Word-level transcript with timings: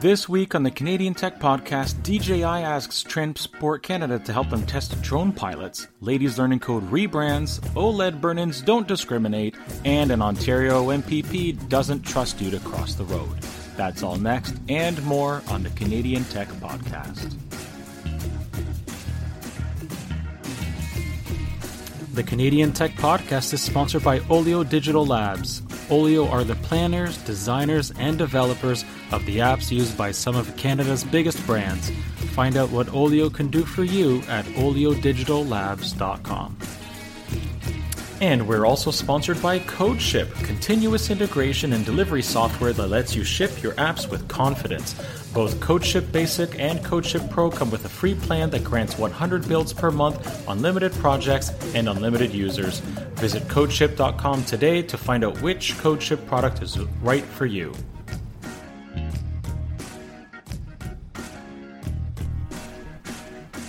This 0.00 0.28
week 0.28 0.54
on 0.54 0.62
the 0.62 0.70
Canadian 0.70 1.14
Tech 1.14 1.40
Podcast, 1.40 2.02
DJI 2.02 2.44
asks 2.44 3.02
Transport 3.02 3.82
Canada 3.82 4.18
to 4.18 4.32
help 4.32 4.50
them 4.50 4.66
test 4.66 5.00
drone 5.00 5.32
pilots, 5.32 5.88
Ladies 6.02 6.38
Learning 6.38 6.58
Code 6.58 6.90
rebrands, 6.90 7.60
OLED 7.70 8.20
burn 8.20 8.38
ins 8.38 8.60
don't 8.60 8.86
discriminate, 8.86 9.54
and 9.86 10.10
an 10.10 10.20
Ontario 10.20 10.88
MPP 10.88 11.70
doesn't 11.70 12.02
trust 12.02 12.42
you 12.42 12.50
to 12.50 12.60
cross 12.60 12.94
the 12.94 13.04
road. 13.04 13.38
That's 13.78 14.02
all 14.02 14.16
next 14.16 14.56
and 14.68 15.02
more 15.02 15.42
on 15.48 15.62
the 15.62 15.70
Canadian 15.70 16.24
Tech 16.24 16.48
Podcast. 16.48 17.34
The 22.12 22.22
Canadian 22.22 22.72
Tech 22.72 22.90
Podcast 22.92 23.54
is 23.54 23.62
sponsored 23.62 24.04
by 24.04 24.20
Olio 24.28 24.62
Digital 24.62 25.06
Labs. 25.06 25.62
Olio 25.90 26.28
are 26.28 26.44
the 26.44 26.54
planners, 26.56 27.16
designers, 27.18 27.92
and 27.98 28.18
developers 28.18 28.84
of 29.12 29.24
the 29.26 29.38
apps 29.38 29.70
used 29.70 29.96
by 29.96 30.10
some 30.10 30.34
of 30.36 30.56
Canada's 30.56 31.04
biggest 31.04 31.46
brands. 31.46 31.90
Find 32.34 32.56
out 32.56 32.70
what 32.70 32.92
Olio 32.92 33.30
can 33.30 33.46
do 33.48 33.64
for 33.64 33.84
you 33.84 34.22
at 34.28 34.44
oliodigitallabs.com. 34.46 36.56
And 38.20 38.48
we're 38.48 38.64
also 38.64 38.90
sponsored 38.90 39.42
by 39.42 39.58
CodeShip, 39.58 40.32
continuous 40.42 41.10
integration 41.10 41.74
and 41.74 41.84
delivery 41.84 42.22
software 42.22 42.72
that 42.72 42.88
lets 42.88 43.14
you 43.14 43.24
ship 43.24 43.62
your 43.62 43.74
apps 43.74 44.10
with 44.10 44.26
confidence. 44.26 44.94
Both 45.34 45.60
CodeShip 45.60 46.12
Basic 46.12 46.58
and 46.58 46.80
CodeShip 46.80 47.30
Pro 47.30 47.50
come 47.50 47.70
with 47.70 47.84
a 47.84 47.90
free 47.90 48.14
plan 48.14 48.48
that 48.50 48.64
grants 48.64 48.96
100 48.96 49.46
builds 49.46 49.74
per 49.74 49.90
month, 49.90 50.48
unlimited 50.48 50.92
projects, 50.92 51.50
and 51.74 51.90
unlimited 51.90 52.32
users. 52.32 52.78
Visit 53.16 53.42
codeship.com 53.48 54.44
today 54.44 54.80
to 54.80 54.96
find 54.96 55.22
out 55.22 55.42
which 55.42 55.74
CodeShip 55.74 56.26
product 56.26 56.62
is 56.62 56.78
right 57.02 57.24
for 57.24 57.44
you. 57.44 57.74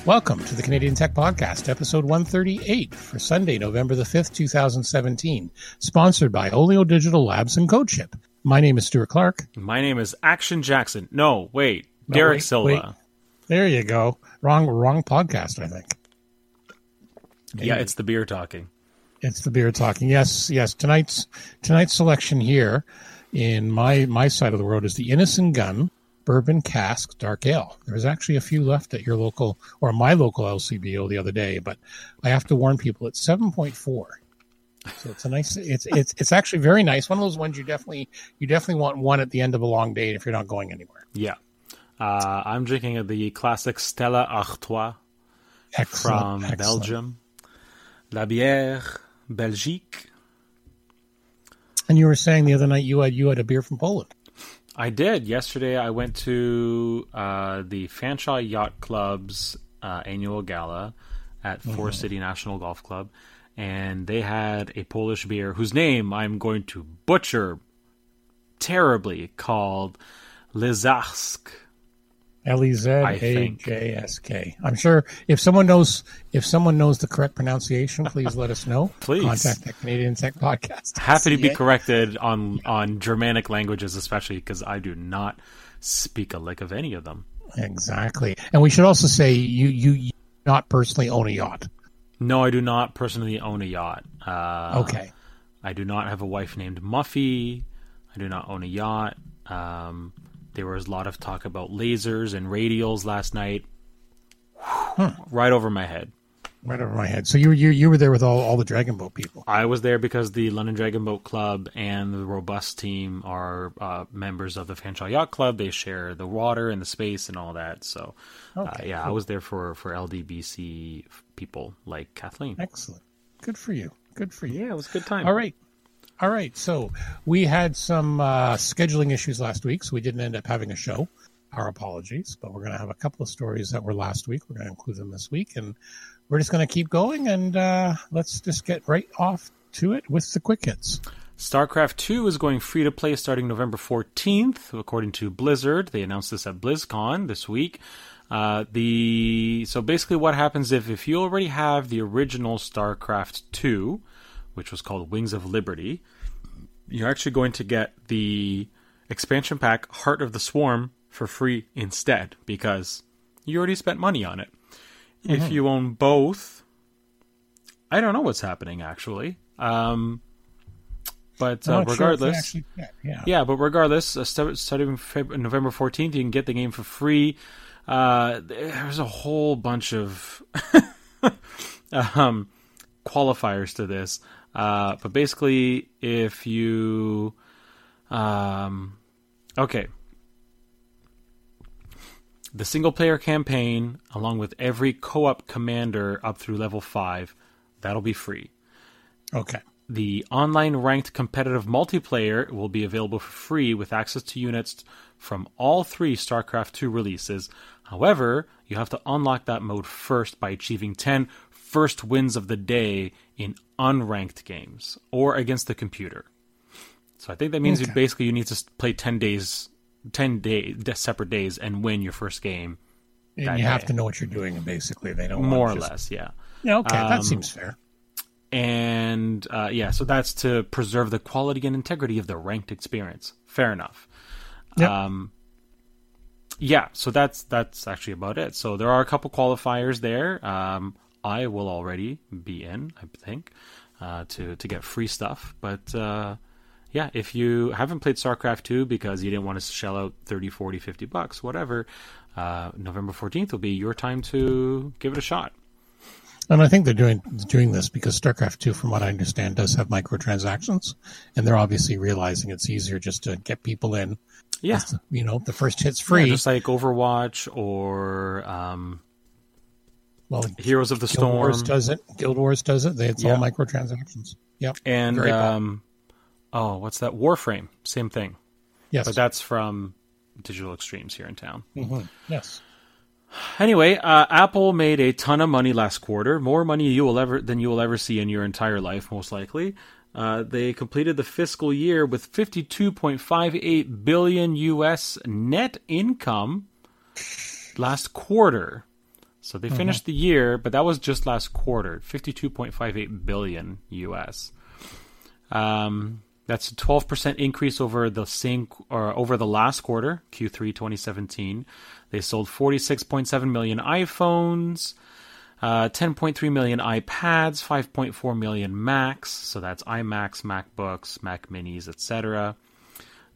Welcome 0.08 0.41
to 0.45 0.55
the 0.55 0.63
Canadian 0.63 0.95
Tech 0.95 1.13
Podcast, 1.13 1.67
episode 1.67 2.05
138 2.05 2.95
for 2.95 3.19
Sunday, 3.19 3.58
November 3.58 3.94
the 3.94 4.03
5th, 4.03 4.33
2017, 4.33 5.52
sponsored 5.80 6.31
by 6.31 6.49
Olio 6.49 6.86
Digital 6.86 7.25
Labs 7.25 7.58
and 7.58 7.67
CodeShip. 7.67 8.17
My 8.45 8.61
name 8.61 8.77
is 8.77 8.88
Stuart 8.88 9.09
Clark. 9.09 9.47
My 9.58 9.81
name 9.81 9.99
is 9.99 10.16
Action 10.23 10.64
Jackson. 10.64 11.09
No, 11.11 11.49
wait, 11.52 11.88
Derek 12.09 12.38
wait, 12.38 12.44
Silva. 12.44 12.67
wait. 12.67 12.83
There 13.49 13.67
you 13.67 13.83
go. 13.83 14.17
Wrong, 14.41 14.66
wrong 14.67 15.03
podcast, 15.03 15.61
I 15.61 15.67
think. 15.67 15.88
Yeah, 17.55 17.75
it's 17.75 17.95
the 17.95 18.03
beer 18.03 18.23
talking. 18.23 18.69
It's 19.19 19.42
the 19.42 19.52
beer 19.52 19.73
talking. 19.73 20.08
Yes, 20.08 20.49
yes. 20.49 20.73
Tonight's 20.73 21.27
tonight's 21.64 21.94
selection 21.94 22.39
here 22.39 22.86
in 23.33 23.69
my 23.69 24.05
my 24.05 24.30
side 24.30 24.53
of 24.53 24.59
the 24.59 24.66
world 24.66 24.86
is 24.86 24.94
the 24.94 25.09
Innis 25.09 25.38
& 25.45 25.52
Gunn 25.52 25.92
Bourbon 26.28 26.61
Cask 26.61 27.17
Dark 27.20 27.45
Ale. 27.45 27.80
There's 27.86 28.03
actually 28.03 28.36
a 28.36 28.42
few 28.42 28.61
left 28.61 28.94
at 28.94 29.03
your 29.03 29.16
local 29.16 29.58
or 29.80 29.94
my 29.94 30.11
local 30.11 30.44
LCBO 30.44 31.08
the 31.08 31.17
other 31.17 31.31
day, 31.31 31.59
but 31.59 31.78
I 32.22 32.28
have 32.28 32.44
to 32.47 32.56
warn 32.56 32.78
people 32.78 33.08
it's 33.08 33.25
seven 33.25 33.50
point 33.50 33.73
four. 33.73 34.20
So 34.98 35.09
it's 35.11 35.23
a 35.23 35.30
nice. 35.30 35.55
It's 35.55 35.86
it's 35.86 36.14
it's 36.17 36.33
actually 36.33 36.59
very 36.59 36.83
nice. 36.83 37.09
One 37.09 37.17
of 37.17 37.23
those 37.23 37.38
ones 37.38 37.58
you 37.58 37.64
definitely 37.64 38.09
you 38.39 38.48
definitely 38.48 38.81
want 38.81 38.98
one 38.98 39.22
at 39.22 39.30
the 39.30 39.39
end 39.39 39.55
of 39.55 39.61
a 39.61 39.66
long 39.66 39.94
day 39.94 40.14
if 40.16 40.25
you're 40.25 40.33
not 40.33 40.48
going 40.48 40.73
anywhere. 40.73 41.05
Yeah. 41.14 41.36
Uh, 41.98 42.44
I'm 42.44 42.66
drinking 42.66 43.08
the 43.08 43.31
classic 43.31 43.80
Stella 43.80 44.28
Artois 44.30 44.95
Excellent, 45.78 45.94
from 45.94 46.44
excellent. 46.44 46.58
Belgium. 46.58 47.20
La 48.11 48.25
Bière 48.25 48.98
Belgique. 49.30 50.09
And 51.88 51.98
you 51.98 52.05
were 52.05 52.16
saying 52.16 52.44
the 52.44 52.53
other 52.53 52.67
night 52.67 52.83
you 52.83 53.00
had 53.00 53.14
you 53.14 53.30
had 53.30 53.39
a 53.39 53.45
beer 53.45 53.61
from 53.61 53.78
Poland. 53.78 54.14
I 54.78 54.92
did. 54.92 55.28
Yesterday 55.28 55.75
I 55.75 55.89
went 55.89 56.16
to 56.17 57.08
uh, 57.11 57.64
the 57.66 57.88
Fanshawe 57.88 58.47
Yacht 58.47 58.80
Club's 58.80 59.58
uh, 59.81 60.03
annual 60.06 60.44
gala 60.44 60.94
at 61.44 61.64
Forest 61.64 62.02
City 62.02 62.20
National 62.20 62.59
Golf 62.59 62.83
Club, 62.83 63.09
and 63.55 64.05
they 64.05 64.21
had 64.21 64.71
a 64.76 64.83
Polish 64.83 65.26
beer 65.26 65.54
whose 65.54 65.73
name 65.73 66.14
I'm 66.14 66.37
going 66.37 66.64
to 66.66 66.83
butcher 66.83 67.60
terribly 68.60 69.32
called 69.36 69.98
Lizarsk. 70.54 71.49
L 72.47 72.63
E 72.63 72.73
Z 72.73 72.89
I 72.89 73.11
A 73.13 73.19
think. 73.19 73.65
J 73.65 73.93
S 73.95 74.17
K. 74.19 74.55
I'm 74.63 74.73
sure 74.75 75.05
if 75.27 75.39
someone 75.39 75.67
knows 75.67 76.03
if 76.31 76.45
someone 76.45 76.77
knows 76.77 76.97
the 76.97 77.08
correct 77.08 77.35
pronunciation, 77.35 78.05
please 78.05 78.35
let 78.35 78.49
us 78.49 78.65
know. 78.65 78.87
Please. 79.02 79.23
contact 79.23 79.65
the 79.65 79.73
Canadian 79.73 80.15
Tech 80.15 80.33
Podcast. 80.35 80.97
Happy 81.11 81.31
to 81.31 81.37
be 81.37 81.49
CA. 81.49 81.55
corrected 81.55 82.17
on 82.17 82.59
on 82.65 82.99
Germanic 82.99 83.49
languages, 83.49 83.95
especially 83.95 84.37
because 84.37 84.63
I 84.63 84.80
do 84.80 84.95
not 84.95 85.39
speak 85.81 86.33
a 86.33 86.39
lick 86.39 86.61
of 86.61 86.71
any 86.71 86.93
of 86.93 87.03
them. 87.03 87.25
Exactly, 87.57 88.36
and 88.53 88.61
we 88.61 88.69
should 88.69 88.86
also 88.86 89.07
say 89.07 89.33
you 89.33 89.67
you, 89.67 89.91
you 89.91 90.11
not 90.45 90.69
personally 90.69 91.09
own 91.09 91.27
a 91.27 91.31
yacht. 91.31 91.67
No, 92.19 92.43
I 92.43 92.49
do 92.49 92.61
not 92.61 92.95
personally 92.95 93.39
own 93.39 93.61
a 93.61 93.65
yacht. 93.65 94.03
Uh, 94.25 94.83
Okay, 94.86 95.11
I 95.63 95.73
do 95.73 95.83
not 95.86 96.07
have 96.07 96.21
a 96.21 96.25
wife 96.25 96.55
named 96.57 96.81
Muffy. 96.81 97.63
I 98.15 98.19
do 98.19 98.27
not 98.30 98.49
own 98.49 98.63
a 98.63 98.67
yacht. 98.67 99.17
Um, 99.47 100.13
there 100.57 100.65
was 100.67 100.87
a 100.87 100.91
lot 100.91 101.07
of 101.07 101.17
talk 101.19 101.45
about 101.45 101.71
lasers 101.71 102.33
and 102.33 102.47
radials 102.47 103.05
last 103.05 103.33
night. 103.33 103.63
Right 105.31 105.51
over 105.51 105.69
my 105.69 105.85
head. 105.85 106.11
right 106.63 106.81
over 106.81 106.93
my 106.93 107.05
head. 107.07 107.27
So 107.27 107.37
you 107.37 107.49
were 107.49 107.53
you, 107.53 107.69
you 107.69 107.89
were 107.89 107.97
there 107.97 108.09
with 108.11 108.23
all, 108.23 108.39
all 108.39 108.57
the 108.57 108.65
Dragon 108.65 108.97
Boat 108.97 109.13
people. 109.13 109.43
I 109.47 109.65
was 109.65 109.81
there 109.81 109.99
because 109.99 110.31
the 110.31 110.49
London 110.49 110.73
Dragon 110.75 111.05
Boat 111.05 111.23
Club 111.23 111.69
and 111.75 112.13
the 112.13 112.25
Robust 112.25 112.79
team 112.79 113.21
are 113.23 113.71
uh, 113.79 114.05
members 114.11 114.57
of 114.57 114.65
the 114.67 114.73
Fanshawe 114.73 115.11
Yacht 115.11 115.29
Club. 115.31 115.57
They 115.57 115.69
share 115.69 116.15
the 116.15 116.25
water 116.27 116.69
and 116.69 116.81
the 116.81 116.85
space 116.85 117.29
and 117.29 117.37
all 117.37 117.53
that. 117.53 117.83
So, 117.83 118.15
uh, 118.55 118.61
Okay, 118.61 118.89
yeah, 118.89 119.03
I 119.03 119.11
was 119.11 119.27
there 119.27 119.41
for 119.41 119.75
for 119.75 119.91
LDBC 119.93 121.05
people 121.35 121.75
like 121.85 122.13
Kathleen. 122.15 122.55
Excellent, 122.59 123.03
good 123.41 123.57
for 123.57 123.73
you. 123.73 123.91
Good 124.15 124.33
for 124.33 124.47
you. 124.47 124.65
Yeah, 124.65 124.71
it 124.71 124.75
was 124.75 124.87
a 124.89 124.91
good 124.93 125.05
time. 125.05 125.27
All 125.27 125.33
right. 125.33 125.53
All 126.20 126.30
right. 126.30 126.55
So 126.58 126.92
we 127.26 127.45
had 127.45 127.76
some 127.76 128.19
uh, 128.19 128.56
scheduling 128.56 129.13
issues 129.13 129.39
last 129.39 129.66
week, 129.66 129.83
so 129.83 129.94
we 129.94 130.01
didn't 130.01 130.22
end 130.22 130.36
up 130.36 130.48
having 130.48 130.72
a 130.72 130.75
show. 130.75 131.07
Our 131.54 131.69
apologies, 131.69 132.38
but 132.39 132.54
we're 132.54 132.62
going 132.62 132.74
to 132.74 132.78
have 132.78 132.89
a 132.89 132.95
couple 132.95 133.24
of 133.24 133.30
stories 133.30 133.72
that 133.72 133.83
were 133.83 133.94
last 133.94 134.28
week. 134.28 134.42
We're 134.50 134.57
going 134.57 134.68
to 134.68 134.72
include 134.72 134.98
them 134.98 135.12
this 135.12 135.31
week, 135.31 135.56
and 135.56 135.75
we're 136.30 136.39
just 136.39 136.51
going 136.51 136.68
to 136.68 136.72
keep 136.72 136.89
going. 136.89 137.30
And 137.30 137.56
uh, 137.56 137.94
let's 138.12 138.42
just 138.42 138.66
get 138.66 138.88
right 138.88 139.07
off 139.18 139.50
to 139.74 139.94
it 139.94 140.10
with 140.10 140.31
the 140.33 140.39
quick 140.39 140.66
hits. 140.66 141.00
StarCraft 141.38 141.95
2 141.98 142.28
is 142.28 142.38
going 142.38 142.60
free 142.60 142.84
to 142.84 142.92
play 142.92 143.16
starting 143.16 143.48
November 143.48 143.78
14th, 143.78 144.78
according 144.78 145.12
to 145.13 145.30
Blizzard. 145.30 145.89
They 145.89 146.01
announced 146.01 146.31
this 146.31 146.48
at 146.48 146.56
BlizzCon 146.56 147.28
this 147.28 147.48
week. 147.48 147.80
Uh, 148.30 148.66
the 148.72 149.66
so 149.68 149.81
basically, 149.81 150.18
what 150.18 150.36
happens 150.36 150.72
if 150.72 150.89
if 150.89 151.07
you 151.07 151.22
already 151.22 151.48
have 151.48 151.89
the 151.89 152.01
original 152.01 152.57
StarCraft 152.57 153.44
2, 153.51 154.01
which 154.57 154.71
was 154.71 154.81
called 154.81 155.12
Wings 155.12 155.31
of 155.33 155.45
Liberty, 155.45 156.01
you're 156.89 157.07
actually 157.07 157.31
going 157.31 157.51
to 157.53 157.63
get 157.63 157.94
the 158.07 158.68
expansion 159.09 159.57
pack 159.59 159.89
Heart 159.94 160.21
of 160.21 160.33
the 160.33 160.39
Swarm 160.39 160.91
for 161.09 161.27
free 161.27 161.68
instead 161.75 162.35
because 162.45 163.03
you 163.45 163.57
already 163.59 163.75
spent 163.75 164.00
money 164.00 164.25
on 164.25 164.39
it. 164.39 164.50
If 165.23 165.51
you 165.51 165.68
own 165.68 165.94
both, 165.94 166.63
I 167.91 168.01
don't 168.01 168.13
know 168.13 168.21
what's 168.21 168.41
happening 168.41 168.81
actually. 168.81 169.38
Um, 169.59 170.21
but 171.39 171.68
uh, 171.68 171.83
sure 171.83 171.94
regardless, 171.94 172.38
actually- 172.38 172.65
yeah, 173.03 173.24
yeah. 173.25 173.44
but 173.44 173.57
regardless, 173.57 174.18
uh, 174.18 174.24
start, 174.24 174.57
starting 174.57 174.97
November 175.13 175.69
14th, 175.69 176.15
you 176.15 176.21
can 176.24 176.31
get 176.31 176.45
the 176.47 176.53
game 176.53 176.71
for 176.71 176.83
free. 176.83 177.38
Uh, 177.88 178.41
there's 178.44 179.00
a 179.00 179.06
whole 179.06 179.56
bunch 179.56 179.94
of 179.94 180.41
um, 181.91 182.50
qualifiers 183.06 183.75
to 183.75 183.85
this. 183.88 184.19
Uh, 184.57 184.95
but 185.01 185.13
basically, 185.13 185.88
if 186.01 186.47
you. 186.47 187.35
Um, 188.09 188.97
okay. 189.56 189.88
The 192.54 192.65
single 192.65 192.92
player 192.92 193.19
campaign, 193.19 194.00
along 194.15 194.39
with 194.39 194.56
every 194.57 194.94
co 194.94 195.25
op 195.25 195.45
commander 195.45 196.19
up 196.24 196.39
through 196.39 196.57
level 196.57 196.81
5, 196.81 197.36
that'll 197.81 198.01
be 198.01 198.13
free. 198.13 198.50
Okay. 199.31 199.59
The 199.88 200.25
online 200.31 200.75
ranked 200.75 201.13
competitive 201.13 201.65
multiplayer 201.65 202.50
will 202.51 202.68
be 202.68 202.83
available 202.83 203.19
for 203.19 203.31
free 203.31 203.74
with 203.75 203.94
access 203.94 204.24
to 204.24 204.39
units 204.39 204.83
from 205.18 205.48
all 205.57 205.83
three 205.83 206.15
StarCraft 206.15 206.71
2 206.71 206.89
releases. 206.89 207.50
However, 207.83 208.48
you 208.65 208.75
have 208.75 208.89
to 208.89 209.01
unlock 209.06 209.45
that 209.45 209.62
mode 209.62 209.86
first 209.86 210.39
by 210.39 210.50
achieving 210.50 210.95
10 210.95 211.30
first 211.77 212.03
wins 212.03 212.35
of 212.35 212.47
the 212.47 212.57
day 212.57 213.12
in 213.38 213.53
unranked 213.77 214.44
games 214.45 214.97
or 215.12 215.35
against 215.35 215.68
the 215.68 215.75
computer. 215.75 216.25
So 217.18 217.31
I 217.33 217.35
think 217.35 217.51
that 217.51 217.62
means 217.62 217.79
you 217.81 217.88
basically 218.03 218.25
you 218.25 218.31
need 218.39 218.47
to 218.47 218.57
play 218.77 218.94
10 218.94 219.19
days 219.19 219.69
10 220.12 220.39
day 220.39 220.75
separate 220.95 221.29
days 221.29 221.57
and 221.57 221.83
win 221.83 222.01
your 222.01 222.13
first 222.13 222.41
game 222.41 222.77
And 223.38 223.59
you 223.59 223.65
have 223.65 223.81
day. 223.81 223.88
to 223.88 223.94
know 223.94 224.03
what 224.07 224.19
you're 224.19 224.29
doing, 224.39 224.59
basically. 224.62 225.12
They 225.13 225.27
don't 225.27 225.41
want 225.41 225.50
more 225.57 225.69
or 225.71 225.75
just- 225.75 225.89
less, 225.91 226.12
yeah. 226.12 226.29
Yeah, 226.63 226.77
okay, 226.79 226.97
Um, 226.97 227.09
that 227.09 227.24
seems 227.24 227.50
fair. 227.51 227.77
and 228.51 229.45
uh, 229.51 229.69
yeah, 229.71 229.91
so 229.91 230.03
that's 230.06 230.33
to 230.44 230.63
preserve 230.63 231.12
the 231.12 231.19
quality 231.19 231.65
and 231.68 231.75
integrity 231.75 232.18
of 232.18 232.25
the 232.27 232.38
ranked 232.38 232.71
experience. 232.71 233.33
Fair 233.45 233.71
enough. 233.74 234.07
Yep. 234.77 234.89
Um, 234.89 235.31
yeah, 236.59 236.88
so 236.94 237.12
that's 237.12 237.44
that's 237.44 237.85
actually 237.88 238.13
about 238.13 238.38
it. 238.38 238.56
So 238.56 238.77
there 238.77 238.89
are 238.89 239.01
a 239.01 239.06
couple 239.06 239.29
qualifiers 239.29 240.00
there. 240.01 240.44
Um, 240.45 240.95
I 241.27 241.47
will 241.47 241.68
already 241.68 242.19
be 242.44 242.63
in, 242.63 242.94
I 243.01 243.06
think, 243.25 243.51
uh, 244.00 244.24
to 244.29 244.56
to 244.56 244.68
get 244.68 244.83
free 244.83 245.07
stuff. 245.07 245.53
But 245.59 245.94
uh, 245.94 246.38
yeah, 246.91 247.09
if 247.13 247.35
you 247.35 247.71
haven't 247.71 248.00
played 248.00 248.15
StarCraft 248.15 248.63
2 248.63 248.85
because 248.85 249.24
you 249.24 249.29
didn't 249.29 249.45
want 249.45 249.59
to 249.59 249.65
shell 249.65 249.97
out 249.97 250.13
30, 250.25 250.50
40, 250.50 250.79
50 250.79 251.06
bucks, 251.06 251.44
whatever, 251.44 251.85
uh, 252.38 252.71
November 252.77 253.12
14th 253.12 253.51
will 253.51 253.59
be 253.59 253.71
your 253.71 253.94
time 253.94 254.21
to 254.21 254.94
give 255.00 255.12
it 255.12 255.18
a 255.18 255.21
shot. 255.21 255.51
And 256.50 256.62
I 256.62 256.69
think 256.69 256.85
they're 256.85 256.94
doing 256.94 257.21
doing 257.47 257.74
this 257.74 257.89
because 257.89 258.18
StarCraft 258.18 258.59
2, 258.59 258.74
from 258.74 258.89
what 258.89 259.03
I 259.03 259.09
understand, 259.09 259.57
does 259.57 259.75
have 259.75 259.89
microtransactions, 259.89 260.95
and 261.35 261.45
they're 261.45 261.57
obviously 261.57 261.97
realizing 261.97 262.51
it's 262.51 262.69
easier 262.69 263.00
just 263.00 263.24
to 263.24 263.35
get 263.35 263.63
people 263.63 263.95
in. 263.95 264.18
Yeah, 264.62 264.79
you 265.12 265.25
know, 265.25 265.39
the 265.39 265.51
first 265.51 265.83
hit's 265.83 266.00
free, 266.00 266.24
yeah, 266.24 266.31
just 266.31 266.45
like 266.45 266.63
Overwatch 266.63 267.53
or 267.53 268.47
um, 268.47 269.01
well, 270.29 270.44
Heroes 270.57 270.91
of 270.91 271.00
the 271.00 271.07
Guild 271.07 271.18
Storm 271.18 271.35
Wars 271.35 271.63
does 271.63 271.89
it. 271.89 272.00
Guild 272.18 272.38
Wars 272.38 272.62
does 272.62 272.85
it. 272.85 273.00
It's 273.00 273.24
Yeah. 273.24 273.33
all 273.33 273.38
microtransactions. 273.38 274.35
Yep. 274.59 274.77
and 274.85 275.19
um, 275.19 275.81
oh, 276.51 276.77
what's 276.77 277.00
that? 277.00 277.12
Warframe, 277.13 277.68
same 277.83 278.09
thing, 278.09 278.35
yes. 278.89 279.06
but 279.06 279.15
that's 279.15 279.39
from 279.39 279.94
Digital 280.41 280.74
Extremes 280.74 281.13
here 281.13 281.27
in 281.27 281.35
town. 281.35 281.63
Mhm. 281.75 282.09
Yes. 282.27 282.62
Anyway, 283.59 283.97
uh, 283.97 284.25
Apple 284.29 284.71
made 284.74 285.00
a 285.00 285.12
ton 285.13 285.41
of 285.41 285.50
money 285.50 285.74
last 285.74 286.00
quarter, 286.00 286.39
more 286.39 286.63
money 286.65 286.89
you 286.89 287.03
will 287.06 287.19
ever 287.19 287.41
than 287.41 287.59
you 287.59 287.69
will 287.69 287.81
ever 287.81 287.97
see 287.97 288.19
in 288.19 288.29
your 288.29 288.44
entire 288.45 288.79
life, 288.81 289.12
most 289.12 289.31
likely. 289.31 289.75
Uh, 290.15 290.41
they 290.44 290.74
completed 290.74 291.18
the 291.18 291.24
fiscal 291.24 291.71
year 291.74 292.06
with 292.06 292.31
52.58 292.31 294.03
billion 294.06 294.56
U.S. 294.56 295.18
net 295.25 295.77
income 295.88 296.68
last 297.77 298.13
quarter. 298.13 298.85
So 299.48 299.58
they 299.58 299.70
finished 299.70 300.04
the 300.04 300.12
year, 300.12 300.58
but 300.58 300.74
that 300.74 300.84
was 300.84 301.00
just 301.00 301.26
last 301.26 301.54
quarter, 301.54 302.02
52.58 302.06 303.26
billion 303.26 303.78
U.S. 303.88 304.52
Um, 305.50 306.22
that's 306.48 306.70
a 306.70 306.76
12% 306.76 307.36
increase 307.38 307.80
over 307.80 308.10
the 308.10 308.26
same 308.26 308.68
or 308.90 309.18
over 309.18 309.38
the 309.38 309.46
last 309.46 309.82
quarter, 309.82 310.22
Q3 310.34 310.76
2017. 310.76 311.66
They 312.10 312.20
sold 312.20 312.50
46.7 312.50 313.50
million 313.50 313.80
iPhones, 313.80 314.96
uh, 315.62 315.88
10.3 315.88 316.52
million 316.52 316.80
iPads, 316.80 317.66
5.4 317.66 318.38
million 318.38 318.84
Macs. 318.84 319.30
So 319.32 319.62
that's 319.62 319.82
iMacs, 319.84 320.42
MacBooks, 320.42 321.24
Mac 321.24 321.48
Minis, 321.48 321.88
etc. 321.88 322.58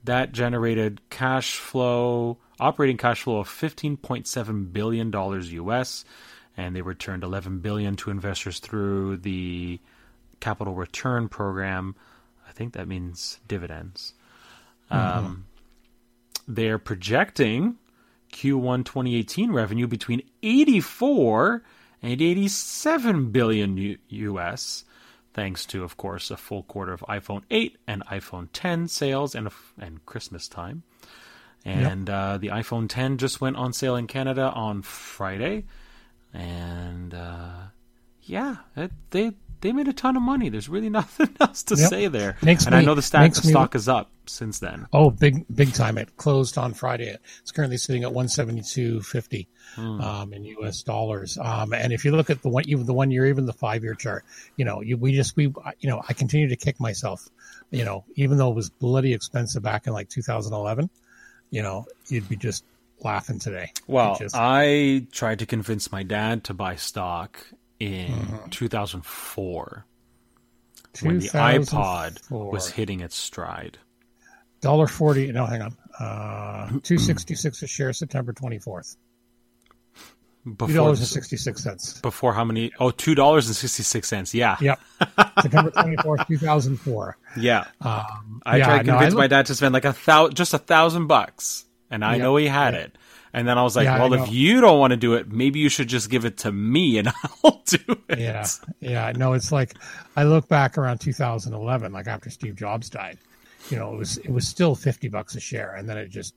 That 0.03 0.33
generated 0.33 0.99
cash 1.09 1.55
flow, 1.55 2.37
operating 2.61 2.97
cash 2.97 3.23
flow 3.23 3.39
of 3.39 3.49
15.7 3.49 4.71
billion 4.71 5.11
dollars 5.11 5.51
US, 5.53 6.05
and 6.55 6.75
they 6.75 6.81
returned 6.81 7.23
11 7.23 7.59
billion 7.59 7.95
to 7.97 8.11
investors 8.11 8.59
through 8.59 9.17
the 9.17 9.79
capital 10.39 10.75
return 10.75 11.27
program. 11.27 11.95
I 12.47 12.51
think 12.51 12.73
that 12.73 12.87
means 12.87 13.39
dividends. 13.47 14.13
Um, 14.89 15.45
they're 16.47 16.77
projecting 16.77 17.77
Q1 18.33 18.85
2018 18.85 19.51
revenue 19.51 19.87
between 19.87 20.21
84 20.43 21.63
and 22.01 22.21
87 22.21 23.31
billion 23.31 23.77
U- 23.77 23.97
US, 24.09 24.83
thanks 25.33 25.65
to, 25.67 25.83
of 25.83 25.97
course, 25.97 26.29
a 26.31 26.37
full 26.37 26.63
quarter 26.63 26.93
of 26.93 27.01
iPhone 27.01 27.43
8 27.49 27.77
and 27.87 28.05
iPhone 28.07 28.49
10 28.51 28.87
sales 28.87 29.33
and 29.35 29.47
f 29.47 29.73
and 29.79 30.05
Christmas 30.05 30.47
time. 30.47 30.83
And 31.63 32.09
uh, 32.09 32.37
the 32.39 32.47
iPhone 32.47 32.89
10 32.89 33.17
just 33.19 33.39
went 33.39 33.55
on 33.55 33.71
sale 33.73 33.95
in 33.95 34.07
Canada 34.07 34.51
on 34.53 34.81
Friday, 34.81 35.65
and 36.33 37.13
uh, 37.13 37.53
yeah, 38.23 38.55
it, 38.75 38.91
they 39.11 39.31
they 39.61 39.71
made 39.71 39.87
a 39.87 39.93
ton 39.93 40.15
of 40.17 40.23
money. 40.23 40.49
There's 40.49 40.69
really 40.69 40.89
nothing 41.01 41.29
else 41.39 41.63
to 41.63 41.75
Yep. 41.75 41.89
say 41.89 42.07
there. 42.07 42.37
Makes 42.41 42.65
and 42.65 42.73
I 42.73 42.81
know 42.81 42.95
the 42.95 43.01
stock, 43.01 43.31
the 43.33 43.41
me- 43.45 43.51
stock 43.51 43.75
is 43.75 43.87
up 43.87 44.09
since 44.25 44.57
then. 44.59 44.87
Oh, 44.91 45.11
big 45.11 45.45
big 45.53 45.71
time! 45.73 45.97
It 45.99 46.17
closed 46.17 46.57
on 46.57 46.73
Friday. 46.73 47.15
It's 47.41 47.51
currently 47.51 47.77
sitting 47.77 48.03
at 48.03 48.11
one 48.13 48.27
seventy 48.27 48.61
two 48.63 49.01
fifty 49.01 49.47
um, 49.77 50.33
in 50.33 50.43
U.S. 50.45 50.81
dollars. 50.81 51.37
Um, 51.39 51.73
and 51.73 51.93
if 51.93 52.03
you 52.05 52.11
look 52.11 52.29
at 52.31 52.41
the 52.41 52.49
one, 52.49 52.67
even 52.67 52.85
the 52.87 52.93
one 52.93 53.11
year, 53.11 53.27
even 53.27 53.45
the 53.45 53.53
five 53.53 53.83
year 53.83 53.93
chart, 53.93 54.25
you 54.57 54.65
know, 54.65 54.81
you, 54.81 54.97
we 54.97 55.13
just 55.13 55.35
we 55.35 55.43
you 55.79 55.89
know, 55.89 56.01
I 56.09 56.13
continue 56.13 56.47
to 56.49 56.55
kick 56.55 56.79
myself. 56.79 57.29
You 57.69 57.85
know, 57.85 58.03
even 58.15 58.37
though 58.37 58.49
it 58.49 58.55
was 58.55 58.69
bloody 58.69 59.13
expensive 59.13 59.61
back 59.61 59.85
in 59.87 59.93
like 59.93 60.09
2011, 60.09 60.89
you 61.51 61.61
know, 61.61 61.85
you'd 62.07 62.27
be 62.27 62.35
just 62.35 62.63
laughing 63.03 63.37
today. 63.39 63.71
Well, 63.87 64.15
just- 64.17 64.35
I 64.37 65.05
tried 65.11 65.39
to 65.39 65.45
convince 65.45 65.91
my 65.91 66.01
dad 66.03 66.45
to 66.45 66.53
buy 66.53 66.75
stock 66.77 67.45
in 67.79 68.07
Mm-hmm. 68.11 68.49
2004 68.49 69.85
when 71.01 71.19
the 71.19 71.27
iPod 71.29 72.29
was 72.31 72.69
hitting 72.69 72.99
its 72.99 73.15
stride. 73.15 73.77
dollar 74.61 74.87
forty. 74.87 75.31
No, 75.31 75.45
hang 75.45 75.61
on. 75.61 75.77
Uh, 75.99 76.79
two 76.83 76.97
sixty 76.97 77.33
six 77.35 77.61
a 77.63 77.67
share, 77.67 77.93
September 77.93 78.33
twenty 78.33 78.59
fourth. 78.59 78.97
Two 80.45 80.51
Before, 80.53 80.73
dollars 80.73 80.99
and 80.99 81.07
sixty 81.07 81.37
six 81.37 81.63
cents. 81.63 82.01
before 82.01 82.33
how 82.33 82.43
many? 82.43 82.71
Oh, 82.79 82.91
two 82.91 83.13
dollars 83.15 83.47
and 83.47 83.55
sixty 83.55 83.83
six 83.83 84.07
cents. 84.07 84.33
Yeah, 84.33 84.57
Yep, 84.59 84.79
September 85.37 85.71
twenty 85.79 85.97
fourth, 85.97 86.25
two 86.27 86.37
thousand 86.37 86.77
four. 86.81 87.17
yeah. 87.35 87.65
Um, 87.81 88.41
I 88.45 88.57
yeah, 88.57 88.65
tried 88.65 88.79
to 88.79 88.83
no, 88.83 88.93
convince 88.97 89.13
my 89.15 89.27
dad 89.27 89.45
to 89.47 89.55
spend 89.55 89.73
like 89.73 89.85
a 89.85 89.93
thousand, 89.93 90.35
just 90.35 90.53
a 90.53 90.57
thousand 90.57 91.07
bucks, 91.07 91.65
and 91.89 92.03
I 92.03 92.17
Yeah, 92.17 92.23
know 92.23 92.35
he 92.37 92.47
had 92.47 92.73
yeah. 92.73 92.79
it. 92.79 92.97
And 93.33 93.47
then 93.47 93.57
I 93.57 93.63
was 93.63 93.75
like, 93.75 93.85
Yeah, 93.85 93.97
"Well, 93.97 94.13
if 94.13 94.29
you 94.29 94.61
don't 94.61 94.79
want 94.79 94.91
to 94.91 94.97
do 94.97 95.13
it, 95.13 95.31
maybe 95.31 95.59
you 95.59 95.69
should 95.69 95.87
just 95.87 96.09
give 96.09 96.25
it 96.25 96.37
to 96.39 96.51
me, 96.51 96.97
and 96.97 97.07
I'll 97.43 97.61
do 97.65 97.77
it." 98.09 98.19
Yeah, 98.19 98.49
yeah. 98.79 99.11
No, 99.15 99.33
it's 99.33 99.51
like 99.51 99.75
I 100.15 100.23
look 100.23 100.47
back 100.47 100.77
around 100.77 100.99
2011, 100.99 101.91
like 101.93 102.07
after 102.07 102.29
Steve 102.29 102.55
Jobs 102.55 102.89
died. 102.89 103.19
You 103.69 103.77
know, 103.77 103.93
it 103.93 103.97
was 103.97 104.17
it 104.17 104.29
was 104.31 104.47
still 104.47 104.75
50 104.75 105.07
bucks 105.09 105.35
a 105.35 105.39
share, 105.39 105.75
and 105.75 105.87
then 105.87 105.97
it 105.97 106.09
just 106.09 106.35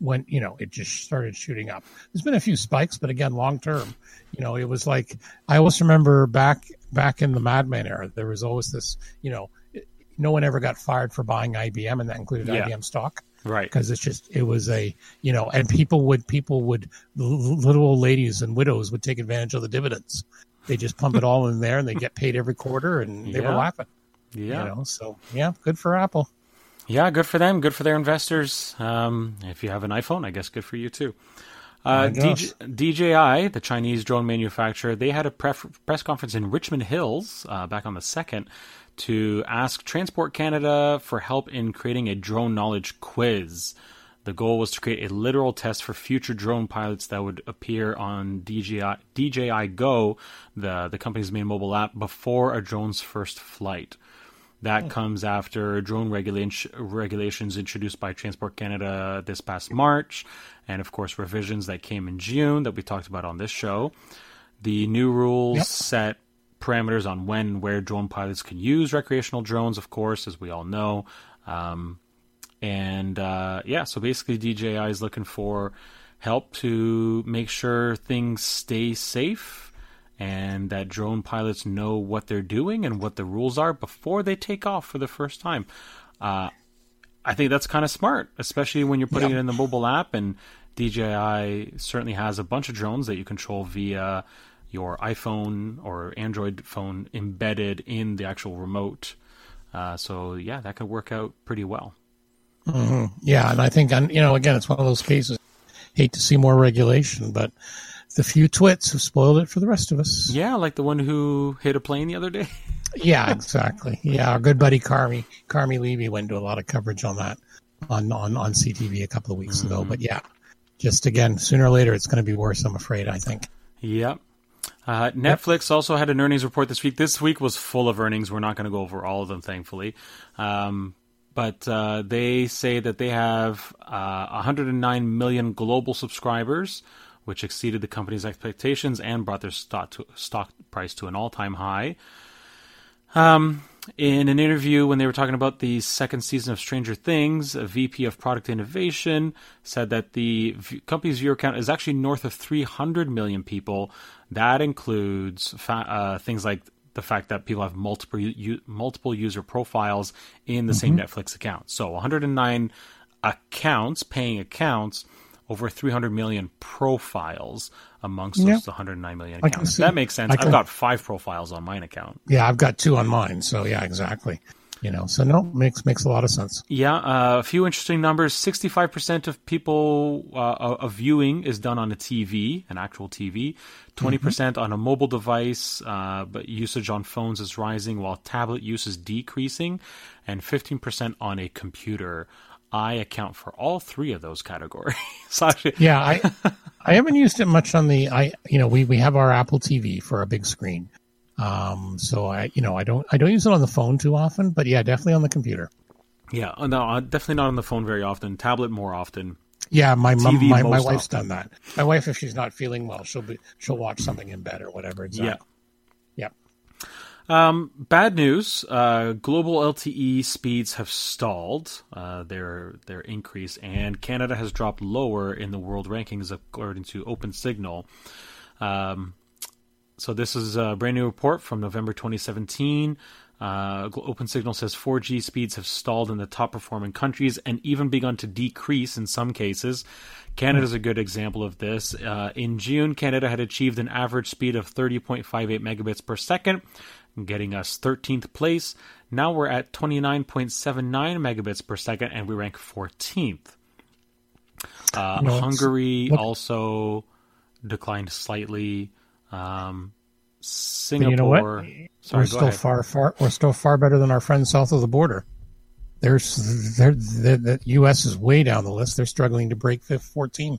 went. 0.00 0.28
You 0.28 0.40
know, 0.40 0.56
it 0.58 0.70
just 0.70 1.02
started 1.04 1.36
shooting 1.36 1.70
up. 1.70 1.84
There's 2.12 2.22
been 2.22 2.34
a 2.34 2.40
few 2.40 2.56
spikes, 2.56 2.98
but 2.98 3.10
again, 3.10 3.32
long 3.32 3.58
term, 3.60 3.94
you 4.36 4.42
know, 4.42 4.56
it 4.56 4.64
was 4.64 4.86
like 4.86 5.16
I 5.48 5.56
always 5.58 5.80
remember 5.80 6.26
back 6.26 6.64
back 6.92 7.22
in 7.22 7.32
the 7.32 7.40
Mad 7.40 7.68
Men 7.68 7.86
era, 7.86 8.10
there 8.14 8.26
was 8.26 8.42
always 8.42 8.70
this. 8.72 8.96
You 9.22 9.30
know, 9.30 9.50
no 10.16 10.30
one 10.32 10.44
ever 10.44 10.60
got 10.60 10.76
fired 10.78 11.12
for 11.12 11.22
buying 11.22 11.54
IBM, 11.54 12.00
and 12.00 12.08
that 12.10 12.16
included 12.16 12.48
Yeah. 12.48 12.66
IBM 12.66 12.82
stock 12.84 13.22
Right. 13.44 13.64
because 13.70 13.90
it's 13.90 14.00
just 14.00 14.28
it 14.34 14.42
was 14.42 14.68
a 14.68 14.94
you 15.22 15.32
know 15.32 15.48
and 15.48 15.68
people 15.68 16.02
would 16.06 16.26
people 16.26 16.62
would 16.62 16.90
little 17.16 17.84
old 17.84 18.00
ladies 18.00 18.42
and 18.42 18.56
widows 18.56 18.90
would 18.90 19.02
take 19.02 19.18
advantage 19.20 19.54
of 19.54 19.62
the 19.62 19.68
dividends 19.68 20.24
they 20.66 20.76
just 20.76 20.98
pump 20.98 21.14
it 21.14 21.22
all 21.22 21.46
in 21.46 21.60
there 21.60 21.78
and 21.78 21.86
they 21.86 21.94
get 21.94 22.16
paid 22.16 22.34
every 22.34 22.54
quarter 22.54 23.00
and 23.00 23.32
they 23.32 23.40
Yeah. 23.40 23.48
were 23.50 23.54
laughing 23.54 23.86
Yeah. 24.34 24.64
you 24.64 24.68
know 24.74 24.84
so 24.84 25.16
yeah 25.32 25.52
good 25.62 25.78
for 25.78 25.94
apple 25.94 26.28
Yeah, 26.88 27.10
good 27.10 27.26
for 27.26 27.38
them. 27.38 27.60
Good 27.60 27.74
for 27.74 27.84
their 27.84 27.96
investors. 27.96 28.74
Um, 28.78 29.36
if 29.44 29.62
you 29.62 29.68
have 29.68 29.84
an 29.84 29.90
iPhone, 29.90 30.24
I 30.24 30.30
guess 30.30 30.48
good 30.48 30.64
for 30.64 30.76
you 30.76 30.88
too. 30.88 31.14
Uh, 31.84 32.08
DJ, 32.08 32.54
DJI, 32.74 33.48
the 33.48 33.60
Chinese 33.60 34.04
drone 34.04 34.26
manufacturer, 34.26 34.96
they 34.96 35.10
had 35.10 35.26
a 35.26 35.30
pref- 35.30 35.66
press 35.86 36.02
conference 36.02 36.34
in 36.34 36.50
Richmond 36.50 36.84
Hills 36.84 37.46
uh, 37.48 37.66
back 37.66 37.86
on 37.86 37.94
the 37.94 38.00
2nd 38.00 38.46
to 38.96 39.44
ask 39.46 39.84
Transport 39.84 40.34
Canada 40.34 40.98
for 41.02 41.20
help 41.20 41.48
in 41.48 41.72
creating 41.72 42.08
a 42.08 42.14
drone 42.14 42.54
knowledge 42.54 42.98
quiz. 43.00 43.74
The 44.24 44.32
goal 44.32 44.58
was 44.58 44.70
to 44.72 44.80
create 44.80 45.10
a 45.10 45.14
literal 45.14 45.52
test 45.52 45.84
for 45.84 45.94
future 45.94 46.34
drone 46.34 46.68
pilots 46.68 47.06
that 47.06 47.22
would 47.22 47.42
appear 47.46 47.94
on 47.94 48.40
DJI, 48.40 48.96
DJI 49.14 49.68
Go, 49.68 50.16
the, 50.56 50.88
the 50.88 50.98
company's 50.98 51.32
main 51.32 51.46
mobile 51.46 51.74
app, 51.74 51.98
before 51.98 52.54
a 52.54 52.62
drone's 52.62 53.00
first 53.00 53.38
flight. 53.38 53.96
That 54.62 54.90
comes 54.90 55.22
after 55.22 55.80
drone 55.80 56.10
regulation, 56.10 56.72
regulations 56.76 57.56
introduced 57.56 58.00
by 58.00 58.12
Transport 58.12 58.56
Canada 58.56 59.22
this 59.24 59.40
past 59.40 59.72
March, 59.72 60.26
and 60.66 60.80
of 60.80 60.90
course, 60.90 61.16
revisions 61.18 61.66
that 61.66 61.80
came 61.82 62.08
in 62.08 62.18
June 62.18 62.64
that 62.64 62.72
we 62.72 62.82
talked 62.82 63.06
about 63.06 63.24
on 63.24 63.38
this 63.38 63.52
show. 63.52 63.92
The 64.60 64.88
new 64.88 65.12
rules 65.12 65.58
Yep. 65.58 65.66
set 65.66 66.16
parameters 66.60 67.08
on 67.08 67.26
when 67.26 67.46
and 67.46 67.62
where 67.62 67.80
drone 67.80 68.08
pilots 68.08 68.42
can 68.42 68.58
use 68.58 68.92
recreational 68.92 69.42
drones, 69.42 69.78
of 69.78 69.90
course, 69.90 70.26
as 70.26 70.40
we 70.40 70.50
all 70.50 70.64
know. 70.64 71.04
Um, 71.46 72.00
and 72.60 73.16
uh, 73.16 73.62
yeah, 73.64 73.84
so 73.84 74.00
basically, 74.00 74.38
DJI 74.38 74.90
is 74.90 75.00
looking 75.00 75.22
for 75.22 75.72
help 76.18 76.52
to 76.54 77.22
make 77.24 77.48
sure 77.48 77.94
things 77.94 78.42
stay 78.42 78.92
safe 78.94 79.67
and 80.18 80.70
that 80.70 80.88
drone 80.88 81.22
pilots 81.22 81.64
know 81.64 81.96
what 81.96 82.26
they're 82.26 82.42
doing 82.42 82.84
and 82.84 83.00
what 83.00 83.16
the 83.16 83.24
rules 83.24 83.56
are 83.58 83.72
before 83.72 84.22
they 84.22 84.34
take 84.36 84.66
off 84.66 84.84
for 84.86 84.98
the 84.98 85.06
first 85.08 85.40
time. 85.40 85.64
Uh, 86.20 86.50
I 87.24 87.34
think 87.34 87.50
that's 87.50 87.66
kind 87.66 87.84
of 87.84 87.90
smart, 87.90 88.30
especially 88.38 88.84
when 88.84 88.98
you're 89.00 89.06
putting 89.06 89.30
Yeah. 89.30 89.36
it 89.36 89.40
in 89.40 89.46
the 89.46 89.52
mobile 89.52 89.86
app. 89.86 90.14
And 90.14 90.34
DJI 90.76 91.74
certainly 91.76 92.14
has 92.14 92.38
a 92.38 92.44
bunch 92.44 92.68
of 92.68 92.74
drones 92.74 93.06
that 93.06 93.16
you 93.16 93.24
control 93.24 93.64
via 93.64 94.24
your 94.70 94.96
iPhone 94.98 95.78
or 95.84 96.14
Android 96.16 96.62
phone 96.64 97.08
embedded 97.14 97.82
in 97.86 98.16
the 98.16 98.24
actual 98.24 98.56
remote. 98.56 99.14
Uh, 99.74 99.96
so 99.96 100.34
yeah, 100.34 100.60
that 100.60 100.76
could 100.76 100.88
work 100.88 101.12
out 101.12 101.32
pretty 101.44 101.64
well. 101.64 101.94
yeah 103.22 103.50
and 103.50 103.62
i 103.62 103.70
think 103.70 103.90
you 103.90 104.20
know 104.20 104.34
again 104.34 104.54
it's 104.54 104.68
one 104.68 104.78
of 104.78 104.84
those 104.84 105.00
cases 105.00 105.38
hate 105.94 106.12
to 106.12 106.20
see 106.20 106.36
more 106.36 106.54
regulation, 106.54 107.32
but 107.32 107.50
the 108.16 108.24
few 108.24 108.48
twits 108.48 108.92
have 108.92 109.02
spoiled 109.02 109.38
it 109.38 109.48
for 109.48 109.60
the 109.60 109.66
rest 109.66 109.92
of 109.92 110.00
us. 110.00 110.30
Yeah, 110.30 110.54
like 110.56 110.74
the 110.74 110.82
one 110.82 110.98
who 110.98 111.56
hit 111.60 111.76
a 111.76 111.80
plane 111.80 112.08
the 112.08 112.16
other 112.16 112.30
day. 112.30 112.48
yeah, 112.96 113.30
exactly. 113.30 114.00
Yeah, 114.02 114.30
our 114.30 114.38
good 114.38 114.58
buddy 114.58 114.80
Carmi 114.80 115.24
Carmi 115.48 115.78
Levy 115.78 116.08
went 116.08 116.28
to 116.30 116.36
a 116.36 116.40
lot 116.40 116.58
of 116.58 116.66
coverage 116.66 117.04
on 117.04 117.16
that 117.16 117.38
on 117.88 118.10
on, 118.12 118.36
on 118.36 118.52
CTV 118.52 119.02
a 119.04 119.08
couple 119.08 119.32
of 119.32 119.38
weeks 119.38 119.58
mm-hmm. 119.58 119.68
ago. 119.68 119.84
But 119.84 120.00
yeah, 120.00 120.20
just 120.78 121.06
again, 121.06 121.38
sooner 121.38 121.66
or 121.66 121.70
later, 121.70 121.94
it's 121.94 122.06
going 122.06 122.24
to 122.24 122.28
be 122.28 122.36
worse. 122.36 122.64
I'm 122.64 122.76
afraid. 122.76 123.08
I 123.08 123.18
think. 123.18 123.44
Yep. 123.80 124.20
Uh, 124.86 125.10
Netflix 125.10 125.70
also 125.70 125.96
had 125.96 126.10
an 126.10 126.20
earnings 126.20 126.44
report 126.44 126.68
this 126.68 126.82
week. 126.82 126.96
This 126.96 127.20
week 127.20 127.40
was 127.40 127.56
full 127.56 127.88
of 127.88 128.00
earnings. 128.00 128.32
We're 128.32 128.40
not 128.40 128.56
going 128.56 128.64
to 128.64 128.70
go 128.70 128.80
over 128.80 129.04
all 129.04 129.22
of 129.22 129.28
them, 129.28 129.42
thankfully. 129.42 129.94
Um, 130.38 130.94
but 131.34 131.68
uh, 131.68 132.02
they 132.04 132.46
say 132.46 132.80
that 132.80 132.98
they 132.98 133.10
have 133.10 133.74
uh, 133.80 134.26
109 134.28 135.18
million 135.18 135.52
global 135.52 135.94
subscribers, 135.94 136.82
which 137.28 137.44
exceeded 137.44 137.82
the 137.82 137.86
company's 137.86 138.24
expectations 138.24 139.00
and 139.00 139.26
brought 139.26 139.42
their 139.42 139.50
stock, 139.50 139.90
to, 139.90 140.06
stock 140.14 140.50
price 140.70 140.94
to 140.94 141.06
an 141.06 141.14
all-time 141.14 141.52
high. 141.52 141.94
Um, 143.14 143.64
in 143.98 144.30
an 144.30 144.38
interview 144.38 144.86
when 144.86 144.96
they 144.96 145.04
were 145.04 145.12
talking 145.12 145.34
about 145.34 145.58
the 145.58 145.80
second 145.80 146.22
season 146.22 146.54
of 146.54 146.58
Stranger 146.58 146.94
Things, 146.94 147.54
a 147.54 147.66
VP 147.66 148.06
of 148.06 148.16
Product 148.16 148.48
Innovation 148.48 149.34
said 149.62 149.90
that 149.90 150.14
the 150.14 150.54
v- 150.56 150.80
company's 150.86 151.18
viewer 151.18 151.36
count 151.36 151.58
is 151.58 151.68
actually 151.68 151.92
north 151.92 152.24
of 152.24 152.32
300 152.32 153.10
million 153.10 153.42
people. 153.42 153.90
That 154.30 154.62
includes 154.62 155.54
fa- 155.58 155.86
uh, 155.86 156.18
things 156.18 156.46
like 156.46 156.62
the 156.94 157.02
fact 157.02 157.28
that 157.28 157.44
people 157.44 157.62
have 157.62 157.76
multiple 157.76 158.18
u- 158.18 158.62
multiple 158.66 159.14
user 159.14 159.42
profiles 159.42 160.14
in 160.46 160.64
the 160.64 160.72
mm-hmm. 160.72 160.78
same 160.78 160.96
Netflix 160.96 161.34
account. 161.34 161.68
So 161.68 161.90
109 161.90 162.72
accounts, 163.22 164.02
paying 164.02 164.40
accounts, 164.40 165.04
over 165.48 165.70
300 165.70 166.10
million 166.10 166.50
profiles 166.60 167.70
amongst 168.02 168.44
those 168.44 168.66
109 168.66 169.16
million 169.16 169.40
accounts. 169.42 169.76
That 169.78 169.94
makes 169.94 170.14
sense. 170.14 170.34
I've 170.38 170.50
got 170.50 170.68
five 170.68 171.02
profiles 171.02 171.52
on 171.52 171.64
mine 171.64 171.82
account. 171.82 172.20
Yeah, 172.28 172.46
I've 172.46 172.58
got 172.58 172.78
two 172.78 172.96
on 172.96 173.06
mine. 173.06 173.42
So 173.42 173.64
yeah, 173.64 173.82
exactly. 173.84 174.40
You 174.80 174.92
know, 174.92 175.06
so 175.06 175.24
no, 175.24 175.42
makes 175.42 175.84
makes 175.84 176.04
a 176.04 176.08
lot 176.08 176.22
of 176.22 176.30
sense. 176.30 176.62
Yeah, 176.68 176.94
uh, 176.94 177.38
a 177.38 177.42
few 177.42 177.66
interesting 177.66 178.00
numbers. 178.00 178.32
Sixty-five 178.32 178.92
percent 178.92 179.26
of 179.26 179.44
people 179.44 180.24
uh, 180.32 180.76
of 180.78 180.92
viewing 180.92 181.42
is 181.42 181.58
done 181.58 181.78
on 181.78 181.90
a 181.90 181.96
TV, 181.96 182.64
an 182.68 182.78
actual 182.78 183.08
TV. 183.08 183.56
20 183.96 184.18
percent 184.18 184.54
mm-hmm. 184.54 184.62
on 184.62 184.72
a 184.72 184.76
mobile 184.76 185.08
device, 185.08 185.82
uh, 185.84 186.24
but 186.30 186.48
usage 186.48 186.88
on 186.88 187.02
phones 187.02 187.40
is 187.40 187.58
rising, 187.58 187.98
while 187.98 188.16
tablet 188.16 188.62
use 188.62 188.86
is 188.86 188.96
decreasing, 188.96 189.80
and 190.28 190.44
fifteen 190.44 190.78
percent 190.78 191.16
on 191.20 191.40
a 191.40 191.48
computer. 191.48 192.28
I 192.72 192.94
account 192.94 193.36
for 193.36 193.52
all 193.54 193.80
three 193.80 194.12
of 194.12 194.20
those 194.20 194.42
categories. 194.42 194.96
yeah, 195.78 196.00
I 196.00 196.20
I 196.84 196.94
haven't 196.94 197.14
used 197.14 197.40
it 197.40 197.46
much 197.46 197.74
on 197.74 197.88
the 197.88 198.08
I 198.10 198.32
you 198.48 198.58
know 198.58 198.68
we 198.68 198.84
we 198.84 198.98
have 198.98 199.16
our 199.16 199.32
Apple 199.32 199.60
TV 199.60 200.02
for 200.02 200.22
a 200.22 200.26
big 200.26 200.44
screen, 200.44 200.90
um, 201.38 201.98
so 201.98 202.26
I 202.26 202.50
you 202.54 202.62
know 202.62 202.76
I 202.76 202.84
don't 202.84 203.06
I 203.10 203.16
don't 203.16 203.30
use 203.30 203.46
it 203.46 203.52
on 203.52 203.60
the 203.60 203.66
phone 203.66 203.98
too 203.98 204.14
often, 204.16 204.50
but 204.50 204.66
yeah, 204.66 204.82
definitely 204.82 205.14
on 205.14 205.22
the 205.22 205.28
computer. 205.28 205.70
Yeah, 206.30 206.52
uh, 206.56 206.66
no, 206.66 206.82
uh, 206.82 207.00
definitely 207.00 207.36
not 207.36 207.48
on 207.48 207.56
the 207.56 207.62
phone 207.62 207.86
very 207.86 208.02
often. 208.02 208.36
Tablet 208.36 208.70
more 208.70 208.94
often. 208.94 209.36
Yeah, 209.70 209.94
my 209.94 210.14
mom, 210.14 210.48
my, 210.48 210.62
my 210.62 210.80
wife's 210.80 211.06
often. 211.06 211.18
done 211.18 211.28
that. 211.28 211.50
My 211.76 211.84
wife, 211.84 212.08
if 212.08 212.16
she's 212.16 212.34
not 212.34 212.52
feeling 212.52 212.86
well, 212.86 213.04
she'll 213.04 213.22
be 213.22 213.38
she'll 213.58 213.76
watch 213.76 214.00
something 214.00 214.28
in 214.28 214.42
bed 214.42 214.62
or 214.62 214.70
whatever. 214.70 215.04
Exactly. 215.04 215.28
Yeah. 215.28 215.36
Um, 217.28 217.70
bad 217.76 218.16
news: 218.16 218.64
uh, 218.68 219.12
global 219.12 219.60
LTE 219.60 220.24
speeds 220.24 220.74
have 220.74 220.88
stalled 220.88 221.82
uh, 221.92 222.22
their 222.22 222.76
their 222.86 223.00
increase, 223.00 223.58
and 223.58 224.00
Canada 224.00 224.34
has 224.34 224.50
dropped 224.50 224.80
lower 224.80 225.34
in 225.34 225.50
the 225.50 225.58
world 225.58 225.88
rankings 225.88 226.32
according 226.32 226.84
to 226.84 227.04
OpenSignal. 227.04 227.84
Um, 228.60 229.14
so 229.98 230.14
this 230.14 230.36
is 230.36 230.56
a 230.56 230.76
brand 230.76 230.94
new 230.94 231.04
report 231.04 231.42
from 231.42 231.60
November 231.60 231.92
2017. 231.92 232.96
Uh, 233.40 233.88
OpenSignal 233.90 234.54
says 234.54 234.74
4G 234.74 235.22
speeds 235.22 235.54
have 235.54 235.66
stalled 235.66 236.10
in 236.10 236.18
the 236.18 236.26
top 236.26 236.52
performing 236.52 236.92
countries 236.92 237.38
and 237.38 237.60
even 237.62 237.88
begun 237.88 238.16
to 238.16 238.26
decrease 238.26 238.96
in 238.96 239.06
some 239.06 239.32
cases. 239.32 239.84
Canada 240.34 240.64
is 240.64 240.72
a 240.72 240.78
good 240.78 240.98
example 240.98 241.44
of 241.44 241.58
this. 241.58 241.94
Uh, 241.94 242.32
in 242.34 242.58
June, 242.58 242.94
Canada 242.94 243.28
had 243.28 243.38
achieved 243.38 243.78
an 243.78 243.88
average 243.88 244.28
speed 244.28 244.56
of 244.56 244.72
30.58 244.72 245.24
megabits 245.60 246.04
per 246.04 246.16
second, 246.16 246.62
getting 247.24 247.54
us 247.54 247.78
13th 247.78 248.32
place. 248.32 248.74
Now 249.10 249.32
we're 249.32 249.48
at 249.48 249.72
29.79 249.72 250.90
megabits 251.18 251.66
per 251.66 251.76
second, 251.76 252.12
and 252.12 252.28
we 252.28 252.34
rank 252.34 252.56
14th. 252.56 253.56
Uh, 254.94 255.20
no, 255.22 255.40
Hungary 255.40 256.10
also 256.10 257.04
declined 257.66 258.10
slightly. 258.10 258.90
Um, 259.30 259.92
Singapore. 260.40 261.10
you 261.10 261.16
know 261.16 261.26
what? 261.26 261.64
Sorry, 262.00 262.22
we're 262.22 262.26
still 262.26 262.40
ahead. 262.40 262.54
far, 262.54 262.82
far. 262.82 263.14
We're 263.20 263.30
still 263.30 263.52
far 263.52 263.76
better 263.76 263.98
than 263.98 264.10
our 264.10 264.20
friends 264.20 264.50
south 264.50 264.72
of 264.72 264.80
the 264.80 264.88
border. 264.88 265.26
There's, 266.00 266.36
the 266.76 267.58
U.S. 267.64 268.04
is 268.04 268.16
way 268.16 268.44
down 268.44 268.64
the 268.64 268.70
list. 268.70 268.96
They're 268.96 269.06
struggling 269.06 269.50
to 269.50 269.56
break 269.56 269.84
the 269.86 269.98
14. 269.98 270.58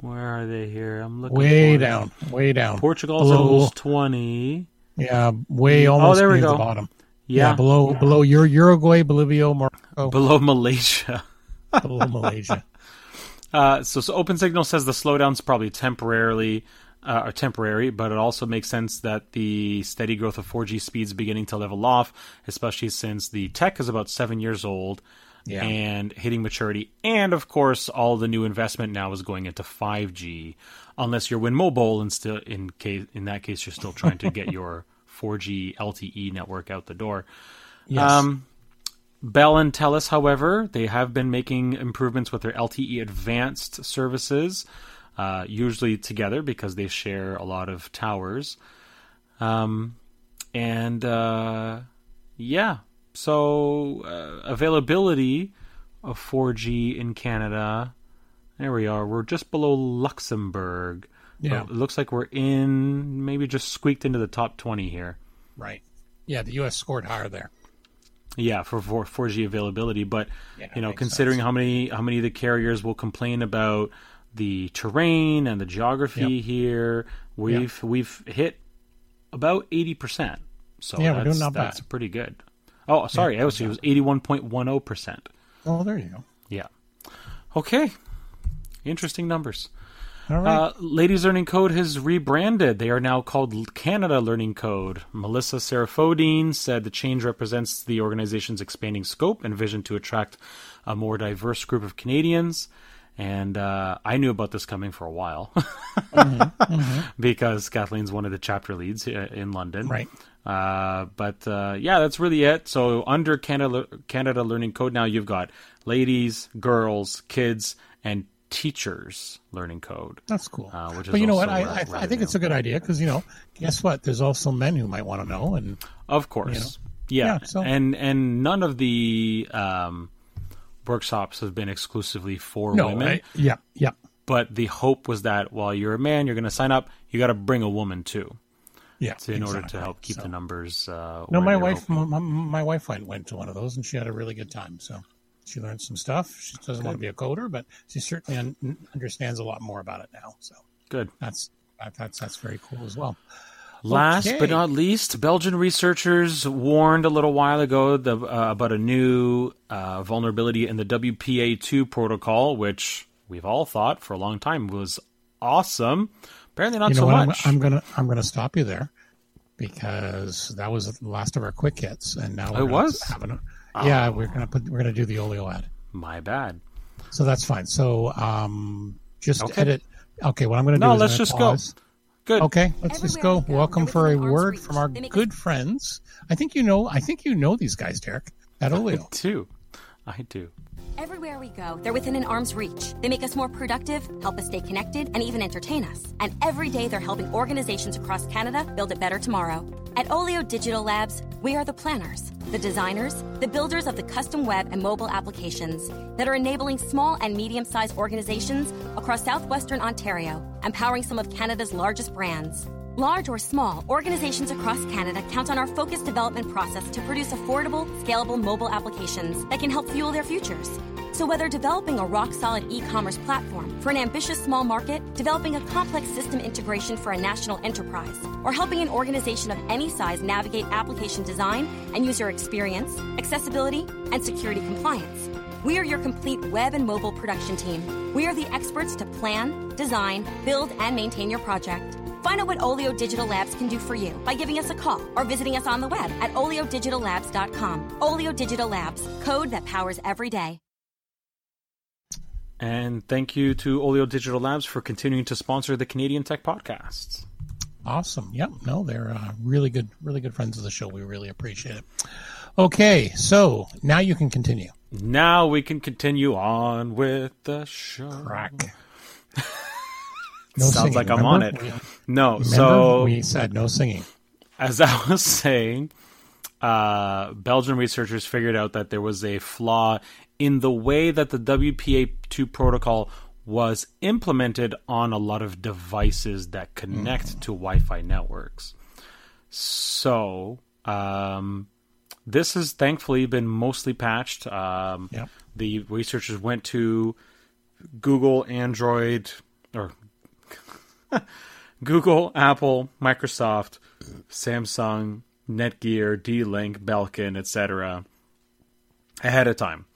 Where 0.00 0.18
are 0.18 0.46
they 0.46 0.68
here? 0.68 1.00
I'm 1.00 1.22
looking. 1.22 1.36
Way 1.36 1.76
down, 1.76 2.10
way 2.30 2.52
down. 2.52 2.78
Portugal's 2.78 3.30
below, 3.30 3.48
almost 3.48 3.74
20. 3.76 4.66
Yeah, 5.00 5.32
way 5.48 5.86
oh, 5.86 5.94
almost 5.94 6.16
oh, 6.16 6.20
there 6.20 6.30
we 6.30 6.40
go. 6.40 6.52
the 6.52 6.58
bottom. 6.58 6.88
Yeah. 7.26 7.50
yeah, 7.50 7.56
below 7.56 7.94
below 7.94 8.22
your 8.22 8.46
Uruguay, 8.46 9.02
Bolivia, 9.02 9.52
Morocco. 9.54 10.10
Below 10.10 10.38
Malaysia. 10.40 11.22
below 11.82 12.06
Malaysia. 12.06 12.64
Uh, 13.52 13.82
so, 13.82 14.00
so 14.00 14.16
OpenSignal 14.22 14.64
says 14.64 14.84
the 14.84 14.92
slowdown's 14.92 15.40
probably 15.40 15.70
temporarily 15.70 16.64
uh, 17.02 17.22
are 17.24 17.32
temporary, 17.32 17.90
but 17.90 18.12
it 18.12 18.18
also 18.18 18.46
makes 18.46 18.68
sense 18.68 19.00
that 19.00 19.32
the 19.32 19.82
steady 19.82 20.16
growth 20.16 20.38
of 20.38 20.50
4G 20.50 20.80
speeds 20.80 21.12
beginning 21.12 21.46
to 21.46 21.56
level 21.56 21.84
off, 21.84 22.12
especially 22.46 22.90
since 22.90 23.28
the 23.28 23.48
tech 23.48 23.80
is 23.80 23.88
about 23.88 24.08
seven 24.08 24.40
years 24.40 24.64
old 24.64 25.02
yeah. 25.46 25.64
and 25.64 26.12
hitting 26.12 26.42
maturity. 26.42 26.92
And 27.02 27.32
of 27.32 27.48
course, 27.48 27.88
all 27.88 28.16
the 28.16 28.28
new 28.28 28.44
investment 28.44 28.92
now 28.92 29.12
is 29.12 29.22
going 29.22 29.46
into 29.46 29.62
5G, 29.62 30.56
unless 30.98 31.30
you're 31.30 31.40
Wind 31.40 31.56
Mobile, 31.56 32.00
and 32.00 32.12
still 32.12 32.36
in 32.46 32.70
case 32.70 33.06
in 33.14 33.24
that 33.24 33.42
case 33.42 33.64
you're 33.64 33.72
still 33.72 33.92
trying 33.92 34.18
to 34.18 34.30
get 34.30 34.52
your 34.52 34.84
4G 35.20 35.76
LTE 35.76 36.32
network 36.32 36.70
out 36.70 36.86
the 36.86 36.94
door. 36.94 37.24
Yes. 37.86 38.10
Um, 38.10 38.46
Bell 39.22 39.58
and 39.58 39.72
Telus, 39.72 40.08
however, 40.08 40.68
they 40.72 40.86
have 40.86 41.12
been 41.12 41.30
making 41.30 41.74
improvements 41.74 42.32
with 42.32 42.42
their 42.42 42.52
LTE 42.52 43.02
advanced 43.02 43.84
services 43.84 44.64
uh, 45.18 45.44
usually 45.46 45.98
together 45.98 46.40
because 46.40 46.74
they 46.74 46.88
share 46.88 47.36
a 47.36 47.44
lot 47.44 47.68
of 47.68 47.92
towers. 47.92 48.56
Um, 49.38 49.96
and 50.54 51.04
uh, 51.04 51.80
yeah, 52.38 52.78
so 53.12 54.02
uh, 54.04 54.48
availability 54.48 55.52
of 56.02 56.18
4G 56.18 56.96
in 56.98 57.12
Canada. 57.12 57.94
There 58.58 58.72
we 58.72 58.86
are. 58.86 59.06
We're 59.06 59.22
just 59.22 59.50
below 59.50 59.74
Luxembourg. 59.74 61.06
Yeah. 61.40 61.62
It 61.62 61.70
looks 61.70 61.96
like 61.96 62.12
we're 62.12 62.24
in, 62.24 63.24
maybe 63.24 63.46
just 63.46 63.68
squeaked 63.68 64.04
into 64.04 64.18
the 64.18 64.26
top 64.26 64.56
20 64.56 64.88
here. 64.88 65.16
Right. 65.56 65.82
Yeah, 66.26 66.42
the 66.42 66.52
U.S. 66.54 66.76
scored 66.76 67.06
higher 67.06 67.28
there. 67.28 67.50
Yeah, 68.36 68.62
for, 68.62 68.80
for 68.80 69.04
4G 69.04 69.46
availability, 69.46 70.04
but 70.04 70.28
yeah, 70.58 70.68
you 70.76 70.82
know, 70.82 70.92
considering 70.92 71.38
sense. 71.38 71.44
how 71.44 71.50
many 71.50 71.88
how 71.88 72.00
many 72.00 72.18
of 72.18 72.22
the 72.22 72.30
carriers 72.30 72.84
will 72.84 72.94
complain 72.94 73.42
about 73.42 73.90
the 74.34 74.68
terrain 74.68 75.46
and 75.46 75.60
the 75.60 75.66
geography 75.66 76.34
yep. 76.34 76.44
here. 76.44 77.06
We've 77.36 77.74
yep. 77.74 77.82
we've 77.82 78.22
hit 78.26 78.58
about 79.32 79.66
eighty 79.72 79.94
percent. 79.94 80.40
So 80.80 81.00
yeah, 81.00 81.12
we're 81.12 81.24
doing 81.24 81.38
not 81.38 81.52
that's 81.52 81.80
bad. 81.80 81.88
pretty 81.88 82.08
good. 82.08 82.36
Oh, 82.88 83.08
sorry, 83.08 83.36
yeah, 83.36 83.42
I 83.42 83.44
was 83.44 83.60
it 83.60 83.66
was 83.66 83.78
eighty 83.82 84.00
one 84.00 84.20
point 84.20 84.44
one 84.44 84.66
zero 84.66 84.80
percent. 84.80 85.28
Oh, 85.66 85.82
there 85.82 85.98
you 85.98 86.08
go. 86.08 86.24
Yeah. 86.48 86.68
Okay. 87.56 87.90
Interesting 88.84 89.28
numbers. 89.28 89.68
All 90.30 90.40
right. 90.40 90.56
Uh, 90.56 90.72
Ladies 90.78 91.24
Learning 91.24 91.44
Code 91.44 91.72
has 91.72 91.98
rebranded. 91.98 92.78
They 92.78 92.90
are 92.90 93.00
now 93.00 93.20
called 93.20 93.74
Canada 93.74 94.20
Learning 94.20 94.54
Code. 94.54 95.02
Melissa 95.12 95.56
Sariffodeen 95.56 96.54
said 96.54 96.84
the 96.84 96.90
change 96.90 97.24
represents 97.24 97.82
the 97.82 98.00
organization's 98.00 98.60
expanding 98.60 99.04
scope 99.04 99.44
and 99.44 99.54
vision 99.54 99.82
to 99.84 99.96
attract 99.96 100.36
a 100.86 100.94
more 100.94 101.18
diverse 101.18 101.64
group 101.64 101.82
of 101.82 101.96
Canadians 101.96 102.68
and 103.20 103.58
uh, 103.58 103.98
I 104.02 104.16
knew 104.16 104.30
about 104.30 104.50
this 104.50 104.64
coming 104.64 104.92
for 104.92 105.06
a 105.06 105.10
while 105.10 105.52
mm-hmm, 105.56 106.40
mm-hmm. 106.40 107.00
because 107.20 107.68
Kathleen's 107.68 108.10
one 108.10 108.24
of 108.24 108.32
the 108.32 108.38
chapter 108.38 108.74
leads 108.74 109.06
in 109.06 109.52
London. 109.52 109.88
Right. 109.88 110.08
Uh, 110.46 111.04
but 111.16 111.46
uh, 111.46 111.76
yeah, 111.78 111.98
that's 111.98 112.18
really 112.18 112.44
it. 112.44 112.66
So 112.66 113.04
under 113.06 113.36
Canada 113.36 113.86
Canada 114.08 114.42
Learning 114.42 114.72
Code 114.72 114.94
now, 114.94 115.04
you've 115.04 115.26
got 115.26 115.50
ladies, 115.84 116.48
girls, 116.58 117.22
kids, 117.28 117.76
and 118.02 118.24
teachers 118.50 119.38
learning 119.52 119.80
code. 119.80 120.20
That's 120.26 120.48
cool. 120.48 120.70
Uh, 120.72 120.92
which 120.94 121.08
is 121.08 121.12
but 121.12 121.20
you 121.20 121.26
know 121.26 121.36
what? 121.36 121.48
I, 121.48 121.62
I, 121.62 121.84
I 121.92 122.06
think 122.06 122.20
it's 122.20 122.34
a 122.34 122.38
good 122.38 122.52
idea 122.52 122.78
because 122.80 123.00
you 123.00 123.06
know, 123.06 123.22
guess 123.54 123.82
what? 123.82 124.02
There's 124.02 124.20
also 124.20 124.50
men 124.52 124.76
who 124.76 124.86
might 124.86 125.06
want 125.06 125.22
to 125.22 125.28
know, 125.28 125.54
and 125.54 125.78
of 126.08 126.28
course, 126.28 126.78
you 127.08 127.22
know, 127.22 127.26
yeah. 127.26 127.38
yeah 127.40 127.46
so. 127.46 127.62
And 127.62 127.94
and 127.96 128.42
none 128.42 128.62
of 128.62 128.76
the 128.76 129.48
um, 129.52 130.10
workshops 130.86 131.40
have 131.40 131.54
been 131.54 131.68
exclusively 131.68 132.36
for 132.38 132.74
no, 132.74 132.88
women. 132.88 133.08
I, 133.08 133.22
yeah, 133.34 133.56
yeah. 133.74 133.90
but 134.26 134.54
the 134.54 134.66
hope 134.66 135.08
was 135.08 135.22
that 135.22 135.52
while 135.52 135.72
you're 135.72 135.94
a 135.94 135.98
man, 135.98 136.26
you're 136.26 136.34
going 136.34 136.44
to 136.44 136.50
sign 136.50 136.72
up. 136.72 136.90
You 137.10 137.18
got 137.18 137.28
to 137.28 137.34
bring 137.34 137.62
a 137.62 137.68
woman 137.68 138.04
too, 138.04 138.36
Yeah, 138.98 139.14
in 139.28 139.42
order 139.42 139.62
to 139.62 139.80
help 139.80 140.00
keep 140.00 140.16
So- 140.16 140.22
the 140.22 140.28
numbers. 140.28 140.88
Uh, 140.88 141.26
No, 141.30 141.40
my 141.40 141.56
wife, 141.56 141.88
my, 141.88 142.18
my 142.18 142.62
wife 142.62 142.88
went 142.88 143.28
to 143.28 143.36
one 143.36 143.48
of 143.48 143.54
those, 143.54 143.76
and 143.76 143.86
she 143.86 143.96
had 143.96 144.06
a 144.06 144.12
really 144.12 144.34
good 144.34 144.50
time. 144.50 144.78
So 144.80 145.00
she 145.50 145.60
learned 145.60 145.80
some 145.80 145.96
stuff. 145.96 146.34
She 146.40 146.56
doesn't 146.66 146.84
want 146.84 146.96
to 146.96 147.00
be 147.00 147.08
a 147.08 147.12
coder, 147.12 147.50
but 147.50 147.66
she 147.88 148.00
certainly 148.00 148.38
un- 148.38 148.76
understands 148.94 149.38
a 149.40 149.44
lot 149.44 149.60
more 149.60 149.80
about 149.80 150.00
it 150.00 150.08
now. 150.12 150.34
So 150.40 150.54
Good. 150.88 151.10
that's 151.20 151.50
that, 151.78 151.94
that's 151.94 152.18
that's 152.18 152.36
very 152.36 152.58
cool 152.62 152.84
as 152.84 152.96
well. 152.96 153.16
Last 153.82 154.26
Okay. 154.26 154.38
but 154.38 154.50
not 154.50 154.68
least, 154.70 155.20
Belgian 155.22 155.56
researchers 155.56 156.46
warned 156.46 157.06
a 157.06 157.08
little 157.08 157.32
while 157.32 157.60
ago 157.60 157.96
the, 157.96 158.14
uh, 158.14 158.50
about 158.52 158.72
a 158.72 158.78
new 158.78 159.52
uh, 159.70 160.02
vulnerability 160.02 160.68
in 160.68 160.76
the 160.76 160.84
WPA2 160.84 161.90
protocol, 161.90 162.58
which 162.58 163.08
we've 163.28 163.46
all 163.46 163.64
thought 163.64 164.02
for 164.02 164.12
a 164.12 164.18
long 164.18 164.38
time 164.38 164.66
was 164.66 165.00
awesome. 165.40 166.10
Apparently, 166.52 166.78
not 166.78 166.90
you 166.90 166.96
know 166.96 167.00
so 167.00 167.06
what? 167.06 167.14
I'm, 167.14 167.26
much. 167.28 167.46
I'm 167.46 167.58
gonna 167.58 167.82
I'm 167.96 168.06
gonna 168.06 168.22
stop 168.22 168.54
you 168.54 168.64
there 168.64 168.90
because 169.56 170.48
that 170.56 170.70
was 170.70 170.98
the 170.98 171.08
last 171.08 171.36
of 171.36 171.42
our 171.42 171.52
quick 171.52 171.78
hits, 171.78 172.16
and 172.16 172.36
now 172.36 172.52
we're 172.52 172.60
It 172.60 172.64
was? 172.66 173.02
have 173.04 173.22
an- 173.22 173.40
yeah, 173.76 174.08
we're 174.08 174.26
gonna 174.26 174.46
put 174.46 174.68
we're 174.68 174.78
gonna 174.78 174.92
do 174.92 175.04
the 175.04 175.18
Olio 175.18 175.48
ad. 175.50 175.66
My 175.92 176.20
bad. 176.20 176.60
So 177.10 177.24
that's 177.24 177.44
fine. 177.44 177.66
So 177.66 178.12
um, 178.14 178.98
just 179.20 179.42
Okay. 179.42 179.60
edit. 179.62 179.82
Okay, 180.22 180.46
what 180.46 180.58
I'm 180.58 180.64
going 180.64 180.74
to 180.74 180.80
do 180.80 180.86
No, 180.86 180.94
let's 180.96 181.14
gonna 181.14 181.18
just 181.18 181.38
go. 181.38 181.56
Good. 182.26 182.42
Okay, 182.42 182.72
let's 182.82 183.00
just 183.00 183.20
go. 183.22 183.38
we 183.38 183.46
go, 183.46 183.54
Welcome 183.56 183.86
for 183.86 184.08
a 184.12 184.16
word 184.16 184.54
reach. 184.54 184.60
from 184.60 184.76
our 184.76 184.86
They 184.88 185.00
make 185.00 185.12
us- 185.12 185.14
good 185.14 185.32
friends. 185.34 186.00
I 186.28 186.34
think 186.34 186.54
you 186.54 186.62
know. 186.62 186.88
I 186.88 187.00
think 187.00 187.24
you 187.24 187.34
know 187.34 187.56
these 187.56 187.74
guys, 187.74 188.00
Derek. 188.00 188.30
At 188.60 188.72
Olio. 188.74 189.08
Two. 189.10 189.48
I 190.06 190.22
do. 190.28 190.50
Everywhere 190.98 191.38
we 191.38 191.48
go, 191.48 191.78
they're 191.82 191.92
within 191.92 192.16
an 192.16 192.24
arm's 192.24 192.54
reach. 192.54 192.94
They 193.00 193.08
make 193.08 193.22
us 193.22 193.36
more 193.36 193.48
productive, 193.48 194.06
help 194.22 194.38
us 194.38 194.46
stay 194.46 194.60
connected, 194.60 195.10
and 195.14 195.22
even 195.22 195.42
entertain 195.42 195.84
us. 195.84 196.12
And 196.20 196.34
every 196.42 196.68
day 196.68 196.88
they're 196.88 197.00
helping 197.00 197.32
organizations 197.34 197.96
across 197.96 198.26
Canada 198.26 198.70
build 198.76 198.92
a 198.92 198.96
better 198.96 199.18
tomorrow. 199.18 199.66
At 199.96 200.10
Olio 200.10 200.42
Digital 200.42 200.82
Labs, 200.82 201.22
we 201.42 201.56
are 201.56 201.64
the 201.64 201.72
planners, 201.72 202.32
the 202.50 202.58
designers, 202.58 203.24
the 203.40 203.48
builders 203.48 203.86
of 203.86 203.96
the 203.96 204.02
custom 204.02 204.44
web 204.44 204.68
and 204.72 204.82
mobile 204.82 205.08
applications 205.08 205.88
that 206.16 206.28
are 206.28 206.34
enabling 206.34 206.78
small 206.78 207.16
and 207.20 207.36
medium 207.36 207.64
sized 207.64 207.96
organizations 207.96 208.72
across 208.96 209.24
southwestern 209.24 209.80
Ontario, 209.80 210.42
empowering 210.64 211.02
some 211.02 211.18
of 211.18 211.30
Canada's 211.30 211.72
largest 211.72 212.14
brands. 212.14 212.66
Large 212.96 213.28
or 213.28 213.38
small, 213.38 213.84
organizations 213.88 214.50
across 214.50 214.84
Canada 214.86 215.22
count 215.30 215.48
on 215.48 215.58
our 215.58 215.68
focused 215.68 216.04
development 216.04 216.50
process 216.50 216.90
to 216.90 217.00
produce 217.02 217.32
affordable, 217.32 217.86
scalable 218.02 218.42
mobile 218.42 218.68
applications 218.68 219.44
that 219.46 219.60
can 219.60 219.70
help 219.70 219.88
fuel 219.88 220.10
their 220.10 220.24
futures. 220.24 220.68
So, 221.12 221.24
whether 221.24 221.48
developing 221.48 222.00
a 222.00 222.04
rock 222.04 222.32
solid 222.32 222.64
e 222.68 222.80
commerce 222.80 223.16
platform 223.18 223.80
for 223.80 223.90
an 223.90 223.96
ambitious 223.96 224.42
small 224.42 224.64
market, 224.64 225.02
developing 225.14 225.54
a 225.54 225.60
complex 225.66 226.08
system 226.08 226.40
integration 226.40 226.96
for 226.96 227.12
a 227.12 227.16
national 227.16 227.60
enterprise, 227.62 228.16
or 228.42 228.52
helping 228.52 228.80
an 228.80 228.88
organization 228.88 229.52
of 229.52 229.58
any 229.68 229.88
size 229.88 230.20
navigate 230.20 230.66
application 230.72 231.22
design 231.22 231.68
and 231.94 232.04
user 232.04 232.28
experience, 232.28 232.98
accessibility, 233.18 233.86
and 234.10 234.24
security 234.24 234.60
compliance, 234.62 235.28
we 235.62 235.78
are 235.78 235.84
your 235.84 235.98
complete 235.98 236.40
web 236.46 236.74
and 236.74 236.86
mobile 236.86 237.12
production 237.12 237.54
team. 237.54 238.14
We 238.14 238.26
are 238.26 238.34
the 238.34 238.46
experts 238.52 238.96
to 238.96 239.04
plan, 239.04 239.68
design, 239.76 240.26
build, 240.44 240.72
and 240.80 240.96
maintain 240.96 241.30
your 241.30 241.40
project. 241.40 241.89
Find 242.22 242.40
out 242.40 242.46
what 242.46 242.62
Olio 242.62 242.92
Digital 242.92 243.26
Labs 243.26 243.54
can 243.54 243.68
do 243.68 243.78
for 243.78 243.94
you 243.94 244.10
by 244.24 244.34
giving 244.34 244.58
us 244.58 244.70
a 244.70 244.74
call 244.74 245.00
or 245.16 245.24
visiting 245.24 245.56
us 245.56 245.66
on 245.66 245.80
the 245.80 245.88
web 245.88 246.10
at 246.20 246.32
oliodigitallabs.com. 246.34 247.98
Olio 248.00 248.32
Digital 248.32 248.68
Labs, 248.68 249.06
code 249.22 249.50
that 249.50 249.64
powers 249.64 250.00
every 250.04 250.30
day. 250.30 250.58
And 252.60 253.06
thank 253.08 253.36
you 253.36 253.54
to 253.54 253.82
Olio 253.82 254.04
Digital 254.04 254.38
Labs 254.38 254.66
for 254.66 254.82
continuing 254.82 255.24
to 255.26 255.36
sponsor 255.36 255.76
the 255.76 255.86
Canadian 255.86 256.22
Tech 256.22 256.42
Podcasts. 256.42 257.24
Awesome. 257.86 258.30
Yep. 258.34 258.50
No, 258.66 258.84
they're 258.84 259.10
uh, 259.10 259.32
really 259.42 259.70
good. 259.70 259.88
Really 260.02 260.20
good 260.20 260.34
friends 260.34 260.58
of 260.58 260.64
the 260.64 260.70
show. 260.70 260.86
We 260.86 261.00
really 261.00 261.30
appreciate 261.30 261.76
it. 261.76 261.84
Okay, 262.58 263.10
so 263.14 263.68
now 263.82 264.00
you 264.00 264.14
can 264.14 264.28
continue. 264.28 264.70
Now 264.92 265.46
we 265.46 265.62
can 265.62 265.80
continue 265.80 266.34
on 266.34 266.94
with 266.94 267.32
the 267.44 267.64
show. 267.64 268.10
Crack. 268.10 268.74
Sounds 270.58 270.74
singing, 270.74 270.92
like 270.94 271.10
I'm 271.10 271.24
on 271.24 271.42
it. 271.42 271.54
No, 272.06 272.32
Remember 272.38 272.44
so 272.44 273.04
we 273.04 273.22
said 273.22 273.52
no 273.54 273.66
singing. 273.66 274.04
as 274.58 274.80
I 274.80 275.04
was 275.08 275.22
saying, 275.22 275.90
uh, 276.60 277.32
Belgian 277.34 277.76
researchers 277.76 278.26
figured 278.26 278.56
out 278.56 278.72
that 278.72 278.90
there 278.90 279.00
was 279.00 279.24
a 279.24 279.38
flaw 279.38 279.98
in 280.38 280.60
the 280.60 280.70
way 280.70 281.10
that 281.10 281.30
the 281.30 281.38
WPA2 281.38 282.50
protocol 282.52 283.10
was 283.46 283.86
implemented 284.00 284.74
on 284.88 285.12
a 285.12 285.18
lot 285.18 285.42
of 285.42 285.62
devices 285.62 286.48
that 286.48 286.74
connect 286.74 287.40
to 287.42 287.52
Wi 287.52 287.78
Fi 287.78 288.00
networks. 288.00 288.74
So, 289.50 290.58
um, 290.84 291.68
this 292.26 292.54
has 292.54 292.72
thankfully 292.72 293.26
been 293.26 293.46
mostly 293.48 293.92
patched. 293.92 294.46
Um, 294.46 295.08
Yep. 295.12 295.28
The 295.56 295.80
researchers 295.88 296.38
went 296.40 296.62
to 296.64 297.16
Google, 298.00 298.46
Android, 298.48 299.32
or 299.74 299.90
Google, 301.84 302.30
Apple, 302.34 302.88
Microsoft, 303.00 303.78
Samsung, 304.28 305.22
Netgear, 305.48 306.22
D-Link, 306.22 306.78
Belkin, 306.80 307.36
etc. 307.38 308.04
ahead 309.22 309.48
of 309.48 309.56
time 309.56 309.86